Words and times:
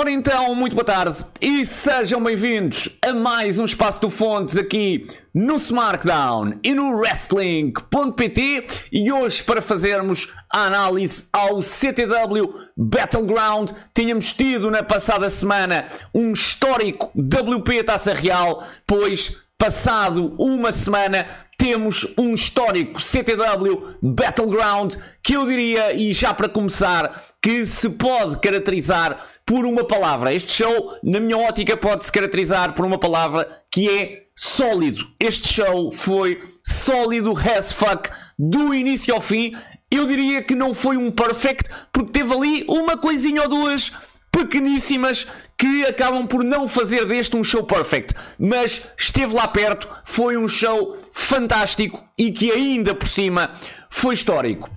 Ora 0.00 0.10
então, 0.10 0.54
muito 0.54 0.74
boa 0.74 0.82
tarde 0.82 1.18
e 1.42 1.66
sejam 1.66 2.24
bem-vindos 2.24 2.88
a 3.02 3.12
mais 3.12 3.58
um 3.58 3.66
Espaço 3.66 4.00
do 4.00 4.08
Fontes 4.08 4.56
aqui 4.56 5.06
no 5.34 5.56
SmackDown 5.56 6.54
e 6.64 6.72
no 6.72 6.96
Wrestling.pt 6.96 8.64
e 8.90 9.12
hoje 9.12 9.42
para 9.42 9.60
fazermos 9.60 10.32
a 10.50 10.64
análise 10.64 11.28
ao 11.30 11.60
CTW 11.60 12.50
Battleground 12.74 13.72
tínhamos 13.92 14.32
tido 14.32 14.70
na 14.70 14.82
passada 14.82 15.28
semana 15.28 15.86
um 16.14 16.32
histórico 16.32 17.12
WP 17.14 17.84
Taça 17.84 18.14
Real, 18.14 18.64
pois 18.86 19.36
passado 19.58 20.34
uma 20.38 20.72
semana 20.72 21.26
temos 21.60 22.06
um 22.16 22.32
histórico 22.32 23.02
CTW 23.02 23.98
Battleground 24.00 24.94
que 25.22 25.36
eu 25.36 25.44
diria, 25.44 25.92
e 25.92 26.14
já 26.14 26.32
para 26.32 26.48
começar, 26.48 27.22
que 27.42 27.64
se 27.64 27.88
pode 27.90 28.38
caracterizar 28.38 29.24
por 29.46 29.64
uma 29.64 29.84
palavra. 29.84 30.34
Este 30.34 30.52
show, 30.52 30.98
na 31.02 31.18
minha 31.18 31.38
ótica, 31.38 31.76
pode-se 31.76 32.12
caracterizar 32.12 32.74
por 32.74 32.84
uma 32.84 32.98
palavra 32.98 33.48
que 33.70 33.88
é 33.88 34.26
sólido. 34.36 35.06
Este 35.18 35.54
show 35.54 35.90
foi 35.90 36.42
sólido 36.66 37.34
as 37.36 37.72
fuck 37.72 38.10
do 38.38 38.74
início 38.74 39.14
ao 39.14 39.20
fim. 39.20 39.54
Eu 39.90 40.06
diria 40.06 40.42
que 40.42 40.54
não 40.54 40.74
foi 40.74 40.96
um 40.96 41.10
perfect, 41.10 41.70
porque 41.92 42.12
teve 42.12 42.32
ali 42.32 42.64
uma 42.68 42.96
coisinha 42.96 43.42
ou 43.42 43.48
duas 43.48 43.92
pequeníssimas 44.30 45.26
que 45.58 45.84
acabam 45.84 46.26
por 46.26 46.44
não 46.44 46.68
fazer 46.68 47.04
deste 47.04 47.36
um 47.36 47.44
show 47.44 47.64
perfect, 47.64 48.14
mas 48.38 48.82
esteve 48.96 49.34
lá 49.34 49.48
perto, 49.48 49.88
foi 50.04 50.36
um 50.36 50.48
show 50.48 50.96
fantástico 51.12 52.02
e 52.16 52.30
que 52.30 52.50
ainda 52.50 52.94
por 52.94 53.08
cima 53.08 53.52
foi 53.90 54.14
histórico. 54.14 54.70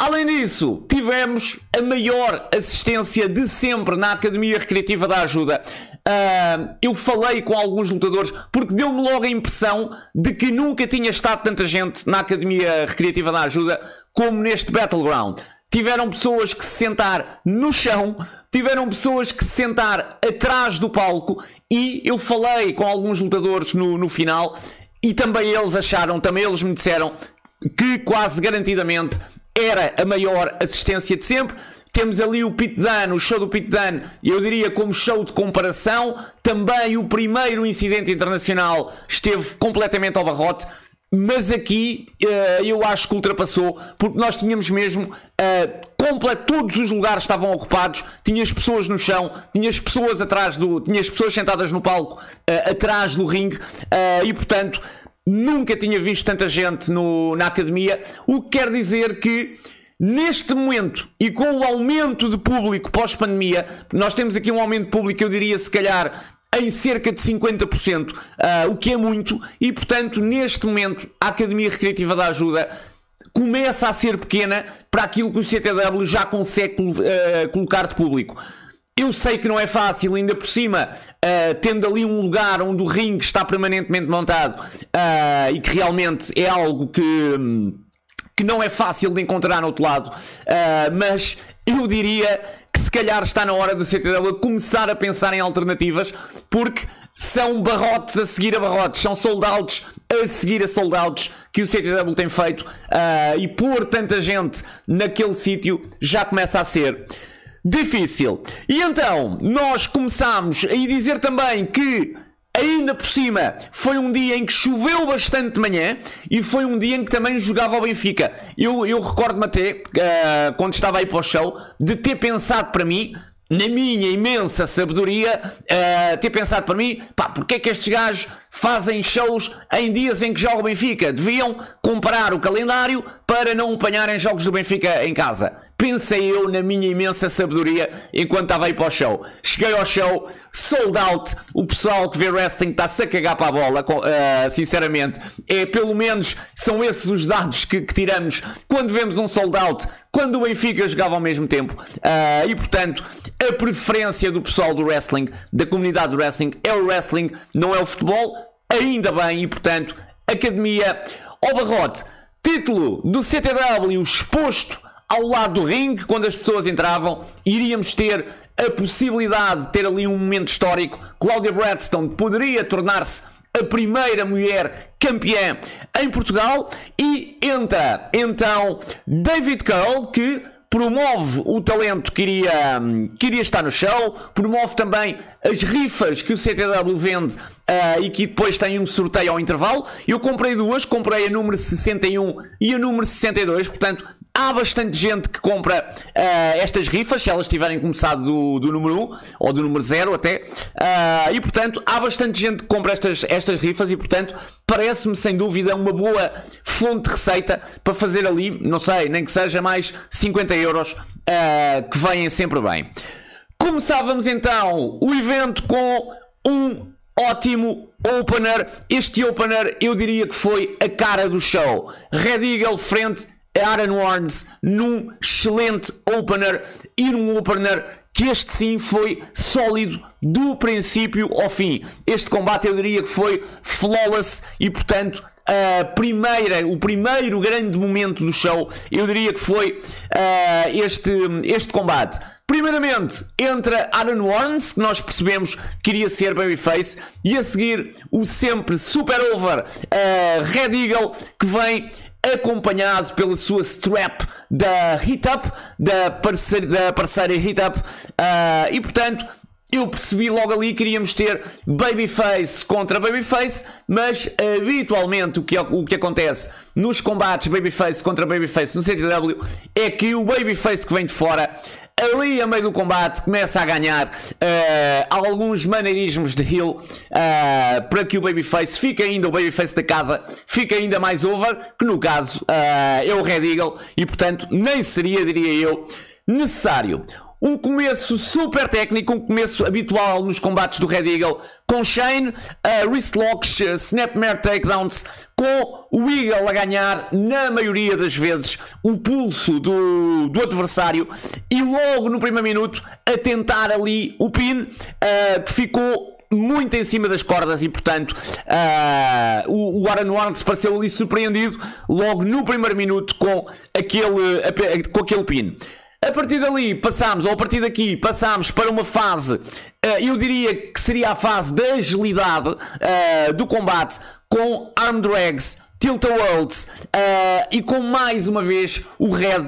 Além 0.00 0.24
disso, 0.24 0.82
tivemos 0.88 1.60
a 1.78 1.82
maior 1.82 2.48
assistência 2.56 3.28
de 3.28 3.46
sempre 3.46 3.96
na 3.96 4.12
Academia 4.12 4.58
Recreativa 4.58 5.06
da 5.06 5.20
Ajuda. 5.20 5.60
Uh, 6.08 6.74
eu 6.80 6.94
falei 6.94 7.42
com 7.42 7.52
alguns 7.52 7.90
lutadores 7.90 8.32
porque 8.50 8.72
deu-me 8.72 9.02
logo 9.02 9.26
a 9.26 9.28
impressão 9.28 9.90
de 10.14 10.32
que 10.32 10.50
nunca 10.50 10.86
tinha 10.86 11.10
estado 11.10 11.42
tanta 11.42 11.68
gente 11.68 12.08
na 12.08 12.20
Academia 12.20 12.86
Recreativa 12.86 13.30
da 13.30 13.42
Ajuda 13.42 13.78
como 14.14 14.40
neste 14.40 14.72
Battleground. 14.72 15.40
Tiveram 15.70 16.08
pessoas 16.08 16.54
que 16.54 16.64
se 16.64 16.78
sentar 16.86 17.42
no 17.44 17.70
chão 17.70 18.16
tiveram 18.50 18.88
pessoas 18.88 19.30
que 19.30 19.44
se 19.44 19.50
sentar 19.50 20.18
atrás 20.26 20.78
do 20.78 20.88
palco 20.88 21.44
e 21.70 22.00
eu 22.06 22.16
falei 22.16 22.72
com 22.72 22.84
alguns 22.84 23.20
lutadores 23.20 23.74
no, 23.74 23.98
no 23.98 24.08
final 24.08 24.58
e 25.02 25.12
também 25.12 25.52
eles 25.52 25.76
acharam, 25.76 26.18
também 26.18 26.44
eles 26.44 26.62
me 26.62 26.72
disseram 26.72 27.14
que 27.76 27.98
quase 27.98 28.40
garantidamente 28.40 29.18
era 29.56 29.94
a 30.00 30.04
maior 30.04 30.56
assistência 30.60 31.16
de 31.16 31.24
sempre. 31.24 31.56
Temos 31.92 32.20
ali 32.20 32.44
o 32.44 32.52
Pit 32.52 32.76
Dunne, 32.76 33.12
o 33.12 33.18
show 33.18 33.38
do 33.38 33.48
Pit 33.48 33.68
Dunne, 33.68 34.02
eu 34.22 34.40
diria 34.40 34.70
como 34.70 34.92
show 34.92 35.24
de 35.24 35.32
comparação. 35.32 36.16
Também 36.42 36.96
o 36.96 37.04
primeiro 37.04 37.66
incidente 37.66 38.12
internacional 38.12 38.92
esteve 39.08 39.56
completamente 39.56 40.16
ao 40.16 40.24
barrote. 40.24 40.66
Mas 41.12 41.50
aqui 41.50 42.06
uh, 42.22 42.64
eu 42.64 42.84
acho 42.84 43.08
que 43.08 43.14
ultrapassou, 43.16 43.76
porque 43.98 44.16
nós 44.16 44.36
tínhamos 44.36 44.70
mesmo 44.70 45.06
uh, 45.06 46.36
todos 46.46 46.76
os 46.76 46.90
lugares 46.90 47.24
estavam 47.24 47.50
ocupados, 47.50 48.04
tinhas 48.22 48.52
pessoas 48.52 48.88
no 48.88 48.96
chão, 48.96 49.32
tinhas 49.52 49.80
pessoas 49.80 50.20
atrás 50.20 50.56
do. 50.56 50.80
tinhas 50.80 51.10
pessoas 51.10 51.34
sentadas 51.34 51.72
no 51.72 51.80
palco 51.80 52.14
uh, 52.14 52.70
atrás 52.70 53.16
do 53.16 53.26
ringue 53.26 53.58
e 54.24 54.32
portanto 54.32 54.80
nunca 55.26 55.76
tinha 55.76 55.98
visto 55.98 56.24
tanta 56.26 56.48
gente 56.48 56.90
no, 56.90 57.36
na 57.36 57.46
academia, 57.46 58.00
o 58.26 58.42
que 58.42 58.58
quer 58.58 58.70
dizer 58.70 59.20
que. 59.20 59.54
Neste 60.02 60.54
momento 60.54 61.06
e 61.20 61.30
com 61.30 61.58
o 61.58 61.62
aumento 61.62 62.30
de 62.30 62.38
público 62.38 62.90
pós-pandemia, 62.90 63.66
nós 63.92 64.14
temos 64.14 64.34
aqui 64.34 64.50
um 64.50 64.58
aumento 64.58 64.84
de 64.84 64.90
público, 64.90 65.22
eu 65.22 65.28
diria 65.28 65.58
se 65.58 65.70
calhar 65.70 66.38
em 66.58 66.70
cerca 66.70 67.12
de 67.12 67.20
50%, 67.20 68.10
uh, 68.10 68.16
ah, 68.38 68.66
o 68.68 68.76
que 68.76 68.92
é 68.92 68.96
muito, 68.96 69.38
e 69.60 69.72
portanto, 69.72 70.20
neste 70.20 70.66
momento, 70.66 71.08
a 71.20 71.28
Academia 71.28 71.68
Recreativa 71.68 72.16
da 72.16 72.28
Ajuda 72.28 72.68
começa 73.32 73.88
a 73.88 73.92
ser 73.92 74.18
pequena 74.18 74.64
para 74.90 75.04
aquilo 75.04 75.30
que 75.30 75.38
o 75.38 75.44
CTW 75.44 76.04
já 76.04 76.24
consegue 76.24 76.82
uh, 76.82 77.48
colocar 77.52 77.86
de 77.86 77.94
público. 77.94 78.36
Eu 79.00 79.14
sei 79.14 79.38
que 79.38 79.48
não 79.48 79.58
é 79.58 79.66
fácil, 79.66 80.14
ainda 80.14 80.34
por 80.34 80.46
cima, 80.46 80.90
uh, 80.92 81.54
tendo 81.62 81.86
ali 81.86 82.04
um 82.04 82.20
lugar 82.20 82.60
onde 82.60 82.82
o 82.82 82.86
ringue 82.86 83.24
está 83.24 83.42
permanentemente 83.46 84.06
montado 84.06 84.60
uh, 84.60 85.54
e 85.54 85.58
que 85.58 85.74
realmente 85.74 86.38
é 86.38 86.50
algo 86.50 86.86
que, 86.86 87.02
que 88.36 88.44
não 88.44 88.62
é 88.62 88.68
fácil 88.68 89.08
de 89.14 89.22
encontrar 89.22 89.62
no 89.62 89.68
outro 89.68 89.82
lado, 89.82 90.10
uh, 90.10 90.92
mas 90.92 91.38
eu 91.66 91.86
diria 91.86 92.42
que 92.70 92.78
se 92.78 92.90
calhar 92.90 93.22
está 93.22 93.46
na 93.46 93.54
hora 93.54 93.74
do 93.74 93.86
CTW 93.86 94.34
começar 94.34 94.90
a 94.90 94.94
pensar 94.94 95.32
em 95.32 95.40
alternativas, 95.40 96.12
porque 96.50 96.86
são 97.14 97.62
barrotes 97.62 98.18
a 98.18 98.26
seguir 98.26 98.54
a 98.54 98.60
barrotes, 98.60 99.00
são 99.00 99.14
soldados 99.14 99.86
a 100.12 100.26
seguir 100.26 100.62
a 100.62 100.68
soldados 100.68 101.30
que 101.54 101.62
o 101.62 101.66
CTW 101.66 102.14
tem 102.14 102.28
feito 102.28 102.66
e 103.38 103.48
pôr 103.48 103.84
tanta 103.84 104.20
gente 104.20 104.62
naquele 104.86 105.34
sítio 105.34 105.82
já 106.00 106.24
começa 106.24 106.60
a 106.60 106.64
ser 106.64 107.06
difícil. 107.64 108.42
E 108.68 108.82
então, 108.82 109.38
nós 109.40 109.86
começamos 109.86 110.64
a 110.64 110.74
dizer 110.74 111.18
também 111.18 111.66
que 111.66 112.14
Ainda 112.52 112.96
por 112.96 113.06
cima, 113.06 113.54
foi 113.70 113.96
um 113.96 114.10
dia 114.10 114.36
em 114.36 114.44
que 114.44 114.52
choveu 114.52 115.06
bastante 115.06 115.54
de 115.54 115.60
manhã 115.60 115.96
e 116.28 116.42
foi 116.42 116.64
um 116.64 116.78
dia 116.78 116.96
em 116.96 117.04
que 117.04 117.10
também 117.10 117.38
jogava 117.38 117.76
o 117.76 117.80
Benfica. 117.80 118.32
Eu, 118.58 118.84
eu 118.84 119.00
recordo-me 119.00 119.44
até, 119.44 119.70
uh, 119.70 120.52
quando 120.56 120.74
estava 120.74 120.98
aí 120.98 121.06
para 121.06 121.18
o 121.18 121.22
show, 121.22 121.56
de 121.78 121.94
ter 121.94 122.16
pensado 122.16 122.72
para 122.72 122.84
mim, 122.84 123.14
na 123.48 123.68
minha 123.68 124.10
imensa 124.10 124.66
sabedoria, 124.66 125.40
uh, 125.44 126.16
ter 126.18 126.30
pensado 126.30 126.66
para 126.66 126.74
mim, 126.74 127.00
pá, 127.14 127.28
porque 127.28 127.54
é 127.54 127.58
que 127.60 127.68
estes 127.68 127.86
gajos 127.86 128.26
fazem 128.50 129.02
shows 129.02 129.52
em 129.72 129.92
dias 129.92 130.20
em 130.20 130.34
que 130.34 130.40
joga 130.40 130.58
o 130.58 130.62
Benfica? 130.64 131.12
Deviam 131.12 131.56
comparar 131.80 132.34
o 132.34 132.40
calendário 132.40 133.04
para 133.26 133.54
não 133.54 133.72
apanharem 133.74 134.18
jogos 134.18 134.44
do 134.44 134.52
Benfica 134.52 135.04
em 135.04 135.14
casa. 135.14 135.52
Pensei 135.78 136.30
eu 136.30 136.48
na 136.48 136.62
minha 136.62 136.88
imensa 136.88 137.30
sabedoria 137.30 137.90
enquanto 138.12 138.42
estava 138.42 138.66
aí 138.66 138.74
para 138.74 138.88
o 138.88 138.90
show. 138.90 139.24
Cheguei 139.42 139.72
ao 139.72 139.86
show, 139.86 140.28
sold 140.52 140.98
out. 140.98 141.34
O 141.54 141.64
pessoal 141.64 142.10
que 142.10 142.18
vê 142.18 142.28
wrestling 142.28 142.70
está-se 142.70 143.02
a 143.02 143.06
cagar 143.06 143.36
para 143.36 143.46
a 143.46 143.52
bola, 143.52 143.80
uh, 143.80 144.50
sinceramente. 144.50 145.18
É 145.48 145.64
pelo 145.64 145.94
menos 145.94 146.36
são 146.54 146.84
esses 146.84 147.06
os 147.06 147.26
dados 147.26 147.64
que, 147.64 147.80
que, 147.80 147.94
tiramos 147.94 148.42
quando 148.68 148.92
vemos 148.92 149.16
um 149.16 149.26
sold 149.26 149.56
out, 149.56 149.86
quando 150.10 150.36
o 150.36 150.42
Benfica 150.42 150.86
jogava 150.86 151.14
ao 151.14 151.20
mesmo 151.20 151.46
tempo. 151.46 151.74
Uh, 151.74 152.48
e 152.48 152.54
portanto, 152.54 153.04
a 153.48 153.52
preferência 153.52 154.30
do 154.30 154.42
pessoal 154.42 154.74
do 154.74 154.84
wrestling, 154.84 155.28
da 155.52 155.64
comunidade 155.64 156.08
do 156.08 156.18
wrestling, 156.18 156.52
é 156.62 156.74
o 156.74 156.86
wrestling, 156.86 157.30
não 157.54 157.74
é 157.74 157.80
o 157.80 157.86
futebol. 157.86 158.36
Ainda 158.70 159.10
bem, 159.10 159.42
e 159.42 159.46
portanto, 159.48 159.96
Academia 160.26 161.02
ao 161.42 161.54
Barrote. 161.54 162.04
Título 162.42 163.02
do 163.04 163.22
CTW 163.22 164.00
exposto 164.00 164.80
ao 165.08 165.22
lado 165.22 165.54
do 165.54 165.64
ringue, 165.64 166.04
quando 166.04 166.26
as 166.26 166.36
pessoas 166.36 166.68
entravam, 166.68 167.24
iríamos 167.44 167.94
ter 167.94 168.26
a 168.56 168.70
possibilidade 168.70 169.62
de 169.62 169.72
ter 169.72 169.84
ali 169.84 170.06
um 170.06 170.16
momento 170.16 170.48
histórico. 170.48 171.00
Claudia 171.18 171.50
Bradstone 171.50 172.10
poderia 172.10 172.64
tornar-se 172.64 173.24
a 173.52 173.64
primeira 173.64 174.24
mulher 174.24 174.92
campeã 175.00 175.58
em 176.00 176.08
Portugal 176.08 176.70
e 176.96 177.36
entra 177.42 178.08
então 178.12 178.78
David 179.04 179.64
Cole 179.64 180.06
que 180.12 180.44
promove 180.70 181.42
o 181.44 181.60
talento 181.60 182.12
que 182.12 182.22
iria, 182.22 182.80
que 183.18 183.26
iria 183.26 183.42
estar 183.42 183.64
no 183.64 183.72
show, 183.72 184.12
promove 184.32 184.76
também 184.76 185.18
as 185.42 185.62
rifas 185.62 186.22
que 186.22 186.32
o 186.32 186.38
CTW 186.38 186.96
vende 186.96 187.34
uh, 187.34 188.02
e 188.02 188.10
que 188.10 188.26
depois 188.26 188.58
tem 188.58 188.78
um 188.78 188.86
sorteio 188.86 189.32
ao 189.32 189.40
intervalo. 189.40 189.86
Eu 190.06 190.20
comprei 190.20 190.54
duas, 190.54 190.84
comprei 190.84 191.26
a 191.26 191.30
número 191.30 191.56
61 191.56 192.36
e 192.60 192.74
a 192.74 192.78
número 192.78 193.06
62, 193.06 193.68
portanto 193.68 194.04
há 194.34 194.52
bastante 194.52 194.96
gente 194.96 195.28
que 195.28 195.40
compra 195.40 195.86
uh, 195.88 196.12
estas 196.58 196.88
rifas, 196.88 197.22
se 197.22 197.30
elas 197.30 197.48
tiverem 197.48 197.80
começado 197.80 198.24
do, 198.24 198.58
do 198.58 198.72
número 198.72 199.02
1 199.02 199.18
ou 199.40 199.52
do 199.52 199.62
número 199.62 199.82
0 199.82 200.14
até, 200.14 200.44
uh, 200.46 201.34
e 201.34 201.40
portanto 201.40 201.82
há 201.84 202.00
bastante 202.00 202.38
gente 202.38 202.62
que 202.62 202.66
compra 202.66 202.92
estas, 202.92 203.24
estas 203.28 203.60
rifas 203.60 203.90
e 203.90 203.96
portanto 203.96 204.34
parece-me 204.66 205.16
sem 205.16 205.36
dúvida 205.36 205.74
uma 205.74 205.92
boa 205.92 206.32
fonte 206.62 207.04
de 207.04 207.10
receita 207.10 207.60
para 207.82 207.94
fazer 207.94 208.26
ali, 208.26 208.50
não 208.50 208.78
sei, 208.78 209.08
nem 209.08 209.24
que 209.24 209.30
seja 209.30 209.60
mais 209.60 209.92
50 210.08 210.54
euros 210.54 210.92
uh, 210.92 211.90
que 211.90 211.98
vêm 211.98 212.28
sempre 212.28 212.60
bem. 212.60 212.90
Começávamos 213.60 214.26
então 214.26 214.98
o 215.02 215.14
evento 215.14 215.64
com 215.64 216.12
um 216.46 216.86
ótimo 217.28 217.90
opener. 218.18 218.66
Este 218.88 219.22
opener 219.22 219.76
eu 219.82 219.94
diria 219.94 220.26
que 220.26 220.34
foi 220.34 220.78
a 220.82 220.88
cara 220.88 221.28
do 221.28 221.38
show. 221.38 221.92
Red 222.10 222.42
Eagle 222.42 222.78
frente 222.78 223.26
Aaron 223.54 223.96
Warnes 223.96 224.46
num 224.62 225.12
excelente 225.20 225.92
opener 226.10 226.64
e 226.96 227.10
num 227.10 227.36
opener 227.36 227.84
que 228.14 228.28
este 228.28 228.52
sim 228.52 228.78
foi 228.78 229.22
sólido 229.34 230.00
do 230.22 230.56
princípio 230.56 231.28
ao 231.40 231.50
fim. 231.50 231.84
Este 232.06 232.30
combate 232.30 232.66
eu 232.66 232.74
diria 232.74 233.02
que 233.02 233.08
foi 233.08 233.44
flawless 233.62 234.42
e 234.58 234.70
portanto 234.70 235.22
a 235.46 235.84
primeira, 235.84 236.66
o 236.66 236.78
primeiro 236.78 237.40
grande 237.40 237.76
momento 237.76 238.24
do 238.24 238.32
show 238.32 238.70
eu 238.90 239.06
diria 239.06 239.32
que 239.32 239.40
foi 239.40 239.80
uh, 240.14 240.84
este, 240.84 241.10
este 241.44 241.72
combate. 241.72 242.18
Primeiramente 242.60 243.24
entra 243.38 243.88
Aaron 243.90 244.22
Warnes, 244.22 244.74
que 244.74 244.80
nós 244.80 245.00
percebemos 245.00 245.56
que 245.82 245.88
iria 245.92 246.10
ser 246.10 246.34
Babyface, 246.34 246.98
e 247.24 247.34
a 247.34 247.42
seguir 247.42 247.94
o 248.12 248.26
sempre 248.26 248.76
super 248.76 249.18
over 249.32 249.60
uh, 249.64 250.44
Red 250.44 250.76
Eagle, 250.76 251.10
que 251.38 251.46
vem 251.46 251.90
acompanhado 252.22 253.14
pela 253.14 253.34
sua 253.34 253.62
strap 253.62 254.24
da 254.50 254.96
Hit 254.96 255.26
Up, 255.26 255.50
da 255.78 256.10
parceira, 256.10 256.66
da 256.66 256.92
parceira 256.92 257.32
Hit 257.32 257.58
Up, 257.62 257.78
uh, 257.78 258.70
e 258.70 258.78
portanto 258.78 259.24
eu 259.72 259.86
percebi 259.86 260.28
logo 260.28 260.52
ali 260.52 260.74
que 260.74 260.82
iríamos 260.82 261.14
ter 261.14 261.42
Babyface 261.66 262.64
contra 262.64 262.98
Babyface, 262.98 263.64
mas 263.86 264.28
habitualmente 264.58 265.38
o 265.38 265.42
que, 265.44 265.58
o 265.58 265.84
que 265.84 265.94
acontece 265.94 266.50
nos 266.74 267.00
combates 267.00 267.46
Babyface 267.46 268.02
contra 268.02 268.26
Babyface 268.26 268.76
no 268.76 268.82
CTW 268.82 269.40
é 269.74 269.90
que 269.90 270.14
o 270.14 270.24
Babyface 270.24 270.86
que 270.86 270.92
vem 270.92 271.06
de 271.06 271.12
fora 271.12 271.54
ali 271.98 272.40
a 272.40 272.46
meio 272.46 272.62
do 272.64 272.72
combate 272.72 273.22
começa 273.22 273.60
a 273.60 273.64
ganhar 273.64 274.08
uh, 274.08 275.06
alguns 275.08 275.66
maneirismos 275.66 276.34
de 276.34 276.42
heal 276.42 276.70
uh, 276.70 277.88
para 277.88 278.04
que 278.04 278.18
o 278.18 278.20
Babyface 278.20 278.78
fique 278.78 279.02
ainda, 279.02 279.28
o 279.28 279.30
Babyface 279.30 279.74
da 279.74 279.82
casa, 279.82 280.22
fique 280.46 280.74
ainda 280.74 280.98
mais 280.98 281.24
over, 281.24 281.74
que 281.78 281.84
no 281.84 281.98
caso 281.98 282.44
uh, 282.44 283.04
é 283.04 283.14
o 283.14 283.22
Red 283.22 283.46
Eagle 283.50 283.78
e 283.96 284.06
portanto 284.06 284.46
nem 284.50 284.82
seria, 284.82 285.24
diria 285.24 285.52
eu, 285.52 285.86
necessário. 286.26 287.02
Um 287.42 287.56
começo 287.56 288.18
super 288.18 288.68
técnico, 288.68 289.14
um 289.14 289.20
começo 289.20 289.64
habitual 289.64 290.22
nos 290.22 290.38
combates 290.38 290.78
do 290.78 290.86
Red 290.86 291.10
Eagle, 291.10 291.40
com 291.66 291.82
Shane, 291.82 292.28
uh, 292.28 292.90
wrist 292.90 293.16
locks, 293.16 293.60
uh, 293.60 293.72
snapmare 293.76 294.42
takedowns, 294.42 295.06
com 295.34 295.86
o 295.90 296.10
Eagle 296.10 296.46
a 296.46 296.52
ganhar, 296.52 297.08
na 297.12 297.50
maioria 297.50 297.96
das 297.96 298.14
vezes, 298.14 298.58
o 298.82 298.98
pulso 298.98 299.58
do, 299.58 300.28
do 300.28 300.42
adversário 300.42 301.08
e 301.50 301.62
logo 301.62 302.10
no 302.10 302.20
primeiro 302.20 302.46
minuto 302.46 302.82
a 303.06 303.16
tentar 303.16 303.72
ali 303.72 304.14
o 304.18 304.28
pin, 304.28 304.64
uh, 304.64 305.42
que 305.42 305.52
ficou 305.52 306.18
muito 306.30 306.76
em 306.76 306.84
cima 306.84 307.08
das 307.08 307.22
cordas 307.24 307.60
e 307.60 307.68
portanto 307.68 308.12
uh, 308.12 309.50
o, 309.50 309.82
o 309.82 309.88
Aaron 309.88 310.32
pareceu 310.44 310.76
ali 310.76 310.88
surpreendido 310.88 311.58
logo 311.88 312.22
no 312.22 312.44
primeiro 312.44 312.76
minuto 312.76 313.16
com 313.16 313.48
aquele, 313.74 314.42
com 314.92 315.00
aquele 315.00 315.24
pin. 315.24 315.56
A 316.02 316.12
partir 316.12 316.40
dali 316.40 316.74
passámos, 316.74 317.26
ou 317.26 317.32
a 317.32 317.36
partir 317.36 317.60
daqui 317.60 317.94
passámos 317.94 318.50
para 318.50 318.70
uma 318.70 318.84
fase, 318.84 319.34
uh, 319.34 319.98
eu 320.00 320.16
diria 320.16 320.56
que 320.56 320.80
seria 320.80 321.10
a 321.10 321.14
fase 321.14 321.52
da 321.52 321.74
agilidade 321.74 322.48
uh, 322.48 323.32
do 323.34 323.46
combate 323.46 324.00
com 324.26 324.72
arm 324.74 325.02
drags, 325.02 325.58
tilt 325.78 326.02
a 326.06 326.08
worlds 326.08 326.64
uh, 326.86 327.46
e 327.52 327.60
com 327.60 327.80
mais 327.80 328.28
uma 328.28 328.42
vez 328.42 328.82
o 328.98 329.10
red 329.10 329.44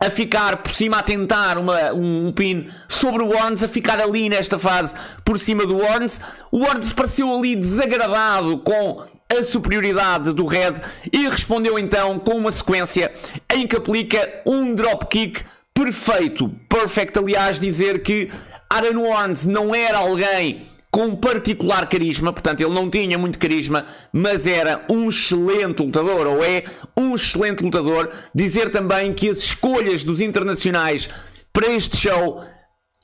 a 0.00 0.10
ficar 0.10 0.58
por 0.58 0.72
cima, 0.72 0.98
a 0.98 1.02
tentar 1.02 1.58
uma, 1.58 1.92
um, 1.92 2.32
pin 2.32 2.68
sobre 2.88 3.22
o 3.22 3.28
Warnes, 3.28 3.64
a 3.64 3.68
ficar 3.68 4.00
ali 4.00 4.28
nesta 4.28 4.58
fase 4.58 4.96
por 5.24 5.38
cima 5.38 5.66
do 5.66 5.78
Warnes. 5.78 6.20
O 6.50 6.60
Warnes 6.60 6.92
pareceu 6.92 7.34
ali 7.34 7.56
desagradado 7.56 8.58
com 8.58 9.02
a 9.28 9.42
superioridade 9.42 10.32
do 10.32 10.46
Red 10.46 10.74
e 11.12 11.28
respondeu 11.28 11.78
então 11.78 12.18
com 12.18 12.32
uma 12.32 12.52
sequência 12.52 13.12
em 13.52 13.66
que 13.66 13.76
aplica 13.76 14.42
um 14.46 14.74
dropkick 14.74 15.44
perfeito. 15.74 16.48
Perfect, 16.68 17.18
aliás, 17.18 17.58
dizer 17.58 18.02
que 18.02 18.30
Aaron 18.70 19.02
Warnes 19.02 19.46
não 19.46 19.74
era 19.74 19.98
alguém 19.98 20.62
com 20.90 21.14
particular 21.16 21.88
carisma, 21.88 22.32
portanto 22.32 22.60
ele 22.60 22.72
não 22.72 22.90
tinha 22.90 23.18
muito 23.18 23.38
carisma, 23.38 23.86
mas 24.12 24.46
era 24.46 24.84
um 24.88 25.08
excelente 25.08 25.82
lutador, 25.82 26.26
ou 26.26 26.42
é 26.42 26.64
um 26.96 27.14
excelente 27.14 27.62
lutador. 27.62 28.10
Dizer 28.34 28.70
também 28.70 29.12
que 29.12 29.28
as 29.28 29.38
escolhas 29.38 30.02
dos 30.02 30.20
internacionais 30.20 31.08
para 31.52 31.66
este 31.68 31.96
show 31.96 32.42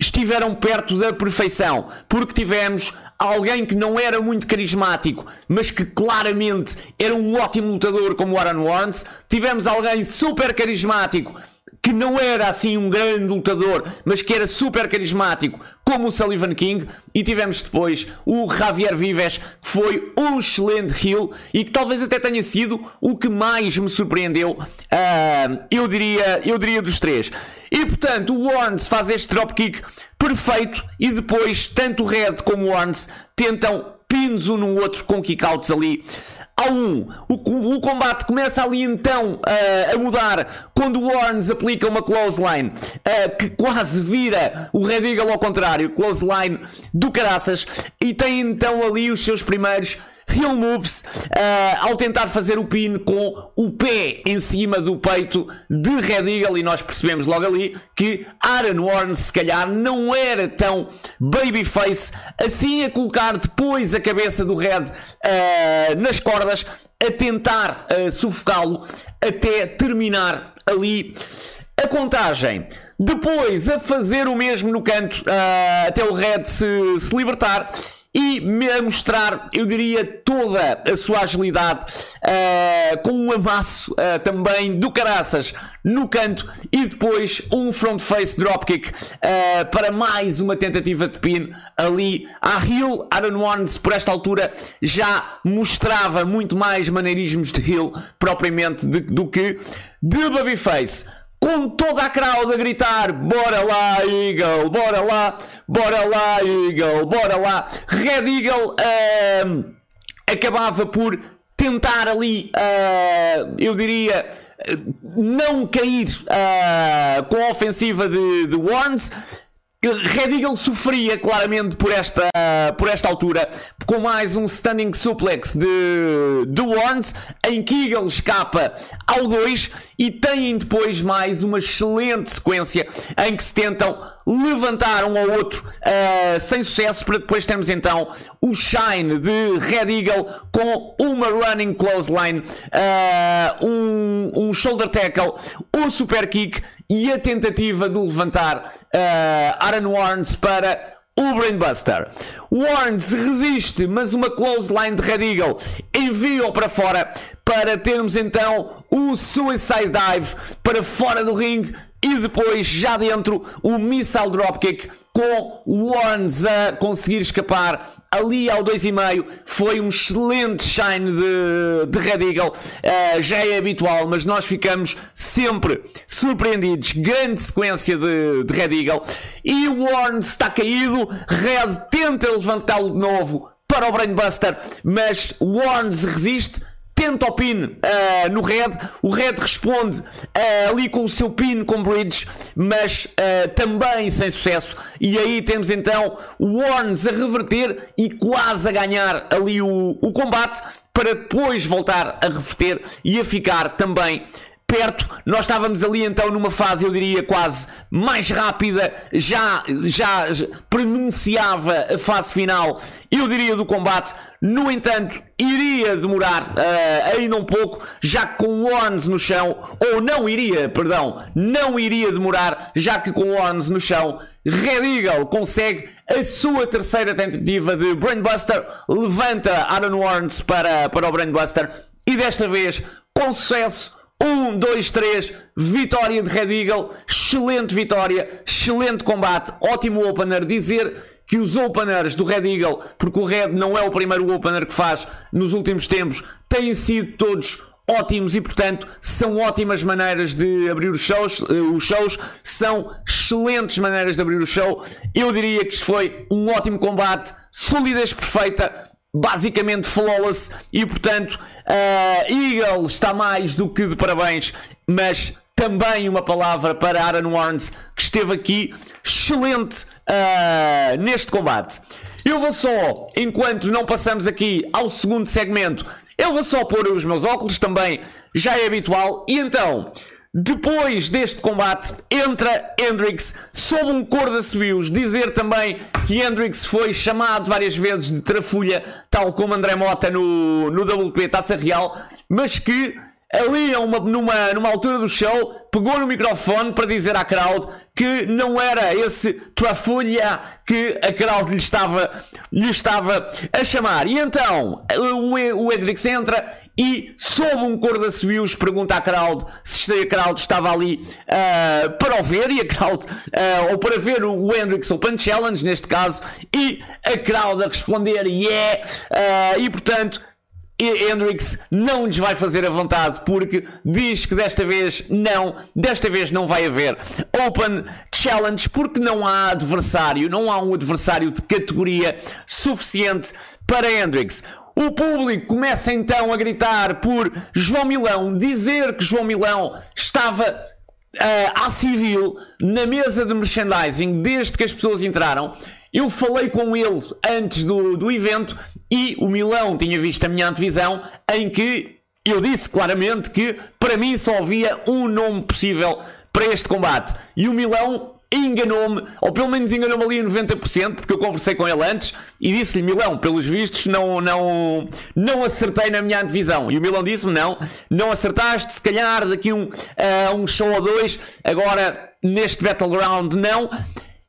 estiveram 0.00 0.54
perto 0.54 0.98
da 0.98 1.12
perfeição, 1.12 1.88
porque 2.08 2.34
tivemos 2.34 2.92
alguém 3.18 3.64
que 3.64 3.76
não 3.76 3.98
era 3.98 4.20
muito 4.20 4.46
carismático, 4.46 5.24
mas 5.48 5.70
que 5.70 5.84
claramente 5.84 6.76
era 6.98 7.14
um 7.14 7.36
ótimo 7.36 7.70
lutador 7.70 8.14
como 8.14 8.36
Aaron 8.36 8.64
Warnes, 8.64 9.06
tivemos 9.28 9.66
alguém 9.66 10.04
super 10.04 10.52
carismático 10.52 11.34
que 11.84 11.92
não 11.92 12.18
era 12.18 12.48
assim 12.48 12.78
um 12.78 12.88
grande 12.88 13.26
lutador, 13.26 13.84
mas 14.06 14.22
que 14.22 14.32
era 14.32 14.46
super 14.46 14.88
carismático, 14.88 15.60
como 15.84 16.08
o 16.08 16.10
Sullivan 16.10 16.54
King, 16.54 16.88
e 17.14 17.22
tivemos 17.22 17.60
depois 17.60 18.06
o 18.24 18.50
Javier 18.50 18.96
Vives, 18.96 19.36
que 19.36 19.44
foi 19.60 20.10
um 20.16 20.38
excelente 20.38 21.06
heel 21.06 21.30
e 21.52 21.62
que 21.62 21.70
talvez 21.70 22.02
até 22.02 22.18
tenha 22.18 22.42
sido 22.42 22.80
o 23.02 23.18
que 23.18 23.28
mais 23.28 23.76
me 23.76 23.90
surpreendeu, 23.90 24.52
uh, 24.52 25.64
eu, 25.70 25.86
diria, 25.86 26.40
eu 26.46 26.56
diria 26.56 26.80
dos 26.80 26.98
três. 26.98 27.30
E 27.70 27.84
portanto, 27.84 28.34
o 28.34 28.46
Warnes 28.46 28.86
faz 28.86 29.10
este 29.10 29.28
dropkick 29.28 29.82
perfeito 30.18 30.82
e 30.98 31.10
depois 31.10 31.68
tanto 31.68 32.02
o 32.02 32.06
Red 32.06 32.36
como 32.46 32.64
o 32.64 32.68
Warnes 32.70 33.10
tentam 33.36 33.92
pins 34.08 34.48
um 34.48 34.56
no 34.56 34.80
outro 34.80 35.04
com 35.04 35.20
kickouts 35.20 35.70
ali 35.70 36.02
ao 36.56 36.72
1. 36.72 37.08
O, 37.28 37.74
o 37.74 37.80
combate 37.80 38.24
começa 38.26 38.62
ali 38.62 38.82
então 38.82 39.34
uh, 39.34 39.94
a 39.94 39.98
mudar 39.98 40.70
quando 40.74 41.00
o 41.00 41.06
Warnes 41.06 41.50
aplica 41.50 41.88
uma 41.88 42.02
close 42.02 42.40
line 42.40 42.70
uh, 42.70 43.36
que 43.36 43.50
quase 43.50 44.00
vira 44.00 44.68
o 44.72 44.84
Red 44.84 45.06
Eagle 45.08 45.32
ao 45.32 45.38
contrário, 45.38 45.90
close 45.90 46.24
line 46.24 46.60
do 46.92 47.10
caraças, 47.10 47.66
e 48.00 48.14
tem 48.14 48.40
então 48.40 48.86
ali 48.86 49.10
os 49.10 49.24
seus 49.24 49.42
primeiros 49.42 49.98
heel 50.28 50.54
moves 50.54 51.02
uh, 51.02 51.86
ao 51.86 51.96
tentar 51.96 52.28
fazer 52.28 52.58
o 52.58 52.64
pin 52.64 52.98
com 52.98 53.50
o 53.56 53.70
pé 53.70 54.22
em 54.26 54.40
cima 54.40 54.80
do 54.80 54.96
peito 54.96 55.46
de 55.70 55.90
Red 56.00 56.28
Eagle. 56.28 56.58
E 56.58 56.62
nós 56.62 56.82
percebemos 56.82 57.26
logo 57.26 57.46
ali 57.46 57.76
que 57.96 58.26
Aaron 58.40 58.84
Warren 58.84 59.14
se 59.14 59.32
calhar 59.32 59.68
não 59.68 60.14
era 60.14 60.48
tão 60.48 60.88
babyface. 61.18 62.12
Assim 62.42 62.84
a 62.84 62.90
colocar 62.90 63.36
depois 63.36 63.94
a 63.94 64.00
cabeça 64.00 64.44
do 64.44 64.54
Red 64.54 64.84
uh, 64.84 66.00
nas 66.00 66.20
cordas 66.20 66.64
a 67.00 67.10
tentar 67.10 67.86
uh, 67.90 68.10
sufocá-lo 68.10 68.86
até 69.20 69.66
terminar 69.66 70.54
ali 70.66 71.14
a 71.82 71.86
contagem. 71.86 72.64
Depois 72.98 73.68
a 73.68 73.80
fazer 73.80 74.28
o 74.28 74.36
mesmo 74.36 74.70
no 74.70 74.80
canto 74.80 75.22
uh, 75.22 75.88
até 75.88 76.04
o 76.04 76.12
Red 76.12 76.44
se, 76.44 77.00
se 77.00 77.14
libertar 77.16 77.72
e 78.14 78.40
a 78.70 78.80
mostrar, 78.80 79.48
eu 79.52 79.66
diria, 79.66 80.04
toda 80.04 80.82
a 80.86 80.96
sua 80.96 81.20
agilidade 81.22 81.84
uh, 82.22 83.02
com 83.02 83.10
um 83.10 83.32
amasso 83.32 83.92
uh, 83.92 84.18
também 84.22 84.78
do 84.78 84.90
caraças 84.90 85.52
no 85.82 86.08
canto 86.08 86.48
e 86.70 86.86
depois 86.86 87.42
um 87.52 87.72
front 87.72 88.00
face 88.00 88.38
dropkick 88.38 88.88
uh, 88.88 89.70
para 89.70 89.90
mais 89.90 90.40
uma 90.40 90.54
tentativa 90.54 91.08
de 91.08 91.18
pin 91.18 91.52
ali 91.76 92.28
à 92.40 92.64
heel. 92.64 93.08
Aaron 93.10 93.40
Warnes 93.40 93.76
por 93.76 93.92
esta 93.92 94.12
altura 94.12 94.52
já 94.80 95.38
mostrava 95.44 96.24
muito 96.24 96.56
mais 96.56 96.88
maneirismos 96.88 97.50
de 97.50 97.60
heel 97.60 97.92
propriamente 98.18 98.86
de, 98.86 99.00
do 99.00 99.26
que 99.26 99.58
de 100.00 100.28
Babyface 100.30 101.06
com 101.44 101.68
toda 101.68 102.02
a 102.02 102.08
crowd 102.08 102.54
a 102.54 102.56
gritar: 102.56 103.12
Bora 103.12 103.62
lá, 103.62 103.98
Eagle, 104.02 104.70
bora 104.70 105.02
lá, 105.02 105.38
bora 105.68 106.04
lá, 106.06 106.38
Eagle, 106.42 107.04
bora 107.04 107.36
lá. 107.36 107.70
Red 107.86 108.26
Eagle 108.26 108.70
uh, 108.70 109.74
acabava 110.26 110.86
por 110.86 111.20
tentar 111.54 112.08
ali, 112.08 112.50
uh, 112.56 113.54
eu 113.58 113.74
diria, 113.74 114.26
não 115.14 115.66
cair 115.66 116.08
uh, 116.22 117.24
com 117.28 117.36
a 117.36 117.50
ofensiva 117.50 118.08
de, 118.08 118.46
de 118.46 118.56
Warnes 118.56 119.12
Red 119.92 120.34
Eagle 120.34 120.56
sofria 120.56 121.18
claramente 121.18 121.76
por 121.76 121.92
esta, 121.92 122.28
por 122.78 122.88
esta 122.88 123.08
altura, 123.08 123.48
com 123.86 123.98
mais 123.98 124.36
um 124.36 124.44
standing 124.46 124.92
suplex 124.92 125.54
de, 125.54 126.46
de 126.48 126.62
Warnes, 126.62 127.14
em 127.46 127.62
que 127.62 127.90
Eagle 127.90 128.06
escapa 128.06 128.72
ao 129.06 129.26
2 129.28 129.70
e 129.98 130.10
têm 130.10 130.56
depois 130.56 131.02
mais 131.02 131.44
uma 131.44 131.58
excelente 131.58 132.30
sequência 132.30 132.86
em 133.26 133.36
que 133.36 133.44
se 133.44 133.52
tentam 133.52 133.98
levantar 134.26 135.04
um 135.04 135.18
ao 135.18 135.30
outro 135.36 135.64
uh, 135.68 136.40
sem 136.40 136.64
sucesso, 136.64 137.04
para 137.04 137.18
depois 137.18 137.44
termos 137.44 137.68
então 137.68 138.08
o 138.40 138.54
Shine 138.54 139.18
de 139.18 139.58
Red 139.58 139.92
Eagle 139.92 140.26
com 140.50 140.96
uma 140.98 141.28
running 141.28 141.74
clothesline, 141.74 142.40
uh, 142.40 143.66
um, 143.66 144.32
um 144.34 144.54
shoulder 144.54 144.88
tackle, 144.88 145.34
um 145.76 145.90
super 145.90 146.26
kick 146.26 146.62
e 146.88 147.10
a 147.10 147.18
tentativa 147.18 147.88
de 147.88 147.98
levantar 147.98 148.72
uh, 148.94 149.64
Aaron 149.64 149.90
Warnes 149.90 150.36
para 150.36 150.98
o 151.16 151.34
Brainbuster. 151.34 152.08
Warnes 152.50 153.12
resiste, 153.12 153.86
mas 153.86 154.14
uma 154.14 154.30
close 154.30 154.72
line 154.72 154.96
de 154.96 155.02
Red 155.02 155.24
Eagle 155.24 155.58
envia-o 155.94 156.52
para 156.52 156.68
fora 156.68 157.12
para 157.44 157.78
termos 157.78 158.16
então 158.16 158.83
o 158.90 159.16
Suicide 159.16 159.90
Dive 159.90 160.34
para 160.62 160.82
fora 160.82 161.24
do 161.24 161.34
ringue 161.34 161.74
e 162.04 162.16
depois, 162.16 162.66
já 162.66 162.98
dentro, 162.98 163.42
o 163.62 163.78
Missile 163.78 164.28
Dropkick 164.28 164.90
com 165.10 165.62
o 165.64 165.86
Warnes 165.90 166.44
a 166.44 166.72
conseguir 166.72 167.22
escapar 167.22 168.04
ali 168.10 168.50
ao 168.50 168.62
2,5. 168.62 169.24
Foi 169.46 169.80
um 169.80 169.88
excelente 169.88 170.64
shine 170.64 171.10
de, 171.10 171.86
de 171.88 171.98
Red 171.98 172.22
Eagle. 172.22 172.50
Uh, 172.50 173.22
já 173.22 173.38
é 173.38 173.56
habitual, 173.56 174.06
mas 174.06 174.26
nós 174.26 174.44
ficamos 174.44 174.98
sempre 175.14 175.82
surpreendidos. 176.06 176.92
Grande 176.92 177.40
sequência 177.40 177.96
de, 177.96 178.44
de 178.44 178.52
Red 178.52 178.78
Eagle. 178.78 179.02
E 179.42 179.66
o 179.68 179.84
Warnes 179.84 180.26
está 180.26 180.50
caído. 180.50 181.08
Red 181.26 181.86
tenta 181.90 182.30
levantá-lo 182.30 182.90
de 182.90 182.98
novo 182.98 183.48
para 183.66 183.88
o 183.88 183.92
Brainbuster, 183.92 184.58
mas 184.84 185.32
Warnes 185.40 186.04
resiste 186.04 186.60
tenta 186.94 187.26
o 187.26 187.32
pin 187.32 187.64
uh, 187.64 188.32
no 188.32 188.40
Red, 188.40 188.70
o 189.02 189.10
Red 189.10 189.34
responde 189.38 190.00
uh, 190.00 190.70
ali 190.70 190.88
com 190.88 191.04
o 191.04 191.08
seu 191.08 191.30
pin 191.30 191.64
com 191.64 191.82
Bridge, 191.82 192.26
mas 192.54 193.06
uh, 193.06 193.48
também 193.54 194.08
sem 194.10 194.30
sucesso. 194.30 194.76
E 195.00 195.18
aí 195.18 195.42
temos 195.42 195.70
então 195.70 196.18
o 196.38 196.58
Warnes 196.58 197.06
a 197.06 197.10
reverter 197.10 197.92
e 197.98 198.10
quase 198.10 198.68
a 198.68 198.72
ganhar 198.72 199.26
ali 199.30 199.60
o, 199.60 199.98
o 200.00 200.12
combate 200.12 200.62
para 200.92 201.14
depois 201.14 201.66
voltar 201.66 202.18
a 202.22 202.26
reverter 202.26 202.80
e 203.04 203.18
a 203.18 203.24
ficar 203.24 203.70
também 203.70 204.24
perto. 204.74 205.08
Nós 205.24 205.40
estávamos 205.40 205.84
ali 205.84 206.04
então 206.04 206.30
numa 206.30 206.50
fase, 206.50 206.84
eu 206.84 206.90
diria, 206.90 207.22
quase 207.22 207.68
mais 207.88 208.28
rápida, 208.28 208.92
já, 209.12 209.62
já 209.84 210.26
pronunciava 210.68 211.86
a 211.94 211.98
fase 211.98 212.34
final, 212.34 212.82
eu 213.10 213.28
diria, 213.28 213.54
do 213.54 213.64
combate. 213.64 214.12
No 214.42 214.70
entanto, 214.70 215.22
iria 215.38 215.96
demorar 215.96 216.54
uh, 216.58 217.16
ainda 217.16 217.36
um 217.36 217.44
pouco, 217.44 217.86
já 218.02 218.26
que 218.26 218.44
com 218.44 218.64
Warnes 218.64 219.06
no 219.06 219.18
chão, 219.18 219.56
ou 219.80 220.02
não 220.02 220.28
iria, 220.28 220.68
perdão, 220.68 221.24
não 221.34 221.78
iria 221.78 222.12
demorar, 222.12 222.70
já 222.74 222.98
que 222.98 223.12
com 223.12 223.32
Warnes 223.32 223.70
no 223.70 223.80
chão, 223.80 224.18
Red 224.44 224.84
Eagle 224.84 225.26
consegue 225.26 225.88
a 226.10 226.22
sua 226.24 226.66
terceira 226.66 227.14
tentativa 227.14 227.76
de 227.76 227.94
Brainbuster, 227.94 228.66
levanta 228.88 229.52
Aaron 229.52 229.98
Warnes 229.98 230.42
para, 230.42 230.88
para 230.90 231.08
o 231.08 231.12
Brainbuster 231.12 231.70
e 232.06 232.16
desta 232.16 232.46
vez 232.46 232.82
com 233.14 233.32
sucesso 233.32 233.93
1, 234.22 234.58
2, 234.58 234.90
3, 234.90 235.32
vitória 235.56 236.22
de 236.22 236.30
Red 236.30 236.52
Eagle, 236.52 236.90
excelente 237.08 237.74
vitória, 237.74 238.42
excelente 238.46 239.02
combate, 239.04 239.52
ótimo 239.60 240.08
opener. 240.08 240.44
Dizer 240.44 240.96
que 241.26 241.38
os 241.38 241.56
openers 241.56 242.14
do 242.14 242.24
Red 242.24 242.46
Eagle, 242.48 242.80
porque 242.98 243.18
o 243.18 243.24
Red 243.24 243.48
não 243.48 243.76
é 243.76 243.82
o 243.82 243.90
primeiro 243.90 244.32
opener 244.32 244.66
que 244.66 244.74
faz 244.74 245.06
nos 245.32 245.52
últimos 245.52 245.86
tempos, 245.86 246.22
têm 246.48 246.74
sido 246.74 247.16
todos 247.16 247.62
ótimos 247.90 248.34
e, 248.34 248.40
portanto, 248.40 248.86
são 249.00 249.36
ótimas 249.36 249.82
maneiras 249.82 250.34
de 250.34 250.70
abrir 250.70 250.88
os 250.88 251.00
shows, 251.00 251.42
eh, 251.50 251.52
os 251.54 251.84
shows, 251.84 252.18
são 252.42 252.90
excelentes 253.06 253.78
maneiras 253.78 254.16
de 254.16 254.22
abrir 254.22 254.36
o 254.36 254.46
show. 254.46 254.82
Eu 255.14 255.30
diria 255.32 255.64
que 255.64 255.76
foi 255.76 256.26
um 256.30 256.48
ótimo 256.48 256.78
combate, 256.78 257.34
solidez 257.50 258.12
perfeita, 258.12 258.90
basicamente 259.14 259.86
flawless 259.86 260.50
e 260.72 260.84
portanto 260.84 261.38
uh, 261.66 262.32
Eagle 262.32 262.84
está 262.86 263.14
mais 263.14 263.54
do 263.54 263.68
que 263.68 263.86
de 263.86 263.94
parabéns, 263.94 264.52
mas 264.86 265.34
também 265.54 266.08
uma 266.08 266.22
palavra 266.22 266.74
para 266.74 267.00
Aaron 267.00 267.30
Warnes 267.30 267.72
que 267.94 268.02
esteve 268.02 268.32
aqui 268.32 268.74
excelente 269.04 269.84
uh, 269.84 271.00
neste 271.00 271.30
combate. 271.30 271.80
Eu 272.24 272.40
vou 272.40 272.52
só, 272.52 273.06
enquanto 273.16 273.70
não 273.70 273.84
passamos 273.84 274.26
aqui 274.26 274.68
ao 274.72 274.90
segundo 274.90 275.26
segmento, 275.26 275.86
eu 276.16 276.32
vou 276.32 276.42
só 276.42 276.64
pôr 276.64 276.88
os 276.88 277.04
meus 277.04 277.24
óculos 277.24 277.58
também, 277.58 278.00
já 278.34 278.58
é 278.58 278.66
habitual, 278.66 279.26
e 279.28 279.38
então 279.38 279.92
depois 280.36 281.10
deste 281.10 281.40
combate, 281.40 281.94
entra 282.10 282.74
Hendrix 282.76 283.36
sob 283.52 283.84
um 283.84 284.04
cor 284.04 284.30
de 284.30 284.38
assobios. 284.38 284.90
Dizer 284.90 285.32
também 285.32 285.78
que 286.08 286.20
Hendrix 286.20 286.66
foi 286.66 286.92
chamado 286.92 287.48
várias 287.48 287.76
vezes 287.76 288.10
de 288.10 288.20
trafulha, 288.20 288.82
tal 289.08 289.32
como 289.32 289.54
André 289.54 289.76
Mota 289.76 290.10
no, 290.10 290.72
no 290.72 290.82
WP 290.82 291.28
Taça 291.28 291.54
Real, 291.54 291.96
mas 292.28 292.58
que 292.58 292.96
ali 293.32 293.74
uma, 293.76 293.98
numa, 294.00 294.52
numa 294.52 294.70
altura 294.70 294.98
do 294.98 295.08
show, 295.08 295.54
pegou 295.70 295.98
no 295.98 296.06
microfone 296.06 296.72
para 296.72 296.86
dizer 296.86 297.16
à 297.16 297.24
crowd 297.24 297.66
que 297.94 298.26
não 298.26 298.60
era 298.60 298.94
esse 298.94 299.34
trafulha 299.54 300.40
que 300.66 300.98
a 301.02 301.12
crowd 301.12 301.50
lhe 301.50 301.58
estava, 301.58 302.10
lhe 302.52 302.70
estava 302.70 303.30
a 303.52 303.64
chamar. 303.64 304.06
E 304.06 304.18
então 304.18 304.84
o, 304.96 305.64
o 305.64 305.72
Hendrix 305.72 306.04
entra 306.06 306.44
e, 306.76 307.14
sob 307.16 307.56
um 307.56 307.78
cor 307.78 307.98
de 307.98 308.06
assobios, 308.06 308.54
pergunta 308.54 308.96
à 308.96 309.00
crowd 309.00 309.44
se 309.62 309.92
a 309.92 310.06
crowd 310.06 310.38
estava 310.40 310.72
ali 310.72 310.96
uh, 310.96 311.90
para 311.98 312.20
o 312.20 312.24
ver 312.24 312.50
e 312.50 312.60
a 312.60 312.66
crowd, 312.66 313.04
uh, 313.06 313.72
ou 313.72 313.78
para 313.78 313.98
ver 313.98 314.24
o 314.24 314.54
Hendrix 314.54 314.90
Open 314.90 315.16
Challenge, 315.16 315.64
neste 315.64 315.86
caso, 315.86 316.22
e 316.54 316.82
a 317.04 317.16
crowd 317.16 317.62
a 317.62 317.68
responder 317.68 318.26
yeah, 318.26 318.84
uh, 319.10 319.60
e 319.60 319.70
portanto 319.70 320.20
Hendrix 320.78 321.58
não 321.70 322.06
lhes 322.06 322.18
vai 322.18 322.34
fazer 322.34 322.66
a 322.66 322.70
vontade 322.70 323.20
porque 323.24 323.64
diz 323.84 324.26
que 324.26 324.34
desta 324.34 324.64
vez 324.64 325.04
não, 325.08 325.54
desta 325.74 326.10
vez 326.10 326.32
não 326.32 326.48
vai 326.48 326.66
haver 326.66 326.98
Open 327.46 327.84
Challenge 328.12 328.68
porque 328.68 328.98
não 328.98 329.24
há 329.24 329.50
adversário, 329.50 330.28
não 330.28 330.50
há 330.50 330.60
um 330.60 330.74
adversário 330.74 331.30
de 331.30 331.40
categoria 331.42 332.16
suficiente 332.44 333.32
para 333.66 333.90
Hendrix. 333.90 334.42
O 334.76 334.90
público 334.90 335.46
começa 335.46 335.92
então 335.92 336.32
a 336.32 336.36
gritar 336.36 337.00
por 337.00 337.30
João 337.52 337.84
Milão, 337.84 338.36
dizer 338.36 338.96
que 338.96 339.04
João 339.04 339.24
Milão 339.24 339.78
estava 339.94 340.44
uh, 340.50 341.66
à 341.66 341.70
civil 341.70 342.36
na 342.60 342.86
mesa 342.86 343.24
de 343.24 343.34
merchandising 343.34 344.20
desde 344.20 344.58
que 344.58 344.64
as 344.64 344.72
pessoas 344.72 345.02
entraram. 345.02 345.52
Eu 345.92 346.10
falei 346.10 346.50
com 346.50 346.76
ele 346.76 347.02
antes 347.24 347.62
do, 347.62 347.96
do 347.96 348.10
evento 348.10 348.58
e 348.90 349.16
o 349.20 349.28
Milão 349.28 349.78
tinha 349.78 349.98
visto 349.98 350.24
a 350.24 350.28
minha 350.28 350.48
antevisão 350.48 351.02
em 351.32 351.48
que 351.48 352.00
eu 352.24 352.40
disse 352.40 352.68
claramente 352.68 353.30
que 353.30 353.56
para 353.78 353.96
mim 353.96 354.16
só 354.16 354.38
havia 354.38 354.80
um 354.88 355.06
nome 355.06 355.42
possível 355.42 356.00
para 356.32 356.46
este 356.46 356.68
combate. 356.68 357.14
E 357.36 357.46
o 357.46 357.52
Milão 357.52 358.13
enganou-me, 358.36 359.02
ou 359.20 359.32
pelo 359.32 359.48
menos 359.48 359.72
enganou-me 359.72 360.04
ali 360.04 360.20
a 360.20 360.24
90%, 360.24 360.94
porque 360.96 361.12
eu 361.12 361.18
conversei 361.18 361.54
com 361.54 361.68
ele 361.68 361.84
antes 361.84 362.14
e 362.40 362.52
disse-lhe, 362.52 362.82
Milão, 362.82 363.18
pelos 363.18 363.46
vistos, 363.46 363.86
não, 363.86 364.20
não, 364.20 364.88
não 365.14 365.44
acertei 365.44 365.90
na 365.90 366.02
minha 366.02 366.20
antevisão. 366.20 366.70
E 366.70 366.78
o 366.78 366.80
Milão 366.80 367.02
disse-me, 367.02 367.32
não, 367.32 367.58
não 367.90 368.10
acertaste, 368.10 368.72
se 368.72 368.82
calhar 368.82 369.26
daqui 369.26 369.52
um, 369.52 369.64
uh, 369.64 370.36
um 370.36 370.46
show 370.46 370.72
ou 370.72 370.80
dois, 370.80 371.40
agora 371.44 372.12
neste 372.22 372.62
Battleground 372.62 373.34
não. 373.34 373.70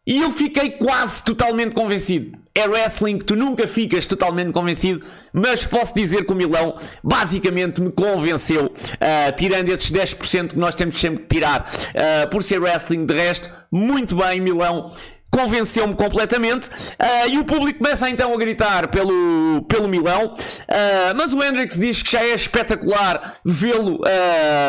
E 0.06 0.22
eu 0.22 0.32
fiquei 0.32 0.72
quase 0.72 1.24
totalmente 1.24 1.74
convencido. 1.74 2.45
É 2.58 2.70
wrestling 2.70 3.18
que 3.18 3.26
tu 3.26 3.36
nunca 3.36 3.68
ficas 3.68 4.06
totalmente 4.06 4.54
convencido, 4.54 5.06
mas 5.34 5.66
posso 5.66 5.94
dizer 5.94 6.26
que 6.26 6.32
o 6.32 6.36
Milão 6.36 6.78
basicamente 7.04 7.82
me 7.82 7.92
convenceu, 7.92 8.68
uh, 8.68 9.36
tirando 9.36 9.68
esses 9.68 9.92
10% 9.92 10.52
que 10.52 10.58
nós 10.58 10.74
temos 10.74 10.98
sempre 10.98 11.24
que 11.24 11.28
tirar 11.28 11.70
uh, 11.70 12.30
por 12.30 12.42
ser 12.42 12.62
wrestling. 12.62 13.06
De 13.06 13.14
resto, 13.14 13.52
muito 13.70 14.16
bem, 14.16 14.40
Milão 14.40 14.90
convenceu-me 15.30 15.96
completamente 15.96 16.70
uh, 16.70 17.28
e 17.30 17.38
o 17.40 17.44
público 17.44 17.80
começa 17.80 18.10
então 18.10 18.34
a 18.34 18.38
gritar 18.38 18.88
pelo, 18.88 19.62
pelo 19.68 19.90
Milão, 19.90 20.34
mas 21.18 21.34
o 21.34 21.44
Hendrix 21.44 21.78
diz 21.78 22.02
que 22.02 22.14
já 22.14 22.24
é 22.24 22.34
espetacular 22.34 23.36
vê-lo 23.44 24.00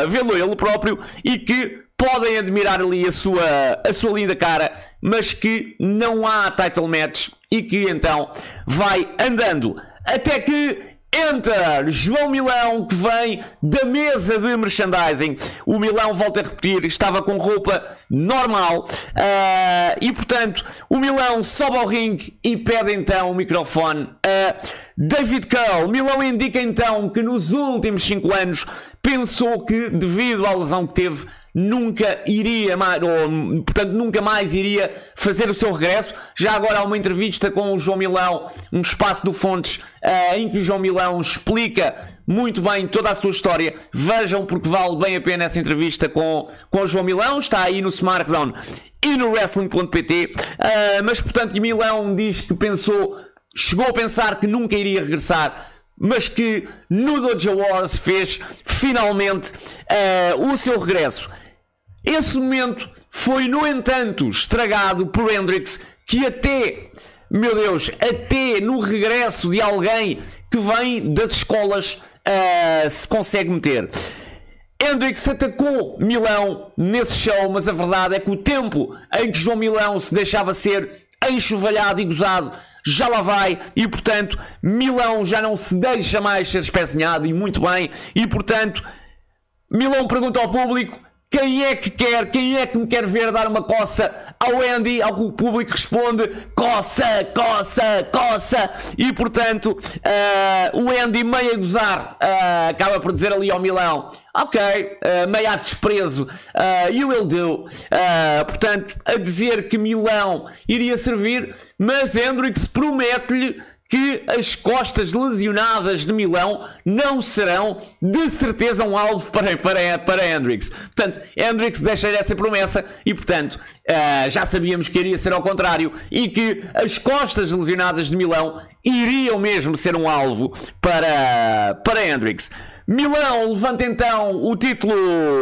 vê-lo 0.08 0.36
ele 0.36 0.56
próprio 0.56 0.98
e 1.24 1.38
que 1.38 1.85
podem 1.96 2.38
admirar 2.38 2.80
ali 2.80 3.06
a 3.06 3.12
sua, 3.12 3.80
a 3.84 3.92
sua 3.92 4.12
linda 4.12 4.36
cara, 4.36 4.70
mas 5.00 5.32
que 5.32 5.76
não 5.80 6.26
há 6.26 6.50
title 6.50 6.88
match 6.88 7.30
e 7.50 7.62
que 7.62 7.88
então 7.88 8.30
vai 8.66 9.08
andando 9.18 9.76
até 10.04 10.38
que 10.40 10.96
Enter 11.16 11.88
João 11.88 12.28
Milão 12.28 12.86
que 12.86 12.94
vem 12.94 13.42
da 13.62 13.86
mesa 13.86 14.38
de 14.38 14.54
merchandising. 14.54 15.38
O 15.64 15.78
Milão, 15.78 16.12
volta 16.12 16.40
a 16.40 16.42
repetir, 16.42 16.84
estava 16.84 17.22
com 17.22 17.38
roupa 17.38 17.82
normal 18.10 18.86
uh, 18.86 19.98
e 19.98 20.12
portanto 20.12 20.62
o 20.90 20.98
Milão 20.98 21.42
sobe 21.42 21.78
ao 21.78 21.86
ringue 21.86 22.38
e 22.44 22.56
pede 22.56 22.92
então 22.92 23.30
o 23.30 23.34
microfone 23.34 24.10
a 24.22 24.56
David 24.96 25.46
Cole. 25.46 25.90
Milão 25.90 26.22
indica 26.22 26.60
então 26.60 27.08
que 27.08 27.22
nos 27.22 27.52
últimos 27.52 28.02
5 28.02 28.34
anos 28.34 28.66
pensou 29.00 29.64
que 29.64 29.88
devido 29.88 30.44
à 30.44 30.52
lesão 30.52 30.86
que 30.86 30.94
teve 30.94 31.26
nunca 31.56 32.20
iria 32.26 32.76
mais, 32.76 33.02
ou, 33.02 33.62
portanto, 33.62 33.92
nunca 33.92 34.20
mais 34.20 34.52
iria 34.52 34.92
fazer 35.14 35.48
o 35.48 35.54
seu 35.54 35.72
regresso. 35.72 36.12
Já 36.36 36.52
agora 36.52 36.80
há 36.80 36.84
uma 36.84 36.98
entrevista 36.98 37.50
com 37.50 37.72
o 37.72 37.78
João 37.78 37.96
Milão, 37.96 38.50
um 38.70 38.82
espaço 38.82 39.24
do 39.24 39.32
Fontes, 39.32 39.78
uh, 40.04 40.36
em 40.36 40.50
que 40.50 40.58
o 40.58 40.62
João 40.62 40.78
Milão 40.78 41.18
explica 41.18 41.94
muito 42.26 42.60
bem 42.60 42.86
toda 42.86 43.08
a 43.08 43.14
sua 43.14 43.30
história. 43.30 43.74
Vejam 43.90 44.44
porque 44.44 44.68
vale 44.68 44.96
bem 44.98 45.16
a 45.16 45.20
pena 45.20 45.44
essa 45.44 45.58
entrevista 45.58 46.10
com, 46.10 46.46
com 46.70 46.82
o 46.82 46.86
João 46.86 47.04
Milão. 47.04 47.38
Está 47.38 47.62
aí 47.62 47.80
no 47.80 47.88
SmackDown 47.88 48.52
e 49.02 49.16
no 49.16 49.30
Wrestling.pt. 49.30 50.34
Uh, 50.34 51.04
mas, 51.06 51.22
portanto, 51.22 51.58
Milão 51.58 52.14
diz 52.14 52.42
que 52.42 52.52
pensou, 52.52 53.16
chegou 53.56 53.86
a 53.86 53.94
pensar 53.94 54.38
que 54.38 54.46
nunca 54.46 54.76
iria 54.76 55.00
regressar 55.00 55.72
mas 55.98 56.28
que 56.28 56.68
no 56.90 57.22
Dojo 57.22 57.56
Wars 57.56 57.96
fez 57.96 58.38
finalmente 58.66 59.50
uh, 59.50 60.52
o 60.52 60.54
seu 60.58 60.78
regresso. 60.78 61.30
Esse 62.06 62.38
momento 62.38 62.88
foi, 63.10 63.48
no 63.48 63.66
entanto, 63.66 64.28
estragado 64.28 65.08
por 65.08 65.28
Hendrix, 65.30 65.80
que 66.06 66.24
até, 66.24 66.92
meu 67.28 67.52
Deus, 67.52 67.90
até 68.00 68.60
no 68.60 68.78
regresso 68.78 69.50
de 69.50 69.60
alguém 69.60 70.20
que 70.48 70.58
vem 70.58 71.12
das 71.12 71.32
escolas 71.32 71.94
uh, 71.94 72.88
se 72.88 73.08
consegue 73.08 73.50
meter. 73.50 73.90
Hendrix 74.80 75.26
atacou 75.26 75.98
Milão 75.98 76.70
nesse 76.76 77.14
show, 77.14 77.50
mas 77.50 77.66
a 77.66 77.72
verdade 77.72 78.14
é 78.14 78.20
que 78.20 78.30
o 78.30 78.36
tempo 78.36 78.96
em 79.18 79.32
que 79.32 79.38
João 79.38 79.56
Milão 79.56 79.98
se 79.98 80.14
deixava 80.14 80.54
ser 80.54 81.06
enxovalhado 81.28 82.00
e 82.00 82.04
gozado 82.04 82.52
já 82.84 83.08
lá 83.08 83.20
vai 83.20 83.58
e 83.74 83.88
portanto 83.88 84.38
Milão 84.62 85.24
já 85.24 85.42
não 85.42 85.56
se 85.56 85.74
deixa 85.74 86.20
mais 86.20 86.48
ser 86.48 86.60
espezinhado 86.60 87.26
e 87.26 87.32
muito 87.32 87.60
bem 87.60 87.90
e 88.14 88.26
portanto 88.26 88.84
Milão 89.68 90.06
pergunta 90.06 90.38
ao 90.38 90.50
público 90.50 91.00
quem 91.28 91.64
é 91.64 91.74
que 91.74 91.90
quer, 91.90 92.30
quem 92.30 92.56
é 92.56 92.66
que 92.66 92.78
me 92.78 92.86
quer 92.86 93.04
ver 93.04 93.32
dar 93.32 93.48
uma 93.48 93.62
coça 93.62 94.14
ao 94.38 94.62
Andy? 94.62 95.02
Ao 95.02 95.14
que 95.14 95.22
o 95.22 95.32
público 95.32 95.72
responde: 95.72 96.28
coça, 96.54 97.24
coça, 97.34 98.08
coça. 98.12 98.70
E 98.96 99.12
portanto, 99.12 99.76
uh, 99.76 100.80
o 100.80 100.88
Andy, 100.88 101.24
meio 101.24 101.54
a 101.54 101.56
gozar, 101.56 102.16
uh, 102.22 102.70
acaba 102.70 103.00
por 103.00 103.12
dizer 103.12 103.32
ali 103.32 103.50
ao 103.50 103.60
Milão: 103.60 104.08
Ok, 104.34 104.60
uh, 104.60 105.28
meio 105.28 105.50
a 105.50 105.56
desprezo, 105.56 106.24
uh, 106.24 106.92
you 106.92 107.08
will 107.08 107.26
do. 107.26 107.66
portanto, 108.46 108.94
a 109.04 109.16
dizer 109.16 109.68
que 109.68 109.76
Milão 109.76 110.46
iria 110.68 110.96
servir, 110.96 111.54
mas 111.76 112.16
Hendrix 112.16 112.66
promete-lhe 112.68 113.60
que 113.88 114.24
as 114.26 114.54
costas 114.54 115.12
lesionadas 115.12 116.04
de 116.04 116.12
Milão 116.12 116.64
não 116.84 117.22
serão 117.22 117.78
de 118.02 118.28
certeza 118.30 118.84
um 118.84 118.96
alvo 118.96 119.30
para, 119.30 119.56
para, 119.56 119.98
para 119.98 120.28
Hendrix. 120.28 120.68
Portanto, 120.68 121.20
Hendrix 121.36 121.80
deixa 121.80 122.08
essa 122.08 122.34
promessa 122.34 122.84
e, 123.04 123.14
portanto, 123.14 123.54
uh, 123.54 124.30
já 124.30 124.44
sabíamos 124.44 124.88
que 124.88 124.98
iria 124.98 125.18
ser 125.18 125.32
ao 125.32 125.42
contrário 125.42 125.92
e 126.10 126.28
que 126.28 126.64
as 126.74 126.98
costas 126.98 127.52
lesionadas 127.52 128.08
de 128.08 128.16
Milão 128.16 128.60
iriam 128.84 129.38
mesmo 129.38 129.76
ser 129.76 129.96
um 129.96 130.08
alvo 130.08 130.52
para, 130.80 131.80
para 131.84 132.06
Hendrix. 132.06 132.50
Milão 132.86 133.52
levanta 133.52 133.84
então 133.84 134.36
o 134.44 134.54
título, 134.54 134.94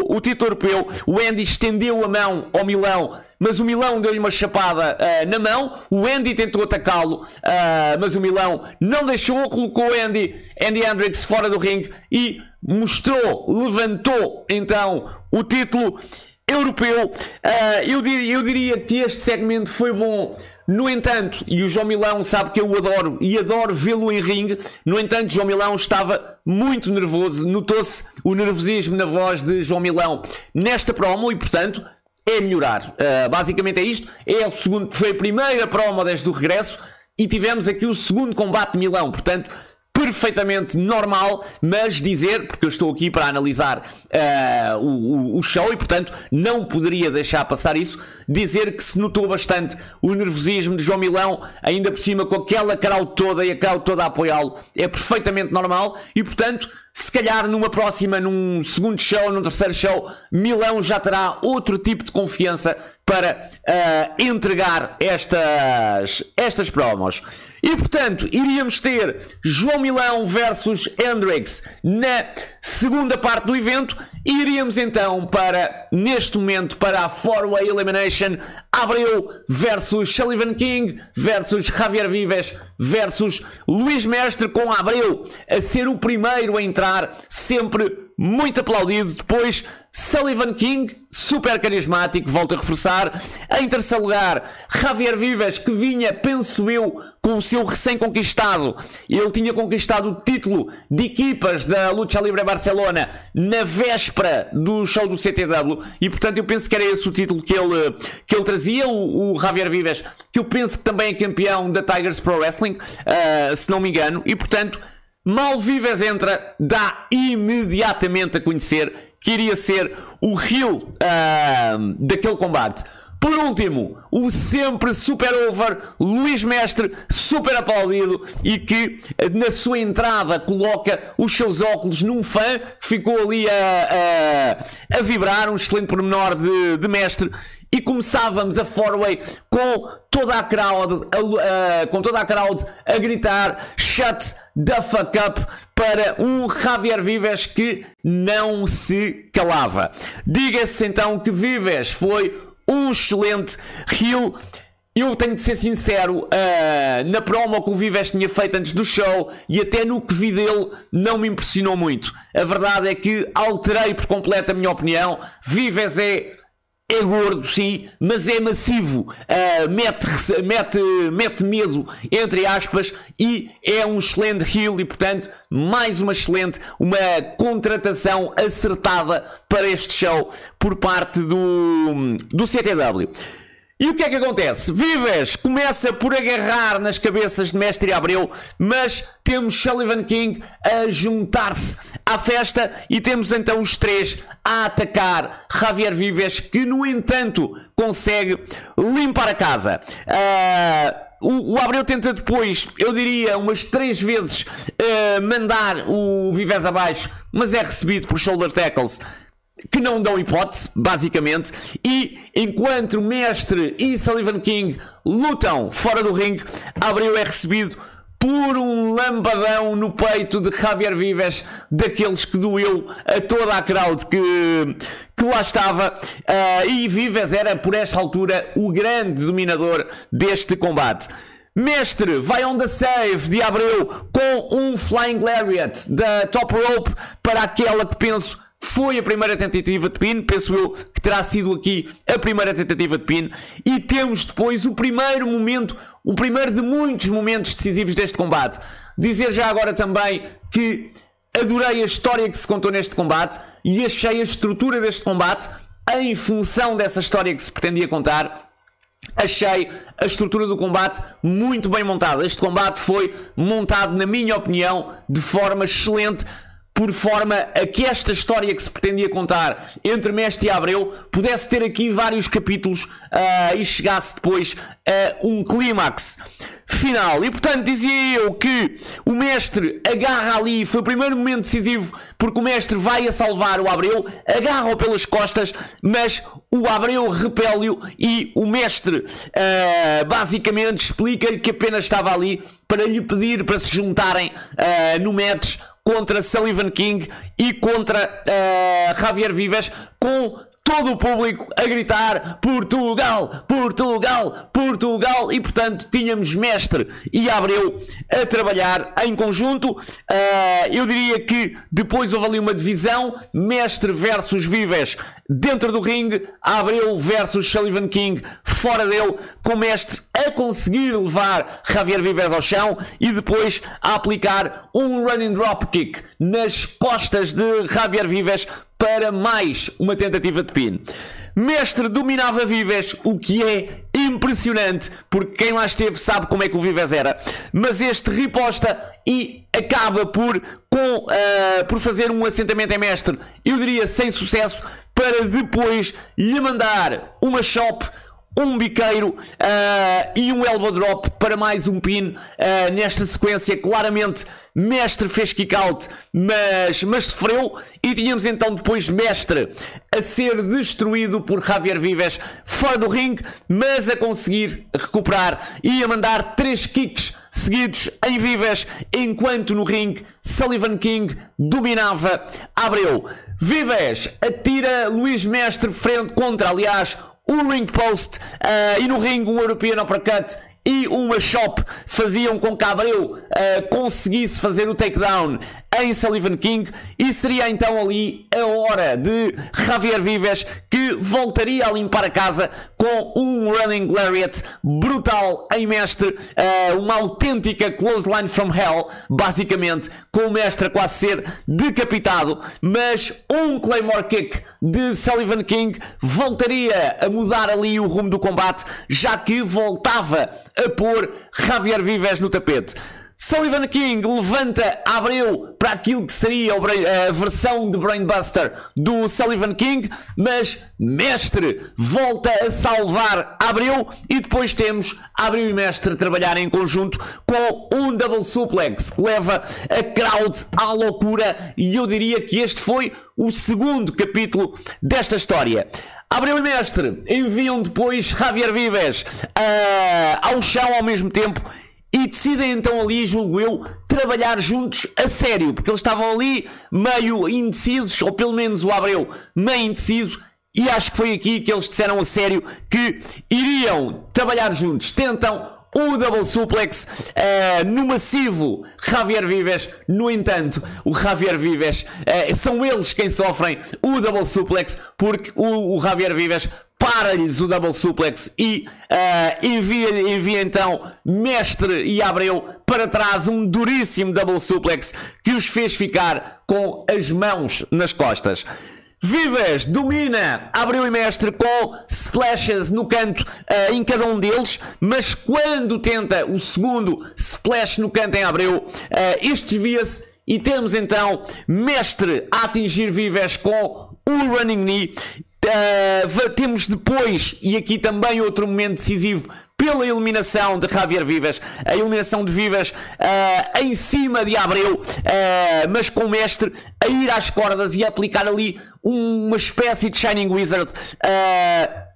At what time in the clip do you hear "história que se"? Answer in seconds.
251.85-252.46, 257.00-257.53, 268.10-268.68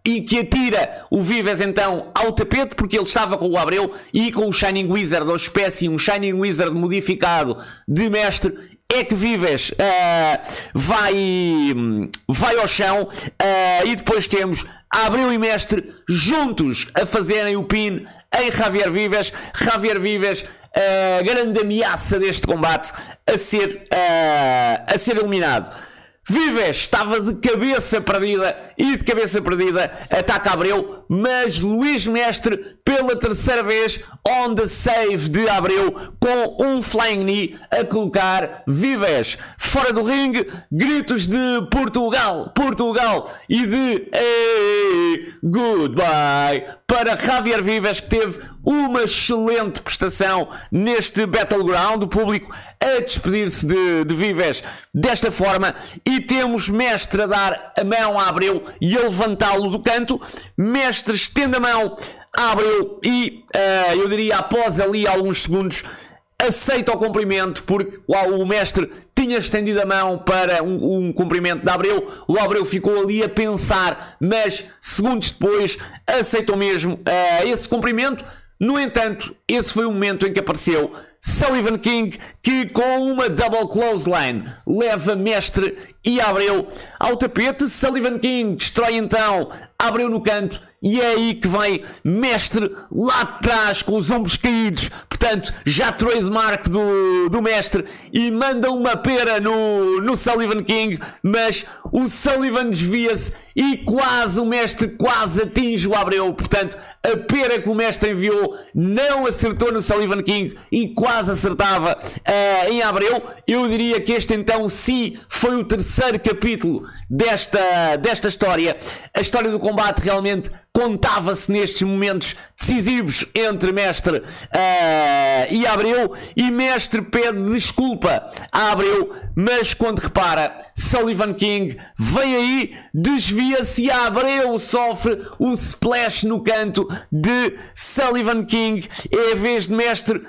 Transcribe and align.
E 0.07 0.23
que 0.23 0.39
atira 0.39 1.05
o 1.11 1.21
Vivas 1.23 1.61
então 1.61 2.11
ao 2.15 2.33
tapete 2.33 2.75
porque 2.75 2.97
ele 2.97 3.05
estava 3.05 3.37
com 3.37 3.47
o 3.47 3.59
Abreu 3.59 3.93
e 4.15 4.33
com 4.33 4.49
o 4.49 4.53
Shining 4.53 4.91
Wizard, 4.91 5.29
ou 5.29 5.37
espécie, 5.37 5.87
um 5.87 5.99
Shining 5.99 6.33
Wizard 6.33 6.75
modificado 6.75 7.59
de 7.87 8.09
mestre 8.09 8.78
é 8.91 9.05
que 9.05 9.15
Vives 9.15 9.71
uh, 9.71 9.75
vai, 10.73 11.15
vai 12.27 12.57
ao 12.57 12.67
chão 12.67 13.03
uh, 13.03 13.87
e 13.87 13.95
depois 13.95 14.27
temos 14.27 14.65
Abreu 14.91 15.31
e 15.31 15.37
Mestre 15.37 15.95
juntos 16.09 16.87
a 16.95 17.05
fazerem 17.05 17.55
o 17.55 17.65
pin 17.65 18.07
em 18.35 18.51
Javier 18.51 18.91
Vives. 18.91 19.31
Javier 19.55 20.01
Vives, 20.01 20.41
uh, 20.41 21.23
grande 21.23 21.61
ameaça 21.61 22.19
deste 22.19 22.47
combate 22.47 22.93
a 23.27 23.37
ser, 23.37 23.85
a 24.87 24.97
ser 24.97 25.19
eliminado. 25.19 25.71
Vives 26.29 26.77
estava 26.77 27.21
de 27.21 27.35
cabeça 27.37 28.03
perdida 28.03 28.55
e 28.77 28.99
de 28.99 29.05
cabeça 29.05 29.41
perdida 29.41 29.91
ataca 30.11 30.53
Abreu, 30.53 31.05
mas 31.09 31.59
Luís 31.59 32.07
Mestre 32.07 32.77
pela 32.85 33.17
terceira 33.17 33.63
vez 33.63 34.01
on 34.27 34.55
the 34.55 34.67
save 34.67 35.31
de 35.31 35.49
Abreu 35.49 35.91
com 36.21 36.63
um 36.63 36.83
flying 36.83 37.25
knee 37.25 37.57
a 37.71 37.83
colocar 37.83 38.63
Vives 38.67 39.39
fora 39.57 39.91
do 39.91 40.03
ringue, 40.03 40.47
gritos 40.71 41.27
de 41.27 41.67
Portugal, 41.71 42.53
Portugal 42.55 43.33
e 43.49 43.67
de 43.67 44.11
hey, 44.15 45.33
goodbye 45.43 46.65
para 46.87 47.17
Javier 47.17 47.63
Vives 47.63 48.01
que 48.01 48.09
teve 48.09 48.39
uma 48.65 49.03
excelente 49.03 49.81
prestação 49.81 50.49
neste 50.71 51.25
Battleground, 51.25 52.03
o 52.03 52.09
público 52.09 52.55
a 52.81 53.01
despedir-se 53.01 53.67
de, 53.67 54.05
de 54.05 54.15
Vives 54.15 54.63
desta 54.95 55.31
forma 55.31 55.75
e 56.05 56.18
temos 56.21 56.69
Mestre 56.69 57.23
a 57.23 57.27
dar 57.27 57.73
a 57.79 57.85
mão 57.85 58.19
a 58.19 58.29
Abreu 58.29 58.65
e 58.81 58.97
a 58.97 59.03
levantá-lo 59.03 59.71
do 59.71 59.81
canto, 59.81 60.21
Mestre 60.57 61.15
estende 61.15 61.57
a 61.57 61.61
mão 61.61 61.97
a 62.37 62.53
Abreu 62.53 63.01
e 63.03 63.45
uh, 63.55 63.95
eu 63.97 64.09
diria 64.09 64.37
após 64.37 64.79
ali 64.81 65.07
alguns 65.07 65.43
segundos 65.43 65.85
aceita 66.41 66.93
o 66.93 66.99
cumprimento 66.99 67.65
porque 67.65 67.99
lá 68.09 68.23
o 68.23 68.47
mestre 68.47 68.89
tinha 69.15 69.39
estendido 69.39 69.83
a 69.83 69.87
mão 69.87 70.19
para 70.19 70.63
um, 70.63 71.09
um 71.09 71.13
cumprimento 71.13 71.65
de 71.65 71.71
Abreu. 71.71 72.09
O 72.29 72.39
Abreu 72.39 72.65
ficou 72.65 73.01
ali 73.01 73.23
a 73.25 73.29
pensar, 73.29 74.17
mas 74.21 74.65
segundos 74.81 75.33
depois 75.33 75.77
aceitou 76.07 76.57
mesmo 76.57 76.95
uh, 76.95 77.47
esse 77.47 77.69
cumprimento. 77.69 78.25
No 78.61 78.79
entanto, 78.79 79.35
esse 79.47 79.73
foi 79.73 79.85
o 79.85 79.93
momento 79.93 80.27
em 80.27 80.33
que 80.33 80.41
apareceu 80.41 80.93
Sullivan 81.21 81.79
King, 81.79 82.19
que 82.43 82.69
com 82.71 83.03
uma 83.03 83.29
double 83.29 83.69
clothesline 83.69 84.45
leva 84.67 85.17
Mestre 85.17 85.77
e 86.05 86.21
Abreu 86.21 86.69
ao 86.99 87.17
tapete. 87.17 87.69
Sullivan 87.69 88.19
King 88.19 88.57
destrói 88.57 88.97
então 88.97 89.51
Abreu 89.79 90.09
no 90.09 90.21
canto 90.21 90.61
e 90.81 91.01
é 91.01 91.09
aí 91.09 91.35
que 91.35 91.49
vem 91.49 91.85
Mestre 92.05 92.73
lá 92.91 93.23
atrás 93.23 93.83
com 93.83 93.97
os 93.97 94.11
ombros 94.11 94.37
caídos. 94.37 94.91
Portanto, 95.09 95.53
já 95.67 95.91
trademark 95.91 96.69
do, 96.69 97.29
do 97.29 97.43
Mestre 97.43 97.85
e 98.13 98.31
manda 98.31 98.71
uma 98.71 98.97
pera 98.97 99.41
no, 99.41 100.01
no 100.01 100.17
Sullivan 100.17 100.63
King, 100.63 101.01
mas 101.23 101.67
o 101.91 102.07
Sullivan 102.07 102.71
desvia-se 102.71 103.33
e 103.57 103.79
quase 103.79 104.39
o 104.39 104.45
Mestre 104.45 104.89
quase 104.89 105.43
atinge 105.43 105.89
o 105.89 105.97
Abreu. 105.97 106.33
Portanto, 106.33 106.79
a 107.03 107.17
pera 107.17 107.61
que 107.61 107.69
o 107.69 107.75
Mestre 107.75 108.13
enviou 108.13 108.57
não 108.73 109.27
acertou 109.27 109.73
no 109.73 109.83
Sullivan 109.83 110.23
King 110.23 110.57
e 110.71 110.89
quase 110.91 111.33
acertava 111.33 111.99
uh, 111.99 112.71
em 112.71 112.83
Abreu. 112.83 113.21
Eu 113.47 113.67
diria 113.67 114.01
que 114.01 114.13
este 114.13 114.35
então 114.35 114.69
sim 114.69 115.19
foi 115.29 115.57
o 115.57 115.65
terceiro 115.65 115.98
capítulo 116.23 116.89
desta, 117.11 117.97
desta 117.97 118.29
história. 118.29 118.77
A 119.13 119.21
história 119.21 119.51
do 119.51 119.59
combate 119.59 120.01
realmente 120.01 120.51
contava-se 120.73 121.51
nestes 121.51 121.83
momentos 121.83 122.37
decisivos 122.57 123.27
entre 123.35 123.73
Mestre 123.73 124.19
uh, 124.19 124.23
e 125.51 125.67
Abreu. 125.67 126.15
E 126.37 126.51
Mestre 126.51 127.03
pede 127.03 127.43
desculpa 127.53 128.31
a 128.53 128.71
Abreu, 128.71 129.13
mas 129.35 129.75
quando 129.75 129.99
repara, 129.99 130.57
Sullivan 130.77 131.35
King 131.35 131.77
vem 131.99 132.37
aí, 132.37 132.77
desvia-se 132.95 133.83
e 133.83 133.91
Abreu 133.91 134.57
sofre 134.59 135.21
o 135.39 135.53
splash 135.55 136.23
no 136.25 136.43
canto 136.43 136.87
de 137.11 137.57
Sullivan 137.75 138.45
King. 138.45 138.89
É 139.11 139.33
a 139.33 139.35
vez 139.35 139.67
de 139.67 139.75
Mestre 139.75 140.23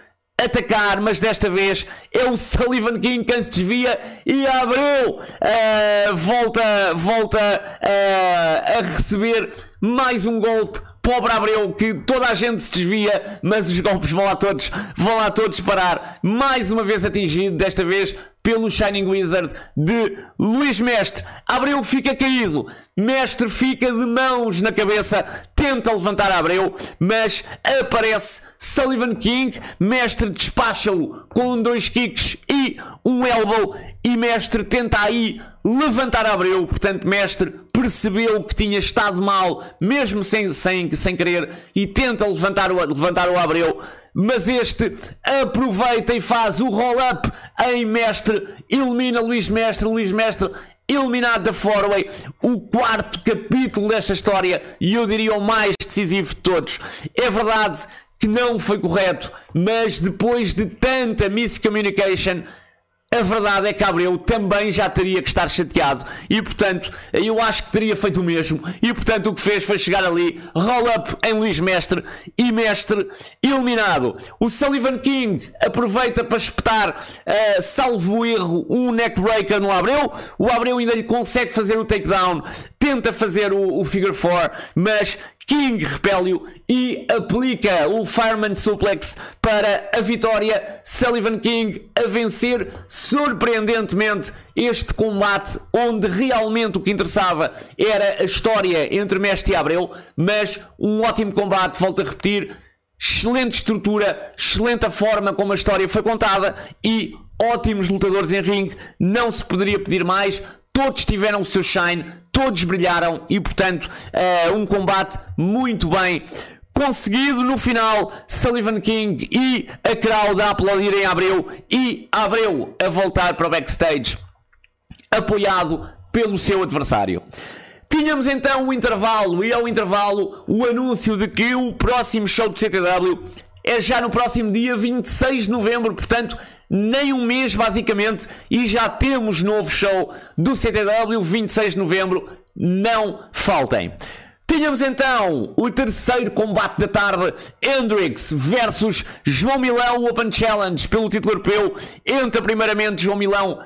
atacar, 0.46 1.02
mas 1.02 1.20
desta 1.20 1.50
vez 1.50 1.86
é 2.12 2.30
o 2.30 2.38
Sullivan 2.38 3.00
King 3.00 3.24
quem 3.24 3.42
se 3.42 3.52
desvia 3.52 4.00
e 4.26 4.46
Abreu 4.48 5.20
uh, 5.20 6.16
volta, 6.16 6.94
volta 6.96 7.40
uh, 7.40 8.78
a 8.78 8.82
receber 8.82 9.52
mais 9.82 10.26
um 10.26 10.40
golpe. 10.40 10.82
Pobre 11.02 11.32
Abreu, 11.32 11.72
que 11.74 11.94
toda 11.94 12.28
a 12.28 12.36
gente 12.36 12.62
se 12.62 12.72
desvia, 12.72 13.40
mas 13.42 13.70
os 13.70 13.80
golpes 13.80 14.12
vão 14.12 14.26
lá 14.26 14.36
todos, 14.36 14.70
vão 14.96 15.16
lá 15.16 15.32
todos 15.32 15.60
parar. 15.60 16.20
Mais 16.22 16.72
uma 16.72 16.84
vez 16.84 17.04
atingido, 17.04 17.58
desta 17.58 17.84
vez 17.84 18.16
pelo 18.50 18.68
Shining 18.68 19.06
Wizard 19.06 19.54
de 19.78 20.18
Luís 20.40 20.82
Mestre. 20.82 21.24
Abreu 21.48 21.84
fica 21.84 22.16
caído, 22.16 22.66
Mestre 22.98 23.48
fica 23.48 23.86
de 23.86 24.06
mãos 24.08 24.60
na 24.60 24.72
cabeça, 24.72 25.24
tenta 25.56 25.94
levantar 25.94 26.32
Abreu, 26.32 26.76
mas 26.98 27.44
aparece 27.80 28.42
Sullivan 28.58 29.14
King. 29.14 29.60
Mestre 29.80 30.32
despacha-o 30.32 31.26
com 31.30 31.62
dois 31.62 31.90
kicks 31.90 32.38
e 32.50 32.78
um 33.06 33.24
elbow. 33.24 33.76
E 34.04 34.18
Mestre 34.18 34.64
tenta 34.64 35.00
aí 35.00 35.40
levantar 35.64 36.26
Abreu. 36.26 36.66
Portanto, 36.66 37.08
Mestre 37.08 37.54
percebeu 37.72 38.44
que 38.44 38.56
tinha 38.56 38.80
estado 38.80 39.22
mal, 39.22 39.64
mesmo 39.80 40.24
sem, 40.24 40.50
sem, 40.50 40.92
sem 40.96 41.16
querer, 41.16 41.52
e 41.76 41.86
tenta 41.86 42.26
levantar 42.26 42.72
o, 42.72 42.80
levantar 42.84 43.30
o 43.30 43.38
Abreu 43.38 43.80
mas 44.22 44.50
este 44.50 44.98
aproveita 45.24 46.14
e 46.14 46.20
faz 46.20 46.60
o 46.60 46.68
roll-up 46.68 47.32
em 47.72 47.86
Mestre, 47.86 48.46
elimina 48.70 49.22
Luís 49.22 49.48
Mestre, 49.48 49.88
Luís 49.88 50.12
Mestre 50.12 50.52
eliminado 50.90 51.44
da 51.44 51.54
Forway, 51.54 52.10
o 52.42 52.60
quarto 52.60 53.22
capítulo 53.24 53.88
desta 53.88 54.12
história 54.12 54.62
e 54.82 54.94
eu 54.94 55.08
diria 55.08 55.36
o 55.36 55.42
mais 55.42 55.74
decisivo 55.80 56.30
de 56.30 56.36
todos. 56.36 56.82
É 57.16 57.30
verdade 57.30 57.86
que 58.20 58.28
não 58.28 58.60
foi 58.60 58.78
correto, 58.78 59.32
mas 59.54 60.00
depois 60.00 60.54
de 60.54 60.66
tanta 60.66 61.30
miscommunication, 61.30 62.44
a 63.12 63.24
verdade 63.24 63.68
é 63.68 63.74
que 63.74 63.84
Abreu 63.84 64.20
também 64.20 64.72
já 64.72 64.88
teria 64.88 65.20
que 65.20 65.28
estar 65.28 65.48
chateado 65.48 66.06
e, 66.30 66.40
portanto, 66.44 66.92
eu 67.12 67.42
acho 67.42 67.64
que 67.64 67.72
teria 67.72 67.96
feito 67.96 68.22
o 68.22 68.24
mesmo. 68.24 68.62
E, 68.84 68.94
portanto, 68.94 69.32
o 69.32 69.34
que 69.34 69.42
fez 69.42 69.64
foi 69.64 69.80
chegar 69.80 70.04
ali, 70.06 70.40
roll-up 70.56 71.18
em 71.26 71.34
Luís 71.34 71.60
Mestre 71.60 72.04
e 72.38 72.52
Mestre 72.52 73.08
eliminado. 73.42 74.16
O 74.40 74.48
Sullivan 74.48 75.00
King 75.00 75.52
aproveita 75.60 76.24
para 76.24 76.38
espetar, 76.38 76.90
uh, 77.00 77.62
salvo 77.64 78.24
erro, 78.24 78.68
um 78.70 78.92
neckbreaker 78.92 79.60
no 79.60 79.72
Abreu. 79.72 80.12
O 80.38 80.48
Abreu 80.48 80.78
ainda 80.78 80.94
lhe 80.94 81.04
consegue 81.04 81.52
fazer 81.52 81.80
o 81.80 81.86
takedown, 81.86 82.44
tenta 82.80 83.12
fazer 83.12 83.52
o, 83.52 83.78
o 83.78 83.84
figure 83.84 84.16
4, 84.16 84.58
mas 84.74 85.18
King 85.46 85.84
repele-o 85.84 86.46
e 86.70 87.06
aplica 87.10 87.90
o 87.90 88.06
Fireman 88.06 88.54
Suplex 88.54 89.18
para 89.42 89.90
a 89.94 90.00
vitória. 90.00 90.80
Sullivan 90.84 91.40
King 91.40 91.90
a 91.96 92.08
vencer 92.08 92.72
surpreendentemente 92.88 94.32
este 94.56 94.94
combate, 94.94 95.60
onde 95.74 96.08
realmente 96.08 96.78
o 96.78 96.82
que 96.82 96.92
interessava 96.92 97.52
era 97.78 98.22
a 98.22 98.24
história 98.24 98.96
entre 98.96 99.20
Mestre 99.20 99.54
e 99.54 99.56
Abreu, 99.56 99.92
mas 100.16 100.60
um 100.80 101.02
ótimo 101.02 101.34
combate, 101.34 101.80
volto 101.80 102.02
a 102.02 102.06
repetir. 102.06 102.56
Excelente 103.02 103.56
estrutura, 103.56 104.34
excelente 104.38 104.86
a 104.86 104.92
forma 104.92 105.34
como 105.34 105.52
a 105.52 105.56
história 105.56 105.88
foi 105.90 106.04
contada 106.04 106.56
e 106.86 107.14
ótimos 107.42 107.90
lutadores 107.90 108.32
em 108.34 108.42
ringue. 108.42 108.78
Não 109.00 109.32
se 109.32 109.44
poderia 109.44 109.80
pedir 109.80 110.04
mais 110.04 110.42
todos 110.80 111.04
tiveram 111.04 111.42
o 111.42 111.46
seu 111.46 111.62
shine, 111.62 112.06
todos 112.40 112.64
brilharam 112.64 113.26
e, 113.30 113.38
portanto, 113.38 113.90
uh, 113.90 114.56
um 114.56 114.66
combate 114.66 115.20
muito 115.36 115.90
bem 115.90 116.22
conseguido 116.74 117.44
no 117.44 117.58
final. 117.58 118.14
Sullivan 118.26 118.80
King 118.80 119.28
e 119.30 119.68
a 119.84 119.94
crowd 119.94 120.42
a 120.42 120.52
aplaudirem 120.52 121.06
Abreu 121.06 121.50
e 121.70 122.08
Abreu 122.10 122.74
a 122.82 122.88
voltar 122.88 123.34
para 123.34 123.48
o 123.48 123.50
backstage, 123.50 124.18
apoiado 125.12 125.86
pelo 126.14 126.40
seu 126.40 126.64
adversário. 126.64 127.22
Tínhamos 127.90 128.26
então 128.26 128.70
o 128.70 128.74
intervalo 128.74 129.44
e 129.44 129.52
ao 129.52 129.68
intervalo 129.68 130.46
o 130.48 130.64
anúncio 130.64 131.18
de 131.18 131.28
que 131.28 131.54
o 131.54 131.74
próximo 131.74 132.26
show 132.26 132.48
do 132.48 132.58
CTW 132.58 133.22
é 133.66 133.82
já 133.82 134.00
no 134.00 134.10
próximo 134.10 134.50
dia 134.50 134.78
26 134.78 135.44
de 135.44 135.52
novembro, 135.52 135.94
portanto, 135.94 136.38
nem 136.70 137.12
um 137.14 137.26
mês 137.26 137.56
basicamente, 137.56 138.28
e 138.50 138.68
já 138.68 138.88
temos 138.88 139.42
novo 139.42 139.70
show 139.70 140.14
do 140.38 140.56
CTW 140.56 141.22
26 141.22 141.74
de 141.74 141.80
novembro. 141.80 142.30
Não 142.56 143.24
faltem. 143.32 143.94
Tínhamos 144.48 144.82
então 144.82 145.54
o 145.56 145.70
terceiro 145.70 146.32
combate 146.32 146.80
da 146.80 146.88
tarde, 146.88 147.34
Hendrix 147.62 148.34
versus 148.36 149.06
João 149.24 149.60
Milão 149.60 150.06
Open 150.06 150.32
Challenge 150.32 150.88
pelo 150.88 151.08
título 151.08 151.36
europeu. 151.36 151.76
Entra 152.06 152.42
primeiramente 152.42 153.04
João 153.04 153.16
Milão 153.18 153.60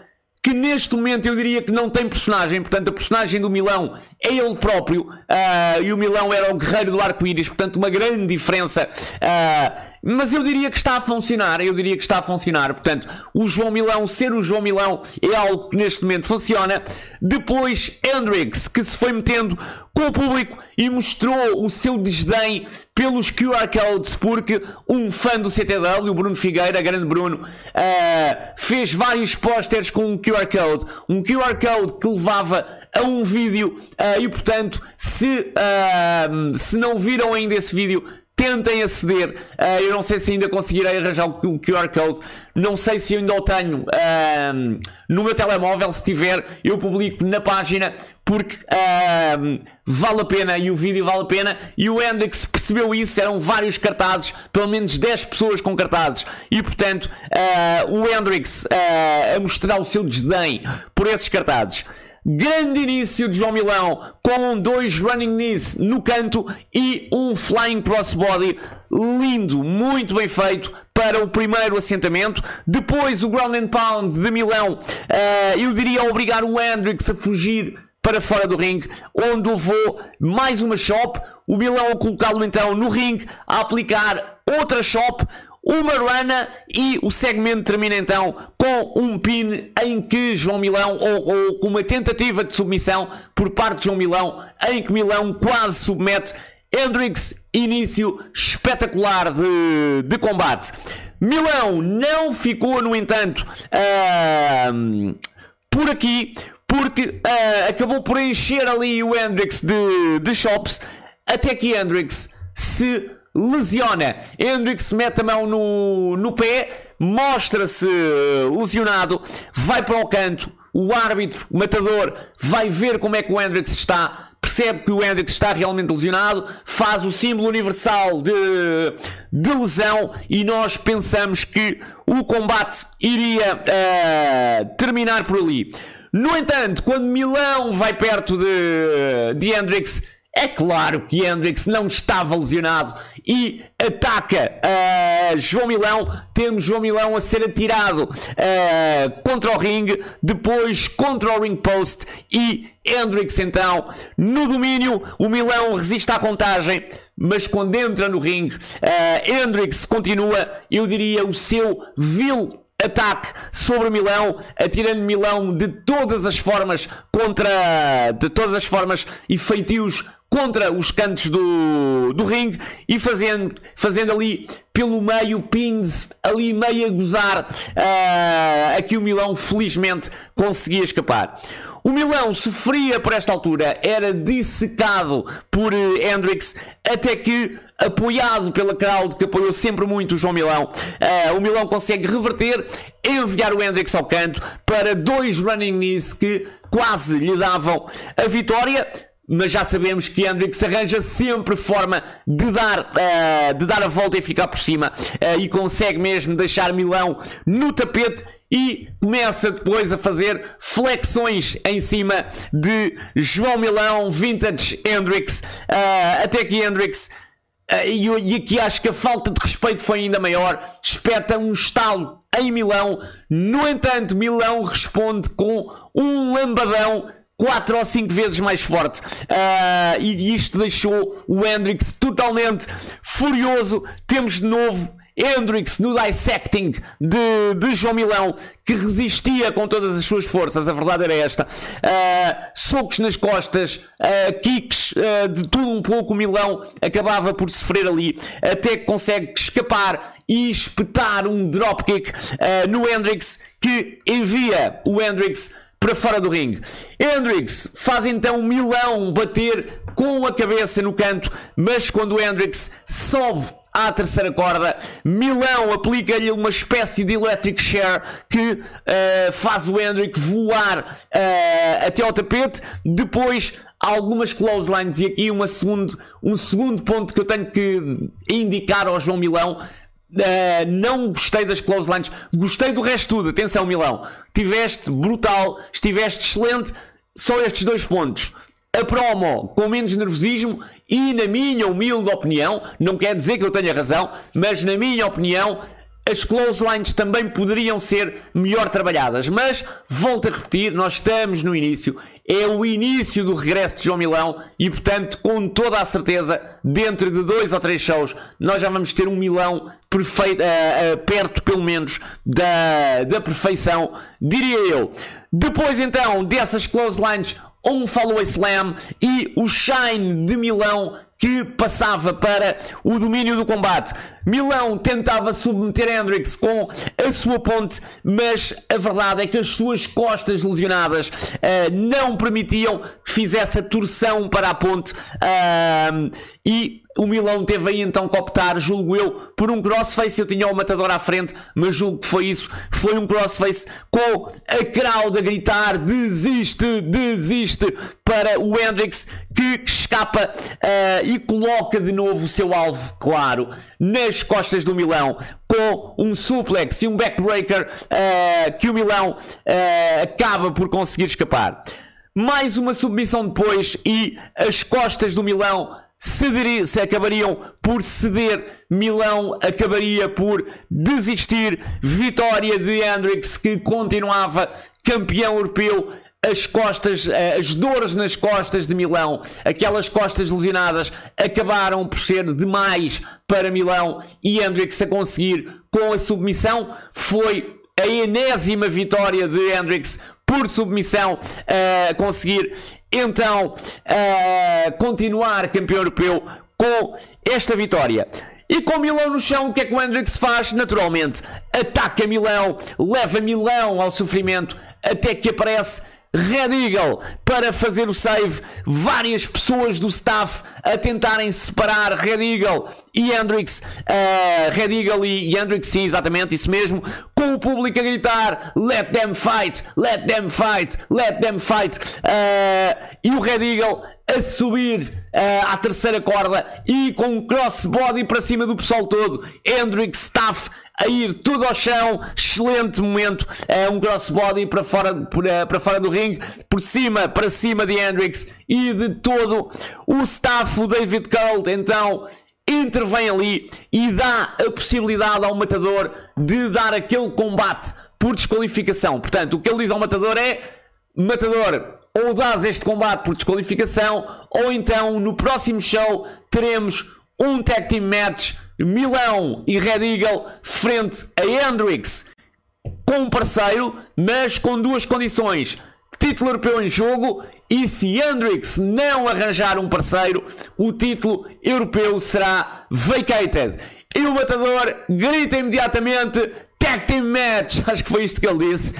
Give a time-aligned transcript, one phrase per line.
[0.43, 4.33] que neste momento eu diria que não tem personagem, portanto a personagem do Milão é
[4.33, 8.89] ele próprio, uh, e o Milão era o guerreiro do arco-íris, portanto uma grande diferença.
[8.89, 12.73] Uh, mas eu diria que está a funcionar, eu diria que está a funcionar.
[12.73, 16.83] Portanto, o João Milão, ser o João Milão, é algo que neste momento funciona.
[17.21, 19.57] Depois, Hendrix, que se foi metendo
[19.93, 25.49] com o público e mostrou o seu desdém pelos QR Codes, porque um fã do
[25.49, 30.85] CTW, o Bruno Figueira, grande Bruno, uh, fez vários pósteres com um QR Code.
[31.07, 36.97] Um QR Code que levava a um vídeo uh, e, portanto, se, uh, se não
[36.97, 38.03] viram ainda esse vídeo,
[38.43, 39.29] tentem aceder.
[39.29, 42.19] Uh, eu não sei se ainda conseguirei arranjar o QR Code.
[42.53, 45.91] Não sei se ainda o tenho uh, no meu telemóvel.
[45.93, 47.93] Se tiver, eu publico na página
[48.25, 51.57] porque uh, vale a pena e o vídeo vale a pena.
[51.77, 53.19] E o Hendrix percebeu isso.
[53.21, 56.25] Eram vários cartazes, pelo menos 10 pessoas com cartazes.
[56.51, 57.09] E portanto,
[57.89, 58.67] o Hendrix
[59.35, 61.85] a mostrar o seu desdém por esses cartazes.
[62.25, 68.57] Grande início de João Milão com dois running knees no canto e um flying crossbody
[68.89, 72.41] lindo, muito bem feito para o primeiro assentamento.
[72.65, 77.77] Depois o ground and pound de Milão, uh, eu diria obrigar o Hendrix a fugir
[78.01, 81.19] para fora do ringue, onde levou mais uma shop.
[81.45, 85.25] O Milão a colocá-lo então no ringue, a aplicar outra shop,
[85.63, 91.27] uma rana e o segmento termina então com um pin em que João Milão, ou,
[91.27, 95.79] ou com uma tentativa de submissão por parte de João Milão, em que Milão quase
[95.79, 96.33] submete
[96.75, 100.73] Hendrix, início espetacular de, de combate.
[101.21, 105.15] Milão não ficou, no entanto, uh,
[105.69, 106.35] por aqui,
[106.67, 110.81] porque uh, acabou por encher ali o Hendrix de, de shops,
[111.25, 114.17] até que Hendrix se lesiona.
[114.37, 116.69] Hendrix mete a mão no, no pé,
[116.99, 117.87] mostra-se
[118.57, 119.21] lesionado,
[119.53, 120.51] vai para o canto.
[120.75, 125.03] O árbitro, o matador, vai ver como é que o Hendrix está, percebe que o
[125.03, 128.33] Hendrix está realmente lesionado, faz o símbolo universal de,
[129.31, 135.71] de lesão e nós pensamos que o combate iria uh, terminar por ali.
[136.11, 140.01] No entanto, quando Milão vai perto de, de Hendrix,
[140.35, 142.93] é claro que Hendrix não estava lesionado
[143.25, 146.11] e ataca uh, João Milão.
[146.33, 152.07] Temos João Milão a ser atirado uh, contra o ringue, depois contra o ring post
[152.31, 153.85] e Hendrix então
[154.17, 155.03] no domínio.
[155.19, 156.83] O Milão resiste à contagem,
[157.15, 163.89] mas quando entra no ringue, uh, Hendrix continua, eu diria, o seu vil ataque sobre
[163.89, 170.73] Milão, atirando Milão de todas as formas contra de todas as formas e feitios contra
[170.73, 176.89] os cantos do, do ringue e fazendo, fazendo ali pelo meio pins, ali meio a
[176.89, 177.47] gozar.
[177.77, 181.39] Uh, aqui o Milão felizmente conseguia escapar.
[181.83, 188.73] O Milão sofria por esta altura, era dissecado por uh, Hendrix, até que, apoiado pela
[188.73, 192.65] crowd, que apoiou sempre muito o João Milão, uh, o Milão consegue reverter,
[193.03, 199.12] enviar o Hendrix ao canto para dois running knees que quase lhe davam a vitória
[199.27, 204.17] mas já sabemos que Hendrix arranja sempre forma de dar, uh, de dar a volta
[204.17, 209.91] e ficar por cima uh, e consegue mesmo deixar Milão no tapete e começa depois
[209.93, 217.09] a fazer flexões em cima de João Milão, Vintage Hendrix, uh, até que Hendrix
[217.85, 220.61] e, e aqui acho que a falta de respeito foi ainda maior.
[220.83, 222.99] Espeta um estalo em Milão.
[223.29, 228.99] No entanto, Milão responde com um lambadão 4 ou 5 vezes mais forte.
[228.99, 232.67] Uh, e isto deixou o Hendrix totalmente
[233.01, 233.83] furioso.
[234.07, 240.05] Temos de novo Hendrix no dissecting de, de João Milão, que resistia com todas as
[240.05, 241.43] suas forças, a verdade era esta.
[241.43, 246.13] Uh, socos nas costas, uh, kicks, uh, de tudo um pouco.
[246.13, 252.11] O Milão acabava por sofrer ali, até que consegue escapar e espetar um dropkick
[252.69, 255.51] no Hendrix, que envia o Hendrix
[255.83, 256.61] para fora do ringue.
[256.97, 263.91] Hendrix faz então Milão bater com a cabeça no canto, mas quando Hendrix sobe à
[263.91, 270.79] terceira corda, Milão aplica-lhe uma espécie de electric share que uh, faz o Hendrix voar
[270.79, 272.61] uh, até ao tapete.
[272.85, 278.87] Depois algumas clotheslines e aqui uma segundo, um segundo ponto que eu tenho que indicar
[278.87, 279.57] ao João Milão
[280.13, 283.29] Uh, não gostei das clotheslines, gostei do resto tudo.
[283.29, 286.71] Atenção, Milão, tiveste brutal, estiveste excelente.
[287.15, 288.33] Só estes dois pontos.
[288.75, 290.59] a promo com menos nervosismo
[290.89, 295.05] e, na minha humilde opinião, não quer dizer que eu tenha razão, mas na minha
[295.05, 295.59] opinião,
[296.09, 301.55] as close lines também poderiam ser melhor trabalhadas, mas volto a repetir, nós estamos no
[301.55, 301.95] início,
[302.27, 307.09] é o início do regresso de João Milão e, portanto, com toda a certeza, dentro
[307.09, 311.41] de dois ou três shows, nós já vamos ter um Milão perfeito, uh, uh, perto,
[311.41, 314.91] pelo menos, da, da perfeição, diria eu.
[315.31, 317.35] Depois, então, dessas close lines,
[317.65, 323.93] um follow slam e o shine de Milão que passava para o domínio do combate.
[324.25, 326.67] Milão tentava submeter Hendrix com
[326.97, 332.79] a sua ponte, mas a verdade é que as suas costas lesionadas uh, não permitiam
[333.05, 336.11] que fizesse a torção para a ponte uh,
[336.45, 340.19] e o Milão teve aí então que optar, julgo eu, por um crossface.
[340.19, 342.49] Eu tinha o matador à frente, mas julgo que foi isso.
[342.71, 347.65] Foi um crossface com a crowd a gritar: desiste, desiste
[348.03, 354.21] para o Hendrix que escapa uh, e coloca de novo o seu alvo, claro, nas
[354.21, 355.17] costas do Milão.
[355.47, 361.63] Com um suplex e um backbreaker uh, que o Milão uh, acaba por conseguir escapar.
[362.15, 369.39] Mais uma submissão depois e as costas do Milão cederia, se acabariam por ceder, Milão
[369.41, 371.57] acabaria por desistir.
[371.81, 374.51] Vitória de Hendrix que continuava
[374.83, 375.93] campeão europeu.
[376.21, 382.33] As costas, eh, as dores nas costas de Milão, aquelas costas lesionadas, acabaram por ser
[382.33, 386.75] demais para Milão e Hendrix a conseguir com a submissão.
[386.93, 392.53] Foi a enésima vitória de Hendrix por submissão a conseguir
[392.93, 396.23] então uh, continuar campeão europeu
[396.55, 398.07] com esta vitória.
[398.47, 400.51] E com Milão no chão, o que é que o Hendrix faz?
[400.51, 405.81] Naturalmente, ataca Milão, leva Milão ao sofrimento, até que aparece
[406.15, 408.41] Red Eagle para fazer o save.
[408.65, 413.63] Várias pessoas do staff a tentarem separar Red Eagle e Hendrix.
[413.79, 416.83] Uh, Red Eagle e Hendrix, sim, exatamente, isso mesmo.
[417.15, 421.79] Com o público a gritar: Let them fight, let them fight, let them fight.
[421.79, 428.03] Uh, e o Red Eagle a subir uh, à terceira corda e com um crossbody
[428.05, 429.27] para cima do pessoal todo.
[429.45, 430.49] Hendrix Staff
[430.79, 435.07] a ir tudo ao chão, excelente momento, é um crossbody para fora,
[435.47, 439.51] para fora do ringue, por cima, para cima de Hendrix e de todo
[439.85, 442.07] o staff, o David Cole, então
[442.49, 448.99] intervém ali e dá a possibilidade ao matador de dar aquele combate por desqualificação.
[448.99, 450.41] Portanto, o que ele diz ao matador é:
[450.95, 456.85] Matador, ou dás este combate por desqualificação, ou então no próximo show teremos
[457.19, 462.05] um tag team match Milão e Red Eagle frente a Hendrix
[462.85, 465.57] com um parceiro, mas com duas condições.
[465.99, 470.25] Título europeu em jogo e se Hendrix não arranjar um parceiro,
[470.57, 473.57] o título europeu será vacated.
[473.95, 477.59] E o matador grita imediatamente Tag Team Match.
[477.67, 478.73] Acho que foi isto que ele disse.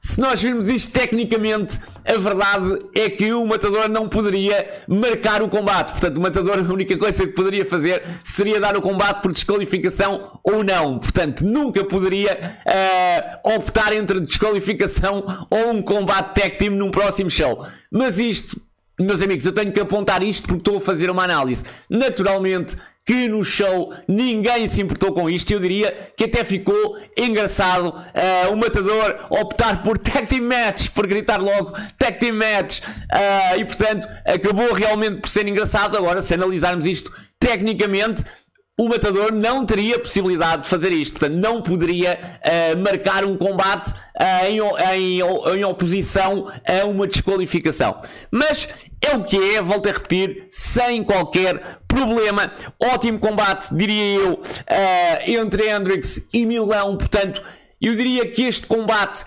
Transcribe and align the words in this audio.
Se 0.00 0.20
nós 0.20 0.40
virmos 0.40 0.68
isto 0.68 0.92
tecnicamente, 0.92 1.80
a 2.04 2.16
verdade 2.16 2.78
é 2.94 3.10
que 3.10 3.32
o 3.32 3.44
matador 3.44 3.88
não 3.88 4.08
poderia 4.08 4.68
marcar 4.86 5.42
o 5.42 5.48
combate. 5.48 5.92
Portanto, 5.92 6.16
o 6.16 6.20
matador, 6.20 6.58
a 6.58 6.72
única 6.72 6.96
coisa 6.96 7.26
que 7.26 7.32
poderia 7.32 7.64
fazer 7.64 8.02
seria 8.22 8.60
dar 8.60 8.76
o 8.76 8.80
combate 8.80 9.20
por 9.20 9.32
desqualificação 9.32 10.40
ou 10.44 10.62
não. 10.62 10.98
Portanto, 10.98 11.44
nunca 11.44 11.84
poderia 11.84 12.38
uh, 12.64 13.56
optar 13.56 13.92
entre 13.92 14.20
desqualificação 14.20 15.24
ou 15.50 15.70
um 15.70 15.82
combate 15.82 16.40
tag 16.40 16.56
team 16.58 16.74
num 16.74 16.90
próximo 16.90 17.30
show. 17.30 17.66
Mas 17.90 18.18
isto 18.18 18.67
meus 18.98 19.22
amigos, 19.22 19.46
eu 19.46 19.52
tenho 19.52 19.72
que 19.72 19.80
apontar 19.80 20.22
isto 20.22 20.48
porque 20.48 20.60
estou 20.60 20.78
a 20.78 20.80
fazer 20.80 21.10
uma 21.10 21.24
análise. 21.24 21.64
Naturalmente 21.88 22.76
que 23.08 23.26
no 23.26 23.42
show 23.42 23.94
ninguém 24.06 24.68
se 24.68 24.82
importou 24.82 25.14
com 25.14 25.30
isto. 25.30 25.50
Eu 25.50 25.58
diria 25.58 25.96
que 26.14 26.24
até 26.24 26.44
ficou 26.44 26.98
engraçado 27.16 27.88
uh, 27.88 28.52
o 28.52 28.56
matador 28.56 29.26
optar 29.30 29.82
por 29.82 29.96
tag 29.98 30.26
team 30.26 30.44
match, 30.44 30.90
por 30.90 31.06
gritar 31.06 31.40
logo 31.40 31.72
tag 31.98 32.18
team 32.18 32.34
match. 32.34 32.80
Uh, 32.80 33.60
e 33.60 33.64
portanto 33.64 34.06
acabou 34.26 34.74
realmente 34.74 35.22
por 35.22 35.30
ser 35.30 35.48
engraçado. 35.48 35.96
Agora, 35.96 36.20
se 36.20 36.34
analisarmos 36.34 36.84
isto 36.84 37.10
tecnicamente, 37.40 38.24
o 38.78 38.88
matador 38.88 39.32
não 39.32 39.66
teria 39.66 39.98
possibilidade 39.98 40.62
de 40.62 40.68
fazer 40.68 40.92
isto, 40.92 41.18
portanto, 41.18 41.36
não 41.36 41.60
poderia 41.60 42.16
uh, 42.16 42.78
marcar 42.78 43.24
um 43.24 43.36
combate 43.36 43.90
uh, 43.90 44.46
em, 44.46 44.60
em, 44.94 45.20
em, 45.58 45.64
oposição 45.64 46.48
a 46.64 46.86
uma 46.86 47.08
desqualificação. 47.08 48.00
Mas 48.30 48.68
é 49.02 49.16
o 49.16 49.24
que 49.24 49.36
é, 49.36 49.60
volto 49.60 49.88
a 49.88 49.92
repetir, 49.92 50.46
sem 50.48 51.02
qualquer 51.02 51.80
problema. 51.88 52.52
Ótimo 52.80 53.18
combate, 53.18 53.74
diria 53.74 54.20
eu, 54.20 54.34
uh, 54.34 54.40
entre 55.26 55.68
Hendrix 55.68 56.28
e 56.32 56.46
Milão, 56.46 56.96
portanto, 56.96 57.42
eu 57.80 57.96
diria 57.96 58.30
que 58.30 58.42
este 58.44 58.68
combate 58.68 59.24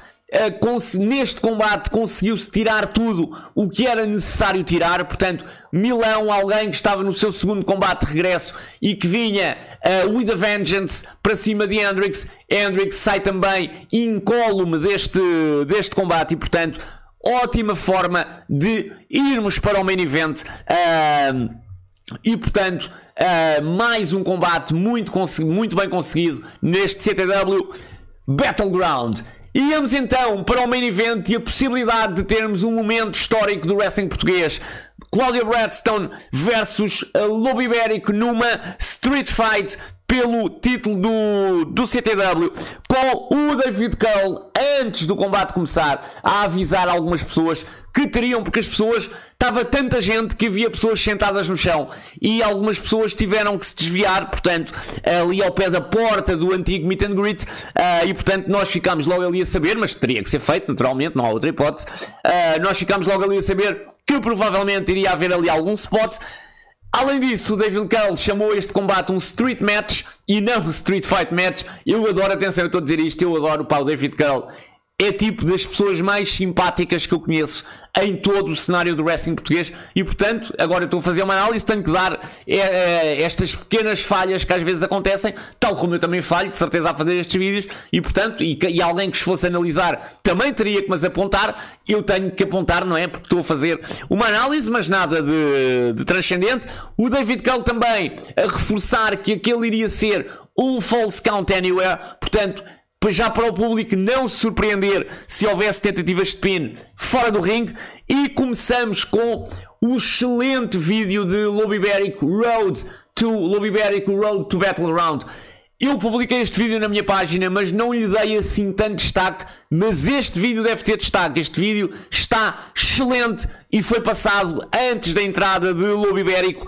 neste 0.98 1.42
combate 1.42 1.90
conseguiu-se 1.90 2.50
tirar 2.50 2.88
tudo 2.88 3.38
o 3.54 3.70
que 3.70 3.86
era 3.86 4.06
necessário 4.06 4.64
tirar. 4.64 5.04
Portanto, 5.06 5.44
Milão, 5.72 6.32
alguém 6.32 6.70
que 6.70 6.76
estava 6.76 7.04
no 7.04 7.12
seu 7.12 7.34
segundo 7.34 7.66
combate 7.66 8.06
de 8.06 8.14
regresso 8.14 8.54
e 8.82 8.96
que 8.96 9.08
vinha 9.08 9.58
uh, 10.06 10.10
with 10.16 10.32
a 10.32 10.36
vengeance 10.36 11.04
para 11.22 11.36
cima 11.36 11.68
de 11.68 11.78
Hendrix. 11.80 12.28
Hendrix 12.50 12.96
sai 12.96 13.20
também 13.20 13.72
incólume 13.92 14.80
deste, 14.80 15.20
deste 15.68 15.94
combate 15.96 16.34
e, 16.34 16.38
portanto, 16.38 16.80
ótima 17.24 17.76
forma 17.76 18.26
de 18.50 18.92
irmos 19.10 19.60
para 19.60 19.82
o 19.82 19.84
main 19.84 20.00
event. 20.00 20.44
Uh, 20.44 21.54
e 22.24 22.36
portanto, 22.36 22.92
uh, 23.18 23.64
mais 23.64 24.14
um 24.14 24.24
combate 24.24 24.74
muito, 24.74 25.12
muito 25.46 25.76
bem 25.76 25.90
conseguido 25.90 26.44
neste 26.62 27.04
CTW 27.04 27.74
Battleground. 28.28 29.22
Íamos 29.54 29.94
então 29.94 30.44
para 30.44 30.62
o 30.62 30.68
main 30.68 30.86
event 30.86 31.28
e 31.28 31.36
a 31.36 31.40
possibilidade 31.40 32.16
de 32.16 32.24
termos 32.24 32.64
um 32.64 32.74
momento 32.74 33.16
histórico 33.16 33.68
do 33.68 33.76
wrestling 33.76 34.08
português. 34.08 34.62
Claudia 35.12 35.44
Bradstone 35.44 36.10
versus 36.32 37.04
Lobo 37.14 37.62
Ibérico 37.62 38.14
numa 38.14 38.76
Street 38.80 39.30
Fight 39.30 39.78
pelo 40.12 40.50
título 40.50 40.98
do, 40.98 41.66
do 41.72 41.88
CTW, 41.88 42.52
com 42.86 43.34
o 43.34 43.56
David 43.56 43.96
Cole, 43.96 44.42
antes 44.82 45.08
do 45.08 45.16
combate 45.16 45.54
começar, 45.54 46.06
a 46.22 46.42
avisar 46.42 46.90
algumas 46.90 47.24
pessoas 47.24 47.66
que 47.94 48.06
teriam, 48.06 48.44
porque 48.44 48.60
as 48.60 48.68
pessoas, 48.68 49.10
estava 49.32 49.64
tanta 49.64 50.02
gente 50.02 50.36
que 50.36 50.48
havia 50.48 50.70
pessoas 50.70 51.00
sentadas 51.00 51.48
no 51.48 51.56
chão 51.56 51.88
e 52.22 52.44
algumas 52.44 52.78
pessoas 52.78 53.14
tiveram 53.14 53.58
que 53.58 53.66
se 53.66 53.74
desviar, 53.74 54.30
portanto, 54.30 54.74
ali 55.22 55.42
ao 55.42 55.54
pé 55.54 55.70
da 55.70 55.80
porta 55.80 56.36
do 56.36 56.54
antigo 56.54 56.86
meet 56.86 57.04
and 57.04 57.16
greet, 57.16 57.44
uh, 57.44 58.06
e 58.06 58.14
portanto 58.14 58.50
nós 58.50 58.70
ficámos 58.70 59.08
logo 59.08 59.26
ali 59.26 59.42
a 59.42 59.46
saber, 59.46 59.78
mas 59.78 59.96
teria 59.96 60.22
que 60.22 60.30
ser 60.30 60.40
feito, 60.40 60.68
naturalmente, 60.68 61.16
não 61.16 61.26
há 61.26 61.30
outra 61.30 61.50
hipótese, 61.50 61.88
uh, 61.88 62.62
nós 62.62 62.78
ficámos 62.78 63.08
logo 63.08 63.24
ali 63.24 63.38
a 63.38 63.42
saber 63.42 63.82
que 64.06 64.20
provavelmente 64.20 64.92
iria 64.92 65.14
haver 65.14 65.32
ali 65.32 65.50
algum 65.50 65.72
spot. 65.72 66.18
Além 66.94 67.22
disso, 67.22 67.54
o 67.54 67.58
David 67.58 67.88
Cole 67.88 68.18
chamou 68.18 68.54
este 68.54 68.74
combate 68.74 69.14
um 69.14 69.18
Street 69.18 69.62
Match 69.62 70.04
e 70.28 70.42
não 70.42 70.62
um 70.62 70.70
Street 70.70 71.06
Fight 71.06 71.34
Match. 71.34 71.64
Eu 71.86 72.08
adoro, 72.08 72.34
atenção, 72.34 72.66
eu 72.66 72.68
estou 72.68 72.80
a 72.80 72.84
dizer 72.84 73.00
isto, 73.00 73.22
eu 73.22 73.36
adoro 73.36 73.64
o 73.80 73.86
David 73.86 74.16
Cole 74.18 74.52
é 75.02 75.12
tipo 75.12 75.46
das 75.46 75.66
pessoas 75.66 76.00
mais 76.00 76.32
simpáticas 76.32 77.08
que 77.08 77.14
eu 77.14 77.20
conheço 77.20 77.64
em 78.00 78.16
todo 78.16 78.52
o 78.52 78.56
cenário 78.56 78.96
do 78.96 79.04
wrestling 79.04 79.34
português. 79.34 79.74
E 79.96 80.04
portanto 80.04 80.54
agora 80.60 80.86
estou 80.86 81.00
a 81.00 81.04
fazer 81.04 81.24
uma 81.24 81.34
análise 81.34 81.66
tenho 81.66 81.84
que 81.84 81.92
dar 81.92 82.20
é, 82.48 82.56
é, 82.56 83.22
estas 83.24 83.56
pequenas 83.56 84.02
falhas 84.02 84.44
que 84.44 84.54
às 84.54 84.62
vezes 84.62 84.84
acontecem 84.84 85.34
tal 85.60 85.76
como 85.76 85.96
eu 85.96 86.00
também 86.00 86.22
falho 86.22 86.50
de 86.50 86.56
certeza 86.56 86.92
a 86.92 86.94
fazer 86.94 87.16
estes 87.16 87.36
vídeos. 87.36 87.68
E 87.92 88.00
portanto 88.00 88.44
e, 88.44 88.58
e 88.70 88.82
alguém 88.82 89.10
que 89.10 89.18
se 89.18 89.24
fosse 89.24 89.48
analisar 89.48 90.20
também 90.22 90.54
teria 90.54 90.84
que 90.84 90.90
mas 90.90 91.04
apontar. 91.04 91.80
Eu 91.88 92.04
tenho 92.04 92.32
que 92.32 92.44
apontar 92.44 92.86
não 92.86 92.96
é? 92.96 93.08
Porque 93.08 93.26
estou 93.26 93.40
a 93.40 93.44
fazer 93.44 93.82
uma 94.08 94.28
análise 94.28 94.70
mas 94.70 94.88
nada 94.88 95.22
de, 95.22 95.94
de 95.96 96.06
transcendente. 96.06 96.68
O 96.96 97.10
David 97.10 97.42
Cole 97.42 97.64
também 97.64 98.14
a 98.38 98.42
reforçar 98.42 99.18
que 99.18 99.34
aquele 99.34 99.66
iria 99.66 99.90
ser 99.90 100.30
um 100.58 100.80
false 100.80 101.22
count 101.22 101.52
anywhere. 101.54 102.00
Portanto 102.20 102.64
já 103.10 103.30
para 103.30 103.48
o 103.48 103.54
público 103.54 103.96
não 103.96 104.28
se 104.28 104.38
surpreender 104.38 105.08
se 105.26 105.48
houvesse 105.48 105.82
tentativas 105.82 106.30
de 106.30 106.38
pin 106.38 106.74
fora 106.96 107.32
do 107.32 107.40
ringue. 107.42 107.74
E 108.08 108.30
começamos 108.30 109.04
com 109.04 109.50
o 109.82 109.96
excelente 109.96 110.78
vídeo 110.78 111.26
de 111.26 111.46
Lobo 111.46 111.74
Ibérico 111.74 112.26
Road 112.26 112.86
to 113.16 113.30
Lobo 113.32 113.66
Ibérico 113.66 114.16
Road 114.16 114.48
to 114.50 114.60
Battleground. 114.60 115.24
Eu 115.80 115.98
publiquei 115.98 116.42
este 116.42 116.62
vídeo 116.62 116.80
na 116.80 116.88
minha 116.88 117.04
página, 117.04 117.50
mas 117.50 117.72
não 117.72 117.92
lhe 117.92 118.08
dei 118.08 118.38
assim 118.38 118.72
tanto 118.72 118.98
destaque. 118.98 119.52
Mas 119.68 120.08
este 120.08 120.40
vídeo 120.40 120.62
deve 120.62 120.84
ter 120.84 120.96
destaque. 120.96 121.40
Este 121.40 121.60
vídeo 121.60 121.92
está 122.12 122.68
excelente 122.76 123.48
e 123.72 123.82
foi 123.82 124.00
passado 124.00 124.62
antes 124.92 125.16
da 125.16 125.24
entrada 125.24 125.74
de 125.74 125.86
Lobo 125.86 126.20
Ibérico. 126.20 126.68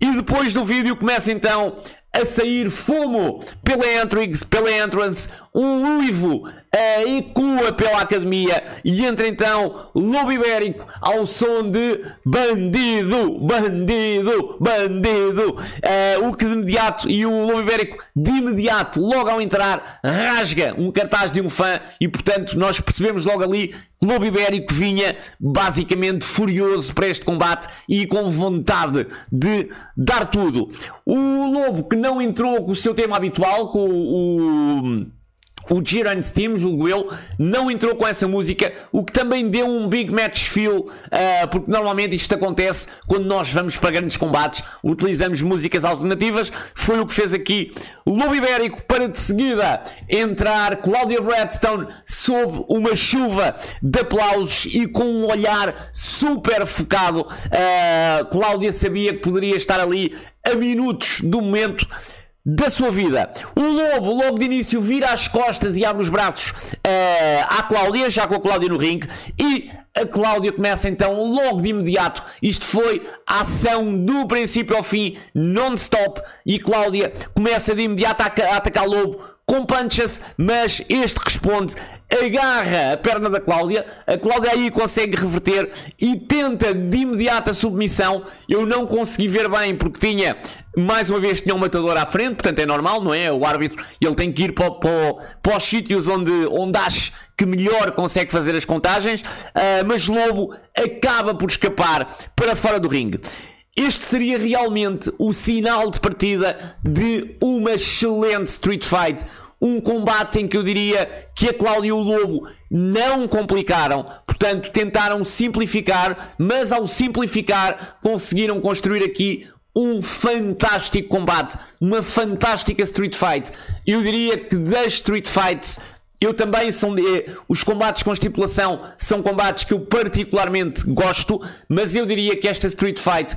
E 0.00 0.12
depois 0.12 0.54
do 0.54 0.64
vídeo 0.64 0.96
começa 0.96 1.30
então 1.30 1.76
a 2.10 2.24
sair 2.24 2.70
fumo 2.70 3.44
pela 3.62 3.86
entrance, 4.00 4.46
pela 4.46 4.72
entrance 4.72 5.28
um 5.54 5.98
uivo 5.98 6.48
uh, 6.48 7.16
ecua 7.16 7.72
pela 7.72 8.00
academia 8.00 8.64
e 8.84 9.04
entra 9.04 9.28
então 9.28 9.88
Lobo 9.94 10.32
Ibérico 10.32 10.84
ao 11.00 11.24
som 11.26 11.70
de 11.70 12.04
Bandido, 12.24 13.38
Bandido, 13.38 14.56
Bandido. 14.58 15.52
Uh, 15.54 16.28
o 16.28 16.34
que 16.36 16.44
de 16.44 16.52
imediato, 16.52 17.08
e 17.08 17.24
o 17.24 17.46
Lobo 17.46 17.60
Ibérico 17.60 18.02
de 18.16 18.30
imediato, 18.32 19.00
logo 19.00 19.30
ao 19.30 19.40
entrar, 19.40 20.00
rasga 20.04 20.74
um 20.76 20.90
cartaz 20.90 21.30
de 21.30 21.40
um 21.40 21.48
fã 21.48 21.78
e 22.00 22.08
portanto 22.08 22.58
nós 22.58 22.80
percebemos 22.80 23.24
logo 23.24 23.44
ali 23.44 23.68
que 23.68 24.06
Lobo 24.06 24.24
Ibérico 24.24 24.74
vinha 24.74 25.16
basicamente 25.38 26.24
furioso 26.24 26.92
para 26.92 27.06
este 27.06 27.24
combate 27.24 27.68
e 27.88 28.06
com 28.08 28.28
vontade 28.28 29.06
de 29.30 29.68
dar 29.96 30.26
tudo. 30.26 30.68
O 31.06 31.46
Lobo 31.52 31.84
que 31.84 31.94
não 31.94 32.20
entrou 32.20 32.64
com 32.64 32.72
o 32.72 32.76
seu 32.76 32.92
tema 32.92 33.16
habitual, 33.16 33.70
com 33.70 33.88
o 33.88 35.06
o 35.70 35.82
Giran 35.84 36.22
Steam, 36.22 36.56
julgo 36.56 36.88
eu, 36.88 37.10
não 37.38 37.70
entrou 37.70 37.94
com 37.94 38.06
essa 38.06 38.28
música, 38.28 38.72
o 38.92 39.04
que 39.04 39.12
também 39.12 39.48
deu 39.48 39.66
um 39.66 39.88
big 39.88 40.10
match 40.10 40.48
feel, 40.48 40.80
uh, 40.80 41.48
porque 41.50 41.70
normalmente 41.70 42.14
isto 42.16 42.34
acontece 42.34 42.88
quando 43.06 43.24
nós 43.24 43.52
vamos 43.52 43.76
para 43.76 43.90
grandes 43.90 44.16
combates, 44.16 44.62
utilizamos 44.82 45.42
músicas 45.42 45.84
alternativas, 45.84 46.50
foi 46.74 47.00
o 47.00 47.06
que 47.06 47.14
fez 47.14 47.32
aqui 47.32 47.72
Lobo 48.06 48.34
Ibérico 48.34 48.82
para 48.82 49.08
de 49.08 49.18
seguida 49.18 49.82
entrar 50.08 50.76
Claudia 50.76 51.20
Bradstone 51.20 51.88
sob 52.04 52.64
uma 52.68 52.94
chuva 52.94 53.54
de 53.82 54.00
aplausos 54.00 54.66
e 54.66 54.86
com 54.86 55.04
um 55.04 55.26
olhar 55.26 55.88
super 55.92 56.66
focado. 56.66 57.22
Uh, 57.22 58.24
Cláudia 58.30 58.72
sabia 58.72 59.14
que 59.14 59.20
poderia 59.20 59.56
estar 59.56 59.80
ali 59.80 60.14
a 60.46 60.54
minutos 60.54 61.20
do 61.22 61.40
momento 61.40 61.88
da 62.44 62.68
sua 62.68 62.90
vida. 62.90 63.30
O 63.56 63.62
Lobo, 63.62 64.12
logo 64.12 64.38
de 64.38 64.44
início, 64.44 64.80
vira 64.80 65.10
as 65.10 65.28
costas 65.28 65.76
e 65.76 65.84
abre 65.84 66.02
os 66.02 66.08
braços 66.08 66.50
uh, 66.50 67.46
à 67.48 67.62
Cláudia, 67.62 68.10
já 68.10 68.26
com 68.26 68.34
a 68.34 68.40
Cláudia 68.40 68.68
no 68.68 68.76
ringue, 68.76 69.08
e 69.38 69.70
a 69.96 70.04
Cláudia 70.04 70.52
começa 70.52 70.88
então 70.88 71.22
logo 71.22 71.62
de 71.62 71.68
imediato. 71.70 72.22
Isto 72.42 72.66
foi 72.66 73.06
a 73.26 73.42
ação 73.42 73.96
do 73.96 74.26
princípio 74.26 74.76
ao 74.76 74.82
fim, 74.82 75.16
non-stop, 75.34 76.20
e 76.44 76.58
Cláudia 76.58 77.12
começa 77.34 77.74
de 77.74 77.82
imediato 77.82 78.22
a, 78.22 78.26
a 78.26 78.56
atacar 78.56 78.86
Lobo 78.86 79.34
com 79.46 79.64
punches, 79.66 80.20
mas 80.36 80.82
este 80.88 81.18
responde, 81.22 81.74
agarra 82.10 82.94
a 82.94 82.96
perna 82.96 83.28
da 83.28 83.40
Cláudia, 83.40 83.84
a 84.06 84.16
Cláudia 84.16 84.52
aí 84.52 84.70
consegue 84.70 85.16
reverter 85.16 85.70
e 86.00 86.16
tenta 86.16 86.72
de 86.72 86.98
imediato 86.98 87.50
a 87.50 87.54
submissão. 87.54 88.24
Eu 88.48 88.64
não 88.64 88.86
consegui 88.86 89.28
ver 89.28 89.48
bem 89.48 89.76
porque 89.76 90.06
tinha, 90.06 90.36
mais 90.76 91.10
uma 91.10 91.20
vez, 91.20 91.40
tinha 91.40 91.54
um 91.54 91.58
matador 91.58 91.96
à 91.96 92.06
frente, 92.06 92.34
portanto 92.34 92.58
é 92.58 92.66
normal, 92.66 93.02
não 93.02 93.14
é? 93.14 93.30
O 93.30 93.44
árbitro, 93.44 93.84
ele 94.00 94.14
tem 94.14 94.32
que 94.32 94.44
ir 94.44 94.52
para, 94.52 94.70
para, 94.70 95.14
para 95.42 95.56
os 95.56 95.62
sítios 95.62 96.08
onde, 96.08 96.32
onde 96.50 96.78
acha 96.78 97.12
que 97.36 97.46
melhor 97.46 97.92
consegue 97.92 98.30
fazer 98.30 98.54
as 98.54 98.64
contagens, 98.64 99.20
uh, 99.22 99.84
mas 99.86 100.08
Lobo 100.08 100.54
acaba 100.76 101.34
por 101.34 101.50
escapar 101.50 102.06
para 102.36 102.54
fora 102.54 102.78
do 102.78 102.88
ringue. 102.88 103.20
Este 103.76 104.04
seria 104.04 104.38
realmente 104.38 105.12
o 105.18 105.32
sinal 105.32 105.90
de 105.90 105.98
partida 105.98 106.76
de 106.84 107.36
uma 107.42 107.72
excelente 107.72 108.46
Street 108.46 108.84
Fight. 108.84 109.24
Um 109.60 109.80
combate 109.80 110.38
em 110.38 110.46
que 110.46 110.56
eu 110.56 110.62
diria 110.62 111.28
que 111.34 111.48
a 111.48 111.54
Cláudia 111.54 111.88
e 111.88 111.92
o 111.92 111.98
Lobo 111.98 112.46
não 112.70 113.26
complicaram, 113.26 114.04
portanto 114.26 114.70
tentaram 114.70 115.24
simplificar, 115.24 116.34
mas 116.38 116.70
ao 116.70 116.86
simplificar 116.86 117.98
conseguiram 118.02 118.60
construir 118.60 119.02
aqui 119.02 119.48
um 119.74 120.00
fantástico 120.00 121.08
combate, 121.08 121.58
uma 121.80 122.02
fantástica 122.02 122.82
Street 122.84 123.14
Fight. 123.14 123.50
Eu 123.86 124.02
diria 124.02 124.38
que 124.38 124.56
das 124.56 124.94
Street 124.94 125.26
Fights 125.26 125.80
eu 126.20 126.32
também 126.32 126.72
são 126.72 126.94
os 127.48 127.62
combates 127.62 128.02
com 128.02 128.12
estipulação 128.12 128.80
são 128.96 129.22
combates 129.22 129.64
que 129.64 129.74
eu 129.74 129.80
particularmente 129.80 130.84
gosto, 130.86 131.40
mas 131.68 131.94
eu 131.94 132.06
diria 132.06 132.34
que 132.36 132.48
esta 132.48 132.66
Street 132.66 132.98
Fight 132.98 133.36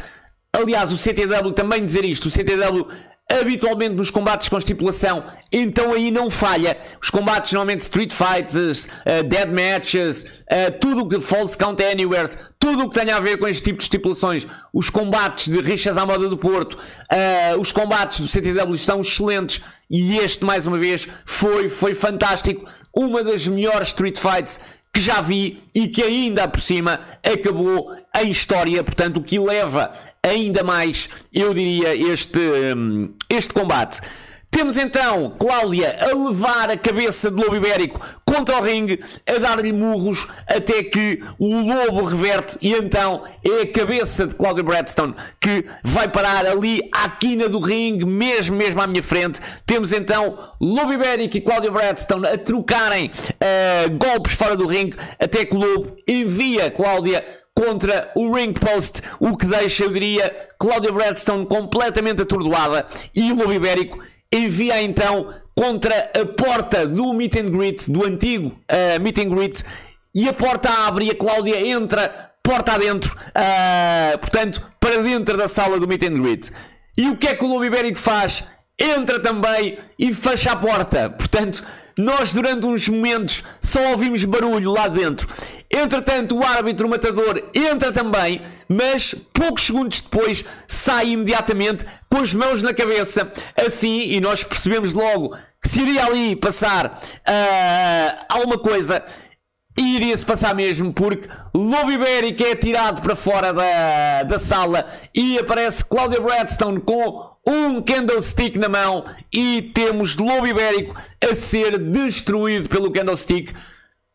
Aliás, 0.54 0.92
o 0.92 0.98
CTW 0.98 1.52
também 1.52 1.86
dizer 1.86 2.04
isto, 2.04 2.28
o 2.28 2.32
CTW 2.32 2.88
habitualmente 3.30 3.94
nos 3.94 4.10
combates 4.10 4.48
com 4.48 4.58
estipulação, 4.58 5.26
então 5.52 5.94
aí 5.94 6.10
não 6.12 6.30
falha. 6.30 6.78
Os 7.02 7.10
combates 7.10 7.52
normalmente 7.52 7.82
street 7.82 8.14
fights, 8.14 8.86
uh, 8.86 9.24
dead 9.28 9.50
matches, 9.50 10.24
uh, 10.24 10.72
tudo 10.80 11.02
o 11.02 11.08
que 11.08 11.20
false 11.20 11.58
count 11.58 11.84
anywheres, 11.84 12.38
tudo 12.58 12.86
o 12.86 12.90
que 12.90 13.00
tenha 13.00 13.18
a 13.18 13.20
ver 13.20 13.38
com 13.38 13.48
este 13.48 13.64
tipo 13.64 13.78
de 13.78 13.84
estipulações, 13.84 14.48
os 14.74 14.90
combates 14.90 15.50
de 15.50 15.60
rixas 15.62 15.98
à 15.98 16.06
moda 16.06 16.30
do 16.30 16.38
Porto, 16.38 16.76
uh, 16.76 17.60
os 17.60 17.72
combates 17.72 18.22
do 18.22 18.28
CTW 18.28 18.78
são 18.78 19.02
excelentes 19.02 19.62
e 19.90 20.18
este 20.18 20.46
mais 20.46 20.66
uma 20.66 20.78
vez 20.78 21.08
foi 21.26 21.70
foi 21.70 21.94
fantástico, 21.94 22.66
uma 22.96 23.24
das 23.24 23.48
melhores 23.48 23.90
street 23.90 24.18
fights 24.18 24.62
que 24.94 25.02
já 25.02 25.22
vi 25.22 25.62
e 25.76 25.88
que 25.88 26.02
ainda 26.02 26.48
por 26.48 26.60
cima 26.60 27.02
acabou 27.24 27.94
em 28.20 28.32
história, 28.32 28.84
portanto, 28.84 29.18
o 29.18 29.22
que 29.22 29.38
leva 29.38 29.92
ainda 30.28 30.64
mais, 30.64 31.10
eu 31.34 31.54
diria, 31.54 31.96
este, 31.96 32.40
hum, 32.76 33.14
este 33.30 33.54
combate. 33.54 34.02
Temos 34.50 34.78
então 34.78 35.36
Cláudia 35.38 35.98
a 36.02 36.16
levar 36.16 36.72
a 36.72 36.78
cabeça 36.78 37.30
de 37.30 37.40
Lobo 37.40 37.56
Ibérico 37.56 38.00
contra 38.26 38.58
o 38.58 38.64
ringue, 38.64 39.00
a 39.28 39.38
dar-lhe 39.38 39.72
murros 39.72 40.28
até 40.48 40.84
que 40.84 41.22
o 41.38 41.60
Lobo 41.60 42.04
reverte 42.06 42.58
e 42.62 42.74
então 42.74 43.24
é 43.44 43.62
a 43.62 43.72
cabeça 43.72 44.26
de 44.26 44.36
Cláudia 44.36 44.64
Bradstone 44.64 45.14
que 45.40 45.66
vai 45.84 46.08
parar 46.08 46.46
ali 46.46 46.82
à 46.92 47.10
quina 47.10 47.48
do 47.48 47.60
ringue, 47.60 48.06
mesmo, 48.06 48.56
mesmo 48.56 48.82
à 48.82 48.88
minha 48.88 49.04
frente. 49.04 49.40
Temos 49.66 49.92
então 49.92 50.38
Lobo 50.60 50.94
Ibérico 50.94 51.38
e 51.38 51.42
Cláudia 51.42 51.70
Bradstone 51.70 52.26
a 52.26 52.38
trocarem 52.38 53.12
uh, 53.12 53.98
golpes 53.98 54.34
fora 54.34 54.56
do 54.56 54.66
ringue 54.66 54.98
até 55.20 55.46
que 55.46 55.56
o 55.56 55.60
Lobo 55.60 55.98
envia 56.08 56.72
Cláudia 56.72 57.24
contra 57.58 58.12
o 58.16 58.36
ring 58.36 58.53
post, 58.53 59.01
o 59.20 59.36
que 59.36 59.47
deixa, 59.47 59.86
eu 59.86 59.89
diria, 59.89 60.32
Cláudia 60.60 60.91
Bradstone 60.91 61.47
completamente 61.47 62.22
atordoada 62.22 62.86
e 63.16 63.32
o 63.32 63.36
Lobo 63.36 63.51
Ibérico 63.51 63.97
envia 64.32 64.80
então 64.84 65.34
contra 65.55 66.12
a 66.14 66.24
porta 66.24 66.88
do 66.88 67.14
meet 67.14 67.36
and 67.36 67.49
greet, 67.49 67.89
do 67.89 68.05
antigo 68.05 68.49
uh, 68.49 69.01
meet 69.01 69.18
and 69.18 69.30
greet, 69.30 69.64
e 70.14 70.30
a 70.30 70.34
porta 70.34 70.70
abre 70.86 71.05
e 71.05 71.10
a 71.10 71.16
Cláudia 71.16 71.60
entra 71.60 72.32
porta 72.43 72.74
adentro, 72.74 73.18
uh, 73.30 74.18
portanto, 74.20 74.62
para 74.80 75.01
dentro 75.01 75.36
da 75.36 75.47
sala 75.47 75.80
do 75.80 75.88
meet 75.88 76.03
and 76.03 76.22
greet. 76.22 76.51
E 76.95 77.10
o 77.10 77.18
que 77.18 77.28
é 77.28 77.36
que 77.36 77.43
o 77.43 77.47
Lobo 77.47 77.66
Ibérico 77.66 77.97
faz? 77.97 78.43
entra 78.80 79.20
também 79.20 79.80
e 79.97 80.14
fecha 80.14 80.51
a 80.51 80.55
porta. 80.55 81.10
Portanto, 81.10 81.66
nós 81.98 82.34
durante 82.34 82.66
uns 82.66 82.88
momentos 82.88 83.43
só 83.60 83.91
ouvimos 83.91 84.24
barulho 84.24 84.72
lá 84.72 84.88
dentro. 84.88 85.28
Entretanto, 85.70 86.38
o 86.38 86.43
árbitro 86.43 86.88
matador 86.88 87.43
entra 87.54 87.91
também, 87.91 88.41
mas 88.70 89.14
poucos 89.34 89.64
segundos 89.64 90.00
depois 90.00 90.45
sai 90.68 91.10
imediatamente 91.10 91.86
com 92.10 92.22
as 92.22 92.34
mãos 92.34 92.64
na 92.64 92.74
cabeça, 92.74 93.32
assim, 93.56 94.04
e 94.04 94.22
nós 94.22 94.43
percebemos 94.43 94.93
logo 94.93 95.36
que 95.62 95.70
se 95.70 95.82
iria 95.82 96.06
ali 96.06 96.36
passar 96.36 96.88
uh, 96.88 98.26
alguma 98.30 98.58
coisa 98.58 99.04
e 99.78 99.95
iria-se 99.95 100.26
passar 100.26 100.56
mesmo 100.56 100.91
porque 100.91 101.30
Lobo 101.54 101.91
Ibérico 101.91 102.43
é 102.43 102.56
tirado 102.56 103.02
para 103.02 103.16
fora 103.16 103.54
da, 103.54 104.24
da 104.24 104.39
sala 104.39 104.88
e 105.14 105.38
aparece 105.38 105.86
Claudia 105.86 106.20
Bradstone 106.20 106.80
com 106.82 107.37
um 107.48 107.82
candlestick 107.82 108.58
na 108.58 108.68
mão 108.68 109.06
e 109.32 109.72
temos 109.74 110.18
Lobo 110.18 110.45
Ibérico 110.45 110.93
a 111.24 111.34
ser 111.34 111.78
destruído 111.78 112.68
pelo 112.68 112.91
candlestick. 112.91 113.54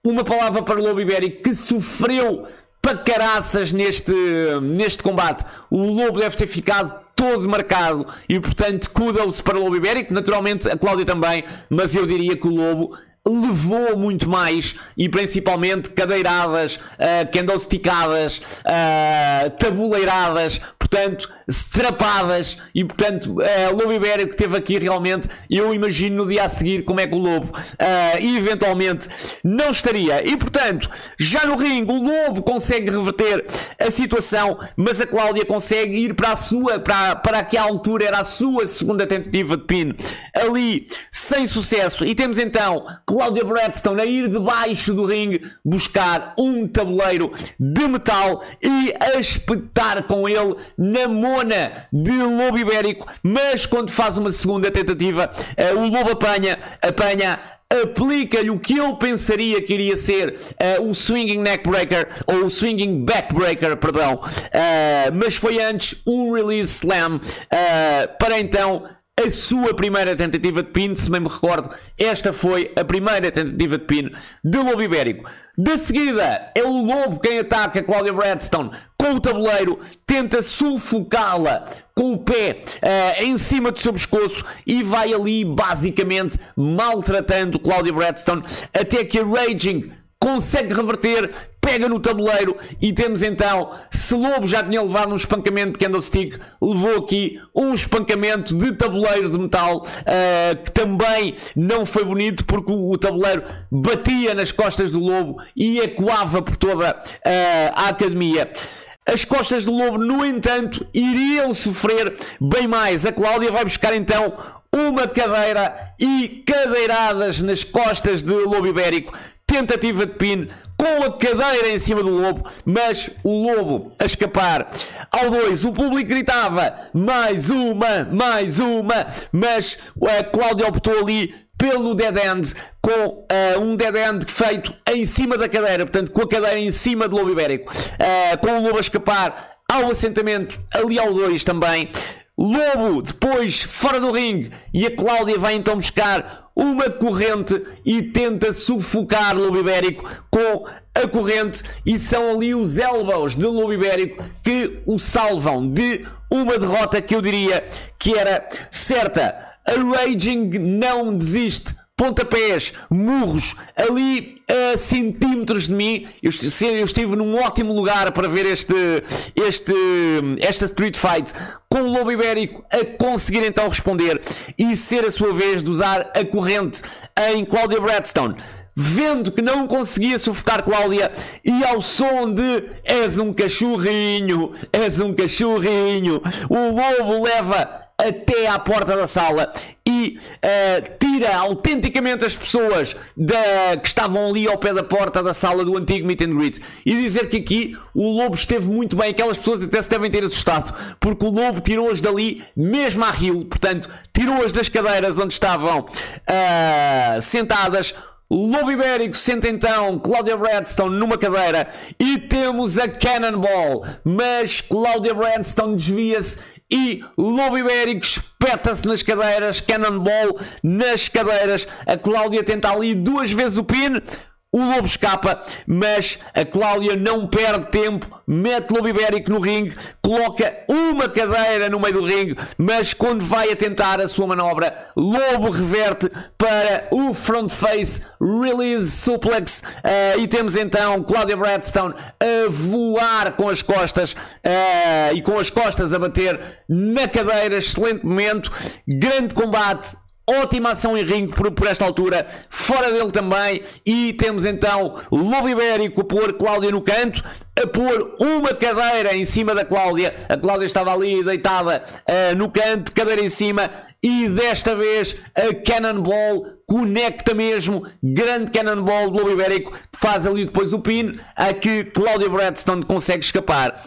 Uma 0.04 0.22
palavra 0.22 0.62
para 0.62 0.78
o 0.78 0.82
Lobo 0.82 1.00
Ibérico 1.00 1.42
que 1.42 1.54
sofreu 1.54 2.46
para 2.82 2.98
caraças 2.98 3.72
neste, 3.72 4.12
neste 4.60 5.02
combate. 5.02 5.44
O 5.70 5.78
Lobo 5.78 6.18
deve 6.18 6.36
ter 6.36 6.46
ficado 6.46 7.00
todo 7.16 7.48
marcado 7.48 8.06
e 8.28 8.38
portanto 8.38 8.90
kudos 8.90 9.40
para 9.40 9.56
o 9.56 9.62
Lobo 9.62 9.76
Ibérico, 9.76 10.12
naturalmente 10.12 10.68
a 10.68 10.76
Cláudia 10.76 11.06
também, 11.06 11.44
mas 11.70 11.94
eu 11.94 12.04
diria 12.04 12.36
que 12.36 12.46
o 12.46 12.50
Lobo 12.50 12.98
levou 13.26 13.96
muito 13.96 14.28
mais 14.28 14.74
e 14.96 15.08
principalmente 15.08 15.90
cadeiradas, 15.90 16.76
uh, 16.76 17.30
candlesticadas, 17.32 18.38
uh, 18.38 19.50
tabuleiradas, 19.58 20.60
portanto, 20.76 21.30
strapadas 21.48 22.58
e 22.74 22.84
portanto, 22.84 23.36
uh, 23.36 23.76
Lobo 23.76 23.92
Ibérico 23.92 24.36
teve 24.36 24.56
aqui 24.56 24.78
realmente, 24.78 25.28
eu 25.48 25.72
imagino 25.72 26.24
no 26.24 26.28
dia 26.28 26.44
a 26.44 26.48
seguir 26.48 26.82
como 26.82 27.00
é 27.00 27.06
que 27.06 27.14
o 27.14 27.18
Lobo 27.18 27.56
uh, 27.56 28.18
eventualmente 28.18 29.08
não 29.44 29.70
estaria. 29.70 30.26
E 30.28 30.36
portanto, 30.36 30.90
já 31.18 31.46
no 31.46 31.56
ringue, 31.56 31.92
o 31.92 32.02
Lobo 32.02 32.42
consegue 32.42 32.90
reverter 32.90 33.46
a 33.78 33.90
situação, 33.90 34.58
mas 34.76 35.00
a 35.00 35.06
Cláudia 35.06 35.44
consegue 35.44 35.96
ir 35.96 36.14
para 36.14 36.32
a 36.32 36.36
sua, 36.36 36.80
para, 36.80 37.14
para 37.16 37.38
aquela 37.38 37.68
altura 37.68 38.04
era 38.04 38.18
a 38.18 38.24
sua 38.24 38.66
segunda 38.66 39.06
tentativa 39.06 39.56
de 39.56 39.64
pin 39.64 39.94
ali 40.34 40.88
sem 41.10 41.46
sucesso. 41.46 42.04
E 42.04 42.14
temos 42.14 42.36
então 42.36 42.84
Cláudia 43.12 43.44
Bradstone 43.44 44.00
a 44.00 44.06
ir 44.06 44.26
debaixo 44.26 44.94
do 44.94 45.04
ringue 45.04 45.42
buscar 45.62 46.32
um 46.38 46.66
tabuleiro 46.66 47.30
de 47.60 47.86
metal 47.86 48.42
e 48.62 48.94
a 48.98 49.20
espetar 49.20 50.04
com 50.04 50.26
ele 50.26 50.56
na 50.78 51.06
mona 51.08 51.88
de 51.92 52.10
Lobo 52.10 52.56
Ibérico. 52.56 53.06
Mas 53.22 53.66
quando 53.66 53.90
faz 53.90 54.16
uma 54.16 54.32
segunda 54.32 54.70
tentativa, 54.70 55.30
uh, 55.30 55.78
o 55.78 55.88
Lobo 55.88 56.12
apanha, 56.12 56.58
apanha 56.80 57.38
aplica-lhe 57.82 58.48
o 58.48 58.58
que 58.58 58.78
eu 58.78 58.96
pensaria 58.96 59.60
que 59.60 59.74
iria 59.74 59.96
ser 59.96 60.34
uh, 60.78 60.88
o 60.88 60.94
swinging 60.94 61.40
neck 61.40 61.68
breaker 61.68 62.08
ou 62.26 62.46
o 62.46 62.50
swinging 62.50 63.04
back 63.04 63.34
breaker, 63.34 63.76
perdão, 63.76 64.14
uh, 64.14 65.14
mas 65.14 65.36
foi 65.36 65.62
antes 65.62 66.00
um 66.06 66.32
release 66.32 66.76
slam 66.76 67.16
uh, 67.16 68.18
para 68.18 68.38
então 68.38 68.84
a 69.22 69.30
sua 69.30 69.74
primeira 69.74 70.16
tentativa 70.16 70.62
de 70.62 70.70
pin, 70.70 70.94
se 70.94 71.10
bem 71.10 71.20
me 71.20 71.28
recordo, 71.28 71.70
esta 71.98 72.32
foi 72.32 72.72
a 72.76 72.84
primeira 72.84 73.30
tentativa 73.30 73.78
de 73.78 73.84
pin 73.84 74.10
de 74.42 74.58
Lobo 74.58 74.82
Ibérico. 74.82 75.30
De 75.56 75.78
seguida, 75.78 76.50
é 76.54 76.64
o 76.64 76.84
Lobo 76.84 77.20
quem 77.20 77.38
ataca 77.38 77.82
Claudia 77.82 78.12
Bradstone 78.12 78.70
com 78.98 79.14
o 79.14 79.20
tabuleiro, 79.20 79.80
tenta 80.06 80.40
sufocá-la 80.42 81.66
com 81.94 82.12
o 82.12 82.18
pé 82.18 82.62
uh, 82.76 83.22
em 83.24 83.36
cima 83.36 83.70
do 83.70 83.80
seu 83.80 83.92
pescoço 83.92 84.44
e 84.66 84.82
vai 84.82 85.12
ali 85.12 85.44
basicamente 85.44 86.38
maltratando 86.56 87.58
Claudia 87.58 87.92
Bradstone 87.92 88.44
até 88.72 89.04
que 89.04 89.18
a 89.18 89.24
Raging 89.24 89.90
consegue 90.20 90.72
reverter, 90.72 91.30
pega 91.62 91.88
no 91.88 92.00
tabuleiro 92.00 92.56
e 92.80 92.92
temos 92.92 93.22
então, 93.22 93.70
se 93.88 94.14
Lobo 94.14 94.46
já 94.46 94.62
tinha 94.62 94.82
levado 94.82 95.12
um 95.12 95.16
espancamento 95.16 95.78
de 95.78 95.78
candlestick, 95.78 96.36
levou 96.60 96.96
aqui 96.98 97.40
um 97.54 97.72
espancamento 97.72 98.54
de 98.54 98.72
tabuleiro 98.72 99.30
de 99.30 99.38
metal 99.38 99.78
uh, 99.78 100.62
que 100.62 100.72
também 100.72 101.36
não 101.54 101.86
foi 101.86 102.04
bonito 102.04 102.44
porque 102.44 102.72
o, 102.72 102.98
tabuleiro 102.98 103.44
batia 103.70 104.34
nas 104.34 104.50
costas 104.50 104.90
do 104.90 104.98
Lobo 104.98 105.40
e 105.56 105.78
ecoava 105.78 106.42
por 106.42 106.56
toda 106.56 106.90
uh, 106.90 107.72
a 107.74 107.88
academia. 107.88 108.52
As 109.06 109.24
costas 109.24 109.64
do 109.64 109.72
Lobo, 109.72 109.98
no 109.98 110.24
entanto, 110.24 110.86
iriam 110.92 111.54
sofrer 111.54 112.14
bem 112.40 112.66
mais. 112.66 113.06
A 113.06 113.12
Cláudia 113.12 113.50
vai 113.50 113.64
buscar 113.64 113.94
então 113.94 114.32
uma 114.74 115.06
cadeira 115.06 115.94
e 115.98 116.42
cadeiradas 116.46 117.40
nas 117.42 117.62
costas 117.62 118.22
de 118.22 118.32
Lobo 118.32 118.66
Ibérico 118.66 119.12
tentativa 119.52 120.06
de 120.06 120.14
pin 120.14 120.48
com 120.82 121.04
a 121.04 121.12
cadeira 121.12 121.68
em 121.68 121.78
cima 121.78 122.02
do 122.02 122.10
lobo, 122.10 122.44
mas 122.64 123.08
o 123.22 123.46
lobo 123.46 123.92
a 124.00 124.04
escapar. 124.04 124.68
Ao 125.12 125.30
2, 125.30 125.64
o 125.64 125.72
público 125.72 126.08
gritava 126.08 126.74
mais 126.92 127.50
uma, 127.50 128.04
mais 128.10 128.58
uma, 128.58 129.06
mas 129.30 129.78
a 130.18 130.24
Cláudia 130.24 130.66
optou 130.66 130.98
ali 130.98 131.32
pelo 131.56 131.94
dead 131.94 132.16
end, 132.16 132.54
com 132.80 132.90
uh, 132.90 133.60
um 133.60 133.76
dead 133.76 133.94
end 133.94 134.26
feito 134.26 134.74
em 134.90 135.06
cima 135.06 135.38
da 135.38 135.48
cadeira, 135.48 135.86
portanto, 135.86 136.10
com 136.10 136.22
a 136.22 136.28
cadeira 136.28 136.58
em 136.58 136.72
cima 136.72 137.06
do 137.06 137.14
lobo 137.14 137.30
ibérico, 137.30 137.72
uh, 137.72 138.38
com 138.38 138.58
o 138.58 138.62
lobo 138.64 138.78
a 138.78 138.80
escapar 138.80 139.60
ao 139.70 139.88
assentamento, 139.88 140.58
ali 140.74 140.98
ao 140.98 141.14
2 141.14 141.44
também. 141.44 141.88
Lobo 142.38 143.02
depois 143.02 143.62
fora 143.62 144.00
do 144.00 144.10
ringue. 144.10 144.50
E 144.72 144.86
a 144.86 144.96
Cláudia 144.96 145.38
vai 145.38 145.54
então 145.54 145.76
buscar 145.76 146.50
uma 146.56 146.88
corrente 146.88 147.62
e 147.84 148.02
tenta 148.02 148.52
sufocar 148.52 149.36
Lobo 149.36 149.58
Ibérico 149.58 150.08
com 150.30 150.66
a 150.94 151.06
corrente. 151.06 151.62
E 151.84 151.98
são 151.98 152.30
ali 152.30 152.54
os 152.54 152.78
elbows 152.78 153.36
de 153.36 153.44
Lobo 153.44 153.72
Ibérico 153.72 154.24
que 154.42 154.80
o 154.86 154.98
salvam 154.98 155.68
de 155.68 156.06
uma 156.30 156.58
derrota 156.58 157.02
que 157.02 157.14
eu 157.14 157.20
diria 157.20 157.66
que 157.98 158.16
era 158.16 158.48
certa. 158.70 159.50
A 159.64 159.72
Raging 159.74 160.58
não 160.58 161.16
desiste 161.16 161.76
pontapés, 162.02 162.72
murros, 162.90 163.54
ali 163.76 164.42
a 164.48 164.76
centímetros 164.76 165.68
de 165.68 165.74
mim. 165.74 166.08
Eu, 166.20 166.32
eu, 166.68 166.84
estive 166.84 167.14
num 167.14 167.36
ótimo 167.36 167.72
lugar 167.72 168.10
para 168.10 168.26
ver 168.26 168.44
este, 168.44 168.74
este, 169.36 169.72
esta 170.40 170.64
Street 170.64 170.96
Fight 170.96 171.32
com 171.68 171.82
o 171.82 171.92
Lobo 171.92 172.10
Ibérico 172.10 172.64
a 172.72 172.84
conseguir 172.84 173.46
então 173.46 173.68
responder 173.68 174.20
e 174.58 174.76
ser 174.76 175.04
a 175.04 175.12
sua 175.12 175.32
vez 175.32 175.62
de 175.62 175.70
usar 175.70 176.10
a 176.12 176.24
corrente 176.24 176.82
em 177.32 177.44
Claudia 177.44 177.80
Bradstone 177.80 178.34
vendo 178.74 179.30
que 179.30 179.42
não 179.42 179.66
conseguia 179.66 180.18
sufocar 180.18 180.64
Cláudia 180.64 181.12
e 181.44 181.62
ao 181.64 181.80
som 181.80 182.32
de 182.32 182.64
és 182.84 183.18
um 183.18 183.32
cachorrinho, 183.32 184.52
és 184.72 184.98
um 184.98 185.14
cachorrinho, 185.14 186.22
o 186.48 186.56
lobo 186.56 187.22
leva 187.22 187.81
até 188.08 188.46
à 188.48 188.58
porta 188.58 188.96
da 188.96 189.06
sala 189.06 189.52
e 189.86 190.18
uh, 190.18 190.98
tira 190.98 191.36
autenticamente 191.36 192.24
as 192.24 192.36
pessoas 192.36 192.96
da, 193.16 193.76
que 193.80 193.88
estavam 193.88 194.28
ali 194.28 194.46
ao 194.46 194.58
pé 194.58 194.72
da 194.72 194.82
porta 194.82 195.22
da 195.22 195.34
sala 195.34 195.64
do 195.64 195.76
antigo 195.76 196.06
meet 196.06 196.22
and 196.22 196.34
greet 196.36 196.60
e 196.84 196.94
dizer 196.94 197.28
que 197.28 197.36
aqui 197.36 197.76
o 197.94 198.10
lobo 198.10 198.34
esteve 198.34 198.70
muito 198.70 198.96
bem, 198.96 199.10
aquelas 199.10 199.36
pessoas 199.36 199.62
até 199.62 199.80
se 199.80 199.90
devem 199.90 200.10
ter 200.10 200.24
assustado, 200.24 200.74
porque 200.98 201.24
o 201.24 201.30
lobo 201.30 201.60
tirou-as 201.60 202.00
dali 202.00 202.42
mesmo 202.56 203.04
à 203.04 203.10
rio, 203.10 203.44
portanto, 203.44 203.88
tirou-as 204.12 204.52
das 204.52 204.68
cadeiras 204.68 205.18
onde 205.18 205.32
estavam 205.32 205.80
uh, 205.80 207.22
sentadas. 207.22 207.94
Lobo 208.34 208.72
Ibérico 208.72 209.14
senta 209.14 209.46
então 209.46 209.98
Cláudia 209.98 210.38
Bradstone 210.38 210.98
numa 210.98 211.18
cadeira 211.18 211.68
e 212.00 212.16
temos 212.16 212.78
a 212.78 212.88
Cannonball, 212.88 213.84
mas 214.02 214.62
Cláudia 214.62 215.12
Bradstone 215.12 215.76
desvia-se 215.76 216.38
e 216.72 217.04
Lobo 217.18 217.58
Ibérico 217.58 218.06
espeta-se 218.06 218.88
nas 218.88 219.02
cadeiras, 219.02 219.60
Cannonball 219.60 220.40
nas 220.62 221.06
cadeiras. 221.06 221.68
A 221.86 221.98
Cláudia 221.98 222.42
tenta 222.42 222.72
ali 222.72 222.94
duas 222.94 223.30
vezes 223.30 223.58
o 223.58 223.64
pin. 223.64 224.00
O 224.54 224.62
Lobo 224.62 224.86
escapa, 224.86 225.40
mas 225.66 226.18
a 226.34 226.44
Cláudia 226.44 226.94
não 226.94 227.26
perde 227.26 227.70
tempo, 227.70 228.20
mete 228.26 228.70
Lobo 228.70 228.86
Ibérico 228.86 229.30
no 229.30 229.38
ringue, 229.38 229.74
coloca 230.02 230.54
uma 230.68 231.08
cadeira 231.08 231.70
no 231.70 231.80
meio 231.80 231.94
do 231.94 232.04
ringue, 232.04 232.36
mas 232.58 232.92
quando 232.92 233.24
vai 233.24 233.50
a 233.50 233.56
tentar 233.56 233.98
a 233.98 234.06
sua 234.06 234.26
manobra, 234.26 234.90
Lobo 234.94 235.48
reverte 235.48 236.10
para 236.36 236.86
o 236.90 237.14
front 237.14 237.48
face 237.48 238.02
release 238.20 238.90
suplex 238.90 239.62
uh, 239.78 240.20
e 240.20 240.28
temos 240.28 240.54
então 240.54 241.02
Cláudia 241.02 241.34
Bradstone 241.34 241.94
a 242.20 242.50
voar 242.50 243.32
com 243.32 243.48
as 243.48 243.62
costas 243.62 244.12
uh, 244.12 245.14
e 245.14 245.22
com 245.22 245.38
as 245.38 245.48
costas 245.48 245.94
a 245.94 245.98
bater 245.98 246.38
na 246.68 247.08
cadeira, 247.08 247.56
excelente 247.56 248.04
momento, 248.04 248.52
grande 248.86 249.34
combate 249.34 249.96
ótima 250.28 250.70
ação 250.70 250.96
em 250.96 251.04
ringue 251.04 251.32
por, 251.32 251.50
por, 251.50 251.66
esta 251.66 251.84
altura, 251.84 252.26
fora 252.48 252.90
dele 252.92 253.10
também, 253.10 253.62
e 253.84 254.12
temos 254.14 254.44
então 254.44 254.96
Lobo 255.10 255.48
Ibérico 255.48 256.00
a 256.00 256.04
pôr 256.04 256.32
Cláudia 256.34 256.70
no 256.70 256.80
canto, 256.80 257.22
a 257.60 257.66
pôr 257.66 258.14
uma 258.20 258.54
cadeira 258.54 259.14
em 259.16 259.24
cima 259.24 259.54
da 259.54 259.64
Cláudia, 259.64 260.14
a 260.28 260.36
Cláudia 260.36 260.66
estava 260.66 260.92
ali 260.92 261.22
deitada 261.24 261.82
uh, 262.08 262.36
no 262.36 262.50
canto, 262.50 262.92
cadeira 262.92 263.22
em 263.22 263.28
cima, 263.28 263.70
e 264.02 264.28
desta 264.28 264.74
vez 264.76 265.16
a 265.34 265.54
Cannonball 265.54 266.46
conecta 266.66 267.34
mesmo, 267.34 267.84
grande 268.02 268.50
Cannonball 268.50 269.10
de 269.10 269.18
Lobo 269.18 269.32
Ibérico, 269.32 269.72
faz 269.92 270.26
ali 270.26 270.44
depois 270.44 270.72
o 270.72 270.80
pin, 270.80 271.18
a 271.36 271.52
que 271.52 271.84
Cláudia 271.84 272.28
Bradstone 272.28 272.84
consegue 272.84 273.24
escapar. 273.24 273.82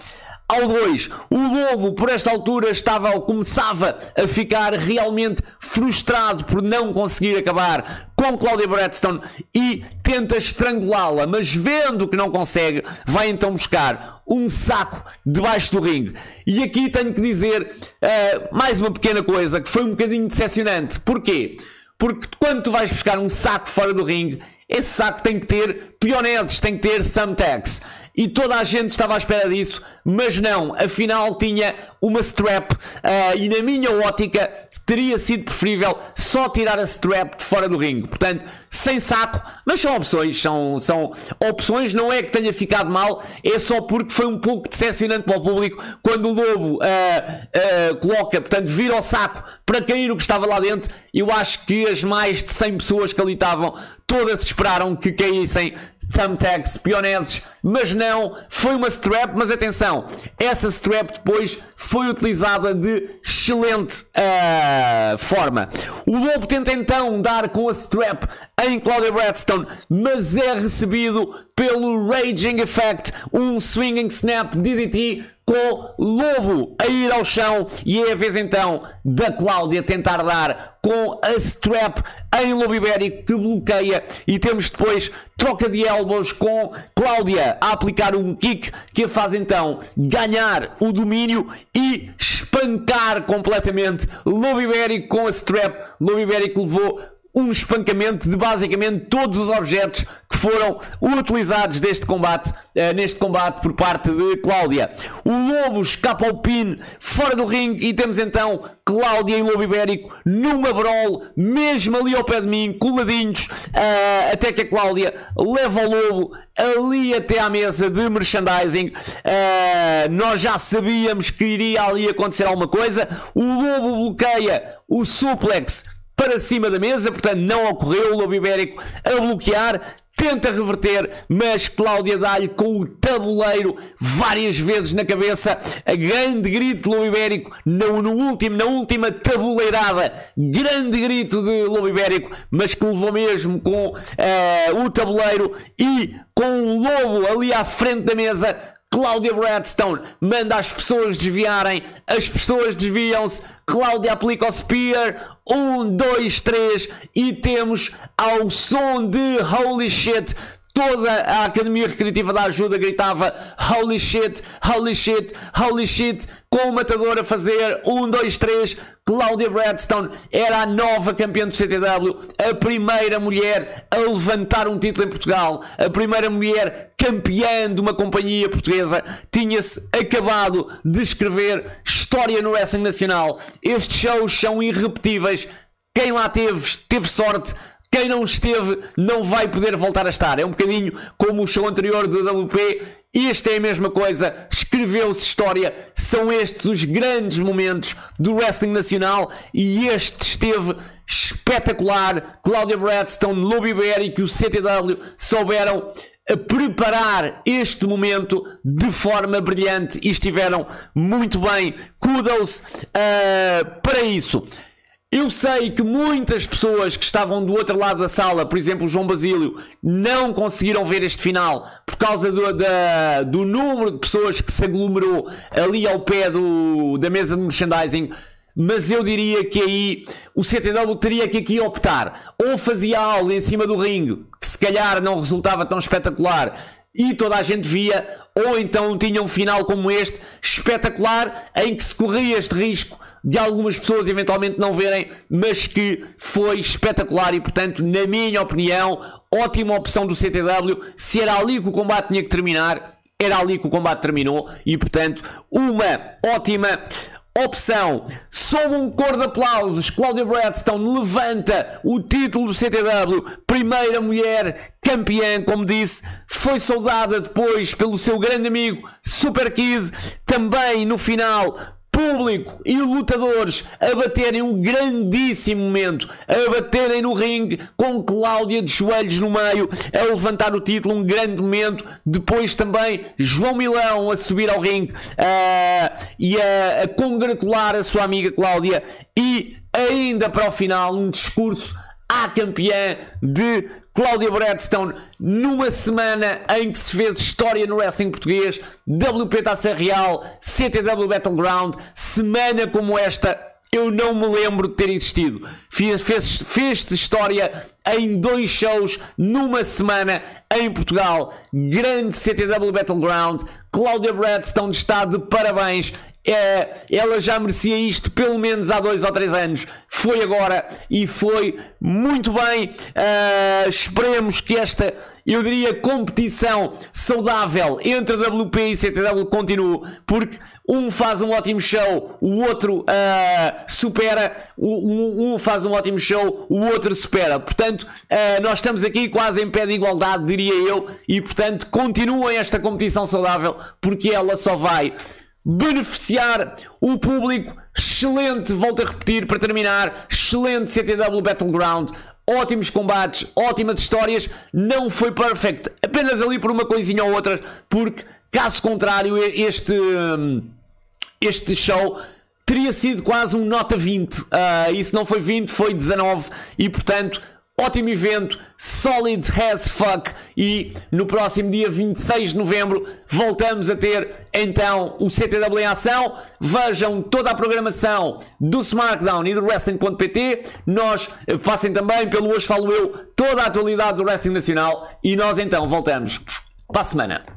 Ao 0.47 0.67
2, 0.67 1.09
o 1.31 1.37
Lobo, 1.37 1.93
por 1.93 2.07
esta 2.07 2.29
altura, 2.29 2.69
estava 2.69 3.09
ou 3.09 3.21
começava 3.23 3.97
a 4.15 4.27
ficar 4.27 4.73
realmente 4.73 5.41
frustrado 5.59 6.43
por 6.43 6.61
não 6.61 6.93
conseguir 6.93 7.35
acabar 7.35 8.11
com 8.15 8.37
Claudia 8.37 8.67
Bradstone 8.67 9.21
e 9.55 9.83
tenta 10.03 10.37
estrangulá-la, 10.37 11.25
mas 11.25 11.51
vendo 11.51 12.07
que 12.07 12.15
não 12.15 12.29
consegue, 12.29 12.83
vai 13.07 13.29
então 13.29 13.53
buscar 13.53 14.21
um 14.27 14.47
saco 14.47 15.03
debaixo 15.25 15.71
do 15.71 15.79
ringue. 15.79 16.13
E 16.45 16.61
aqui 16.61 16.91
tenho 16.91 17.11
que 17.11 17.21
dizer 17.21 17.63
uh, 17.63 18.55
mais 18.55 18.79
uma 18.79 18.91
pequena 18.91 19.23
coisa 19.23 19.59
que 19.59 19.69
foi 19.69 19.83
um 19.83 19.89
bocadinho 19.89 20.27
decepcionante. 20.27 20.99
Porquê? 20.99 21.57
Porque 21.97 22.27
quando 22.37 22.61
tu 22.61 22.71
vais 22.71 22.91
buscar 22.91 23.17
um 23.17 23.29
saco 23.29 23.67
fora 23.67 23.95
do 23.95 24.03
ringue, 24.03 24.39
esse 24.69 24.89
saco 24.89 25.23
tem 25.23 25.39
que 25.39 25.47
ter 25.47 25.95
pioneses, 25.99 26.59
tem 26.59 26.77
que 26.77 26.87
ter 26.87 27.03
thumbtacks 27.03 27.81
e 28.15 28.27
toda 28.27 28.55
a 28.55 28.63
gente 28.63 28.89
estava 28.89 29.15
à 29.15 29.17
espera 29.17 29.49
disso, 29.49 29.81
mas 30.03 30.39
não, 30.39 30.73
afinal 30.75 31.35
tinha 31.35 31.75
uma 32.01 32.19
strap 32.19 32.71
uh, 32.71 32.77
e 33.37 33.49
na 33.49 33.61
minha 33.63 33.91
ótica 33.91 34.51
teria 34.85 35.17
sido 35.17 35.45
preferível 35.45 35.97
só 36.15 36.47
tirar 36.47 36.77
a 36.77 36.83
strap 36.83 37.37
de 37.37 37.43
fora 37.43 37.67
do 37.67 37.77
ringue. 37.77 38.07
Portanto, 38.07 38.45
sem 38.69 38.99
saco, 38.99 39.41
mas 39.65 39.81
são 39.81 39.95
opções, 39.95 40.39
são, 40.39 40.77
são 40.79 41.11
opções, 41.49 41.93
não 41.93 42.13
é 42.13 42.21
que 42.21 42.31
tenha 42.31 42.53
ficado 42.53 42.89
mal, 42.89 43.23
é 43.43 43.57
só 43.57 43.81
porque 43.81 44.13
foi 44.13 44.27
um 44.27 44.37
pouco 44.37 44.69
decepcionante 44.69 45.23
para 45.23 45.37
o 45.37 45.43
público 45.43 45.83
quando 46.03 46.29
o 46.29 46.33
Lobo 46.33 46.75
uh, 46.75 46.77
uh, 46.77 47.95
coloca, 47.97 48.39
portanto, 48.39 48.67
vira 48.67 48.95
o 48.95 49.01
saco 49.01 49.43
para 49.65 49.81
cair 49.81 50.11
o 50.11 50.15
que 50.15 50.21
estava 50.21 50.45
lá 50.45 50.59
dentro. 50.59 50.93
Eu 51.13 51.31
acho 51.31 51.65
que 51.65 51.87
as 51.87 52.03
mais 52.03 52.43
de 52.43 52.51
100 52.51 52.77
pessoas 52.77 53.13
que 53.13 53.19
ali 53.19 53.33
estavam, 53.33 53.73
todas 54.05 54.43
esperaram 54.43 54.95
que 54.95 55.11
caíssem 55.11 55.73
thumbtacks 56.15 56.77
pioneses, 56.77 57.41
mas 57.61 57.93
não, 57.93 58.37
foi 58.47 58.73
uma 58.75 58.87
strap, 58.87 59.33
mas 59.35 59.51
atenção, 59.51 60.07
essa 60.39 60.69
strap 60.69 61.11
depois 61.11 61.59
foi 61.75 62.07
utilizada 62.07 62.73
de 62.73 63.09
excelente 63.21 64.05
uh, 64.15 65.17
forma. 65.17 65.69
O 66.05 66.17
Lobo 66.17 66.47
tenta 66.47 66.71
então 66.71 67.21
dar 67.21 67.49
com 67.49 67.67
a 67.67 67.71
strap 67.71 68.23
em 68.65 68.79
Claudia 68.79 69.11
Bradstone, 69.11 69.67
mas 69.89 70.37
é 70.37 70.53
recebido 70.53 71.35
pelo 71.53 72.07
Raging 72.07 72.61
Effect, 72.61 73.11
um 73.33 73.59
swinging 73.59 74.07
snap 74.07 74.55
DDT 74.55 75.34
com 75.45 75.93
Lobo 75.97 76.75
a 76.79 76.87
ir 76.87 77.11
ao 77.13 77.23
chão 77.23 77.67
e 77.85 78.01
é 78.01 78.11
a 78.11 78.15
vez 78.15 78.35
então 78.35 78.81
da 79.03 79.31
Cláudia 79.31 79.83
tentar 79.83 80.23
dar 80.23 80.79
com 80.81 81.19
a 81.23 81.33
strap 81.33 81.99
em 82.43 82.53
Lobo 82.53 82.73
Ibérico 82.73 83.25
que 83.25 83.35
bloqueia 83.35 84.03
e 84.27 84.39
temos 84.39 84.69
depois 84.69 85.11
troca 85.37 85.69
de 85.69 85.83
elbows 85.83 86.33
com 86.33 86.71
Cláudia 86.95 87.57
a 87.61 87.71
aplicar 87.71 88.15
um 88.15 88.35
kick 88.35 88.71
que 88.93 89.03
a 89.03 89.09
faz 89.09 89.33
então 89.33 89.79
ganhar 89.95 90.75
o 90.79 90.91
domínio 90.91 91.47
e 91.73 92.11
espancar 92.19 93.23
completamente 93.23 94.07
Lobo 94.25 94.61
Ibérico 94.61 95.07
com 95.07 95.27
a 95.27 95.29
strap. 95.29 95.75
Lobo 95.99 96.19
Ibérico 96.19 96.61
levou 96.61 97.01
um 97.35 97.51
espancamento 97.51 98.29
de 98.29 98.37
basicamente 98.37 99.07
todos 99.07 99.37
os 99.37 99.49
objetos 99.49 100.05
que 100.31 100.37
foram 100.37 100.79
utilizados 101.01 101.81
deste 101.81 102.05
combate, 102.05 102.49
uh, 102.49 102.93
neste 102.95 103.17
combate 103.17 103.61
por 103.61 103.73
parte 103.73 104.09
de 104.09 104.37
Cláudia. 104.37 104.89
O 105.25 105.31
Lobo 105.31 105.81
escapa 105.81 106.25
ao 106.25 106.37
pin 106.37 106.79
fora 106.97 107.35
do 107.35 107.45
ringue 107.45 107.87
e 107.87 107.93
temos 107.93 108.17
então 108.17 108.63
Cláudia 108.85 109.37
e 109.37 109.41
Lobo 109.41 109.63
Ibérico 109.63 110.13
numa 110.25 110.71
brawl, 110.71 111.25
mesmo 111.35 111.97
ali 111.97 112.15
ao 112.15 112.23
pé 112.23 112.39
de 112.39 112.47
mim, 112.47 112.73
coladinhos, 112.79 113.47
uh, 113.47 114.31
até 114.33 114.53
que 114.53 114.61
a 114.61 114.69
Cláudia 114.69 115.13
leva 115.37 115.81
o 115.81 115.89
Lobo 115.89 116.31
ali 116.57 117.13
até 117.13 117.39
à 117.39 117.49
mesa 117.49 117.89
de 117.89 118.09
merchandising. 118.09 118.87
Uh, 118.87 120.11
nós 120.11 120.39
já 120.39 120.57
sabíamos 120.57 121.29
que 121.29 121.43
iria 121.43 121.83
ali 121.83 122.07
acontecer 122.07 122.45
alguma 122.45 122.67
coisa. 122.67 123.07
O 123.33 123.43
Lobo 123.43 123.95
bloqueia 123.97 124.75
o 124.87 125.03
suplex 125.03 125.94
para 126.15 126.39
cima 126.39 126.69
da 126.69 126.79
mesa, 126.79 127.11
portanto 127.11 127.39
não 127.39 127.69
ocorreu 127.69 128.13
o 128.13 128.17
Lobo 128.17 128.33
Ibérico 128.33 128.81
a 129.03 129.19
bloquear, 129.19 129.81
tenta 130.15 130.49
reverter, 130.49 131.09
mas 131.27 131.67
Cláudia 131.67 132.17
dá-lhe 132.17 132.47
com 132.47 132.79
o 132.79 132.87
tabuleiro 132.87 133.75
várias 133.99 134.57
vezes 134.57 134.93
na 134.93 135.03
cabeça, 135.03 135.59
a 135.85 135.95
grande 135.95 136.49
grito 136.49 136.83
de 136.83 136.89
Lobo 136.89 137.05
Ibérico, 137.05 137.51
no, 137.65 138.01
no 138.01 138.11
último, 138.11 138.55
na 138.55 138.65
última 138.65 139.11
tabuleirada, 139.11 140.13
grande 140.37 141.01
grito 141.01 141.43
de 141.43 141.63
Lobo 141.65 141.89
Ibérico, 141.89 142.31
mas 142.49 142.73
que 142.73 142.85
levou 142.85 143.11
mesmo 143.11 143.59
com 143.59 143.89
uh, 143.89 144.85
o 144.85 144.89
tabuleiro 144.89 145.51
e 145.77 146.15
com 146.33 146.61
o 146.61 146.81
Lobo 146.81 147.27
ali 147.27 147.53
à 147.53 147.65
frente 147.65 148.01
da 148.01 148.15
mesa, 148.15 148.57
Cláudia 148.95 149.33
Bradstone 149.33 150.03
manda 150.21 150.55
as 150.55 150.71
pessoas 150.71 151.17
desviarem, 151.17 151.83
as 152.07 152.29
pessoas 152.29 152.77
desviam-se, 152.77 153.41
Cláudia 153.65 154.13
aplica 154.13 154.47
o 154.47 154.51
Spear, 154.53 155.34
um, 155.49 155.95
dois, 155.95 156.41
três, 156.41 156.89
e 157.15 157.33
temos 157.33 157.91
ao 158.17 158.49
som 158.49 159.07
de 159.07 159.37
Holy 159.39 159.89
Shit 159.89 160.35
toda 160.75 161.09
a 161.09 161.45
Academia 161.45 161.87
Recreativa 161.87 162.33
da 162.33 162.43
Ajuda 162.43 162.77
gritava 162.77 163.33
Holy 163.57 163.97
shit, 163.97 164.43
holy 164.61 164.93
shit, 164.93 165.33
holy 165.57 165.87
shit, 165.87 166.27
com 166.49 166.69
o 166.69 166.73
matador 166.73 167.17
a 167.17 167.23
fazer 167.23 167.81
1, 167.85 168.09
2, 168.09 168.37
3. 168.37 168.77
Cláudia 169.05 169.49
Bradstone 169.49 170.09
era 170.31 170.63
a 170.63 170.65
nova 170.65 171.13
campeã 171.13 171.47
do 171.47 171.55
CTW, 171.55 172.19
a 172.37 172.53
primeira 172.55 173.19
mulher 173.19 173.87
a 173.89 173.97
levantar 173.97 174.67
um 174.67 174.77
título 174.77 175.07
em 175.07 175.09
Portugal, 175.09 175.61
a 175.77 175.89
primeira 175.89 176.29
mulher 176.29 176.93
campeã 176.97 177.73
de 177.73 177.79
uma 177.79 177.93
companhia 177.93 178.49
portuguesa. 178.49 179.03
Tinha-se 179.31 179.87
acabado 179.93 180.67
de 180.83 181.01
escrever 181.01 181.65
história 182.15 182.41
no 182.41 182.51
wrestling 182.51 182.81
nacional. 182.81 183.39
Estes 183.61 183.97
shows 183.97 184.39
são 184.39 184.63
irrepetíveis. 184.63 185.47
Quem 185.93 186.13
lá 186.13 186.29
teve, 186.29 186.77
teve 186.87 187.09
sorte 187.09 187.53
quem 187.91 188.09
não 188.09 188.25
esteve 188.25 188.79
não 188.97 189.23
vai 189.23 189.47
poder 189.47 189.77
voltar 189.77 190.05
a 190.05 190.09
estar. 190.09 190.37
É 190.37 190.45
um 190.45 190.49
bocadinho 190.49 190.93
como 191.17 191.43
o 191.43 191.47
show 191.47 191.65
anterior 191.65 192.07
do 192.07 192.43
WP. 192.43 192.81
Isto 193.13 193.49
é 193.49 193.55
a 193.55 193.61
mesma 193.61 193.89
coisa. 193.89 194.47
Escreveu-se 194.51 195.21
história. 195.21 195.73
São 195.95 196.29
estes 196.29 196.65
os 196.65 196.83
grandes 196.83 197.39
momentos 197.39 197.95
do 198.19 198.35
wrestling 198.35 198.71
nacional 198.71 199.31
e 199.53 199.87
este 199.87 200.23
esteve 200.23 200.75
espetacular. 201.07 202.39
Cláudia 202.43 202.77
Bradstone, 202.77 203.41
Lobby 203.41 203.69
Ibérico 203.69 204.19
e 204.19 204.23
o 204.25 204.27
CTW 204.27 204.99
souberam 205.17 205.93
preparar 206.47 207.41
este 207.45 207.85
momento 207.85 208.43
de 208.63 208.91
forma 208.91 209.39
brilhante 209.39 209.99
e 210.01 210.09
estiveram 210.09 210.65
muito 210.93 211.39
bem. 211.39 211.75
Kudos 211.99 212.59
uh, 212.59 213.81
para 213.81 214.01
isso. 214.01 214.43
Eu 215.11 215.29
sei 215.29 215.69
que 215.69 215.83
muitas 215.83 216.45
pessoas 216.45 216.97
que 216.97 217.05
estavam 217.05 217.45
do 217.45 217.53
outro 217.53 217.77
lado 217.77 218.01
da 218.01 218.09
sala, 218.09 218.45
por 218.45 218.57
exemplo, 218.57 218.85
o 218.85 218.89
João 218.89 219.07
Basílio, 219.07 219.55
não 219.81 220.33
conseguiram 220.33 220.83
ver 220.83 221.03
este 221.03 221.21
final 221.21 221.65
por 221.85 221.95
causa 221.95 222.31
do, 222.31 222.51
da, 222.51 223.23
do 223.23 223.45
número 223.45 223.91
de 223.91 223.99
pessoas 223.99 224.41
que 224.41 224.51
se 224.51 224.65
aglomerou 224.65 225.29
ali 225.51 225.87
ao 225.87 226.01
pé 226.01 226.29
do, 226.29 226.97
da 226.97 227.09
mesa 227.09 227.37
de 227.37 227.43
merchandising. 227.43 228.09
Mas 228.55 228.89
eu 228.89 229.03
diria 229.03 229.43
que 229.43 229.61
aí 229.61 230.05
o 230.33 230.43
CTW 230.43 230.95
teria 230.95 231.27
que 231.27 231.37
aqui 231.37 231.59
optar. 231.59 232.35
Ou 232.41 232.57
fazia 232.57 232.99
algo 232.99 233.31
em 233.31 233.41
cima 233.41 233.67
do 233.67 233.75
ringue, 233.75 234.23
que 234.39 234.47
se 234.47 234.57
calhar 234.57 235.01
não 235.01 235.19
resultava 235.19 235.65
tão 235.65 235.77
espetacular, 235.77 236.57
e 236.93 237.13
toda 237.13 237.35
a 237.35 237.43
gente 237.43 237.67
via, 237.67 238.07
ou 238.33 238.57
então 238.57 238.97
tinha 238.97 239.21
um 239.21 239.27
final 239.27 239.65
como 239.65 239.91
este, 239.91 240.19
espetacular, 240.41 241.49
em 241.57 241.75
que 241.75 241.83
se 241.83 241.93
corria 241.93 242.37
este 242.37 242.55
risco 242.55 242.97
de 243.21 243.39
algumas 243.39 243.77
pessoas 243.77 244.07
eventualmente 244.07 244.59
não 244.59 244.71
verem, 244.71 245.09
mas 245.27 245.65
que 245.65 246.05
foi 246.15 246.59
espetacular 246.59 247.33
e, 247.33 247.41
portanto, 247.41 247.83
na 247.83 248.05
minha 248.05 248.39
opinião, 248.39 249.01
ótima 249.33 249.75
opção 249.75 250.05
do 250.05 250.15
CTW. 250.15 250.79
Se 250.95 251.19
era 251.19 251.35
ali 251.35 251.59
que 251.59 251.67
o 251.67 251.71
combate 251.71 252.09
tinha 252.09 252.21
que 252.21 252.29
terminar, 252.29 252.99
era 253.19 253.39
ali 253.39 253.57
que 253.57 253.65
o 253.65 253.69
combate 253.69 254.01
terminou 254.01 254.47
e, 254.63 254.77
portanto, 254.77 255.23
uma 255.49 256.13
ótima 256.23 256.67
opção. 257.37 258.07
Sob 258.29 258.75
um 258.75 258.89
cor 258.89 259.17
de 259.17 259.25
aplausos, 259.25 259.89
Claudia 259.89 260.23
Bradstone 260.23 260.99
levanta 260.99 261.81
o 261.83 261.99
título 261.99 262.47
do 262.47 262.53
CTW, 262.53 263.39
primeira 263.45 263.99
mulher 263.99 264.73
campeã, 264.81 265.41
como 265.41 265.65
disse, 265.65 266.03
foi 266.27 266.59
saudada 266.59 267.19
depois 267.19 267.73
pelo 267.73 267.97
seu 267.97 268.17
grande 268.17 268.47
amigo 268.47 268.87
Super 269.03 269.51
Kid, 269.51 269.91
também 270.25 270.85
no 270.85 270.97
final 270.97 271.57
público 271.95 272.61
e 272.65 272.77
lutadores 272.77 273.63
a 273.79 273.95
baterem 273.95 274.41
um 274.41 274.61
grandíssimo 274.61 275.63
momento, 275.63 276.09
a 276.27 276.49
baterem 276.51 277.01
no 277.01 277.13
ringue 277.13 277.57
com 277.77 278.03
Cláudia 278.03 278.61
de 278.61 278.69
joelhos 278.69 279.19
no 279.19 279.29
meio, 279.29 279.69
a 279.93 280.03
levantar 280.03 280.53
o 280.53 280.59
título, 280.59 280.95
um 280.95 281.03
grande 281.03 281.41
momento. 281.41 281.85
Depois 282.05 282.53
também 282.53 283.05
João 283.17 283.55
Milão 283.55 284.11
a 284.11 284.17
subir 284.17 284.49
ao 284.49 284.59
ringue 284.59 284.91
uh, 284.91 286.05
e 286.19 286.37
a, 286.39 286.83
a 286.83 286.87
congratular 286.87 287.75
a 287.75 287.83
sua 287.83 288.03
amiga 288.03 288.29
Cláudia 288.29 288.83
e 289.17 289.55
ainda 289.71 290.29
para 290.29 290.49
o 290.49 290.51
final 290.51 290.95
um 290.95 291.09
discurso 291.09 291.75
à 292.07 292.29
campeã 292.29 292.97
de 293.21 293.69
Cláudia 293.93 294.29
Bradstone 294.29 294.93
numa 295.19 295.71
semana 295.71 296.41
em 296.57 296.71
que 296.71 296.77
se 296.77 296.95
fez 296.95 297.17
história 297.17 297.65
no 297.65 297.77
wrestling 297.77 298.11
português, 298.11 298.59
WP 298.87 299.41
Taça 299.41 299.73
Real, 299.73 300.23
CTW 300.41 301.07
Battleground, 301.07 301.75
semana 301.93 302.67
como 302.67 302.97
esta 302.97 303.39
eu 303.75 303.91
não 303.91 304.15
me 304.15 304.27
lembro 304.27 304.69
de 304.69 304.75
ter 304.75 304.89
existido. 304.89 305.45
Fez, 305.69 306.01
fez, 306.01 306.41
fez 306.41 306.89
história 306.91 307.65
em 307.97 308.19
dois 308.19 308.49
shows 308.49 308.97
numa 309.17 309.65
semana 309.65 310.21
em 310.55 310.71
Portugal. 310.71 311.33
Grande 311.53 312.15
CTW 312.15 312.71
Battleground. 312.71 313.41
Cláudia 313.71 314.13
Bradstone 314.13 314.71
está 314.71 315.03
de 315.03 315.19
parabéns. 315.19 315.93
É, 316.27 316.69
ela 316.91 317.19
já 317.21 317.39
merecia 317.39 317.77
isto 317.77 318.09
pelo 318.09 318.39
menos 318.39 318.71
há 318.71 318.79
dois 318.79 319.03
ou 319.03 319.11
três 319.11 319.33
anos. 319.33 319.67
Foi 319.87 320.23
agora 320.23 320.67
e 320.89 321.05
foi 321.05 321.59
muito 321.79 322.33
bem. 322.33 322.69
Uh, 322.69 323.69
esperemos 323.69 324.41
que 324.41 324.57
esta, 324.57 324.91
eu 325.25 325.43
diria, 325.43 325.73
competição 325.75 326.73
saudável 326.91 327.77
entre 327.83 328.15
WP 328.15 328.71
e 328.71 328.75
CTW 328.75 329.25
continue, 329.25 329.81
porque 330.07 330.39
um 330.67 330.89
faz 330.89 331.21
um 331.21 331.29
ótimo 331.29 331.61
show, 331.61 332.17
o 332.19 332.41
outro 332.41 332.79
uh, 332.79 333.63
supera, 333.67 334.35
um, 334.57 335.33
um, 335.33 335.37
faz 335.37 335.63
um 335.63 335.73
ótimo 335.73 335.99
show, 335.99 336.47
o 336.49 336.59
outro 336.65 336.95
supera. 336.95 337.39
Portanto, 337.39 337.83
uh, 337.83 338.41
nós 338.41 338.53
estamos 338.53 338.83
aqui 338.83 339.07
quase 339.07 339.41
em 339.41 339.49
pé 339.51 339.67
de 339.67 339.73
igualdade, 339.73 340.25
diria 340.25 340.53
eu, 340.53 340.87
e 341.07 341.21
portanto, 341.21 341.67
continuem 341.69 342.37
esta 342.37 342.59
competição 342.59 343.05
saudável, 343.05 343.55
porque 343.79 344.09
ela 344.09 344.35
só 344.35 344.55
vai 344.55 344.93
beneficiar 345.45 346.55
o 346.81 346.97
público. 346.97 347.55
Excelente, 347.77 348.51
volto 348.53 348.81
a 348.81 348.85
repetir 348.85 349.27
para 349.27 349.37
terminar. 349.37 350.07
Excelente 350.09 350.71
CTW 350.71 351.21
Battleground. 351.21 351.91
Ótimos 352.27 352.71
combates, 352.71 353.27
ótimas 353.35 353.79
histórias. 353.79 354.27
Não 354.51 354.89
foi 354.89 355.11
perfect, 355.11 355.69
apenas 355.83 356.21
ali 356.21 356.39
por 356.39 356.49
uma 356.49 356.65
coisinha 356.65 357.03
ou 357.03 357.13
outra, 357.13 357.39
porque 357.69 358.03
caso 358.31 358.61
contrário, 358.61 359.15
este, 359.17 359.75
este 361.21 361.55
show 361.55 362.01
teria 362.45 362.73
sido 362.73 363.03
quase 363.03 363.35
um 363.35 363.45
nota 363.45 363.77
20. 363.77 364.19
Uh, 364.19 364.25
ah, 364.31 364.83
se 364.83 364.93
não 364.93 365.05
foi 365.05 365.19
20, 365.19 365.51
foi 365.51 365.73
19. 365.73 366.29
E 366.57 366.67
portanto, 366.67 367.21
Ótimo 367.57 367.87
evento, 367.87 368.37
solid 368.57 369.25
as 369.41 369.69
fuck. 369.69 370.11
E 370.35 370.73
no 370.91 371.05
próximo 371.05 371.49
dia 371.49 371.69
26 371.69 372.31
de 372.31 372.37
novembro 372.37 372.85
voltamos 373.07 373.69
a 373.69 373.77
ter 373.77 374.27
então 374.33 374.97
o 374.99 375.09
CTW 375.09 375.59
em 375.59 375.65
ação. 375.65 376.17
Vejam 376.37 377.01
toda 377.01 377.31
a 377.31 377.35
programação 377.35 378.19
do 378.41 378.59
SmackDown 378.59 379.25
e 379.25 379.33
do 379.33 379.45
Wrestling.pt. 379.45 380.43
Nós 380.65 381.09
eh, 381.25 381.37
passem 381.37 381.71
também 381.71 382.09
pelo 382.09 382.29
Hoje 382.29 382.45
Falo 382.45 382.69
Eu 382.69 382.89
toda 383.15 383.43
a 383.43 383.45
atualidade 383.45 383.97
do 383.97 384.03
Wrestling 384.03 384.33
Nacional. 384.33 384.89
E 385.01 385.15
nós 385.15 385.39
então 385.39 385.65
voltamos 385.69 386.19
para 386.67 386.81
a 386.81 386.85
semana. 386.85 387.34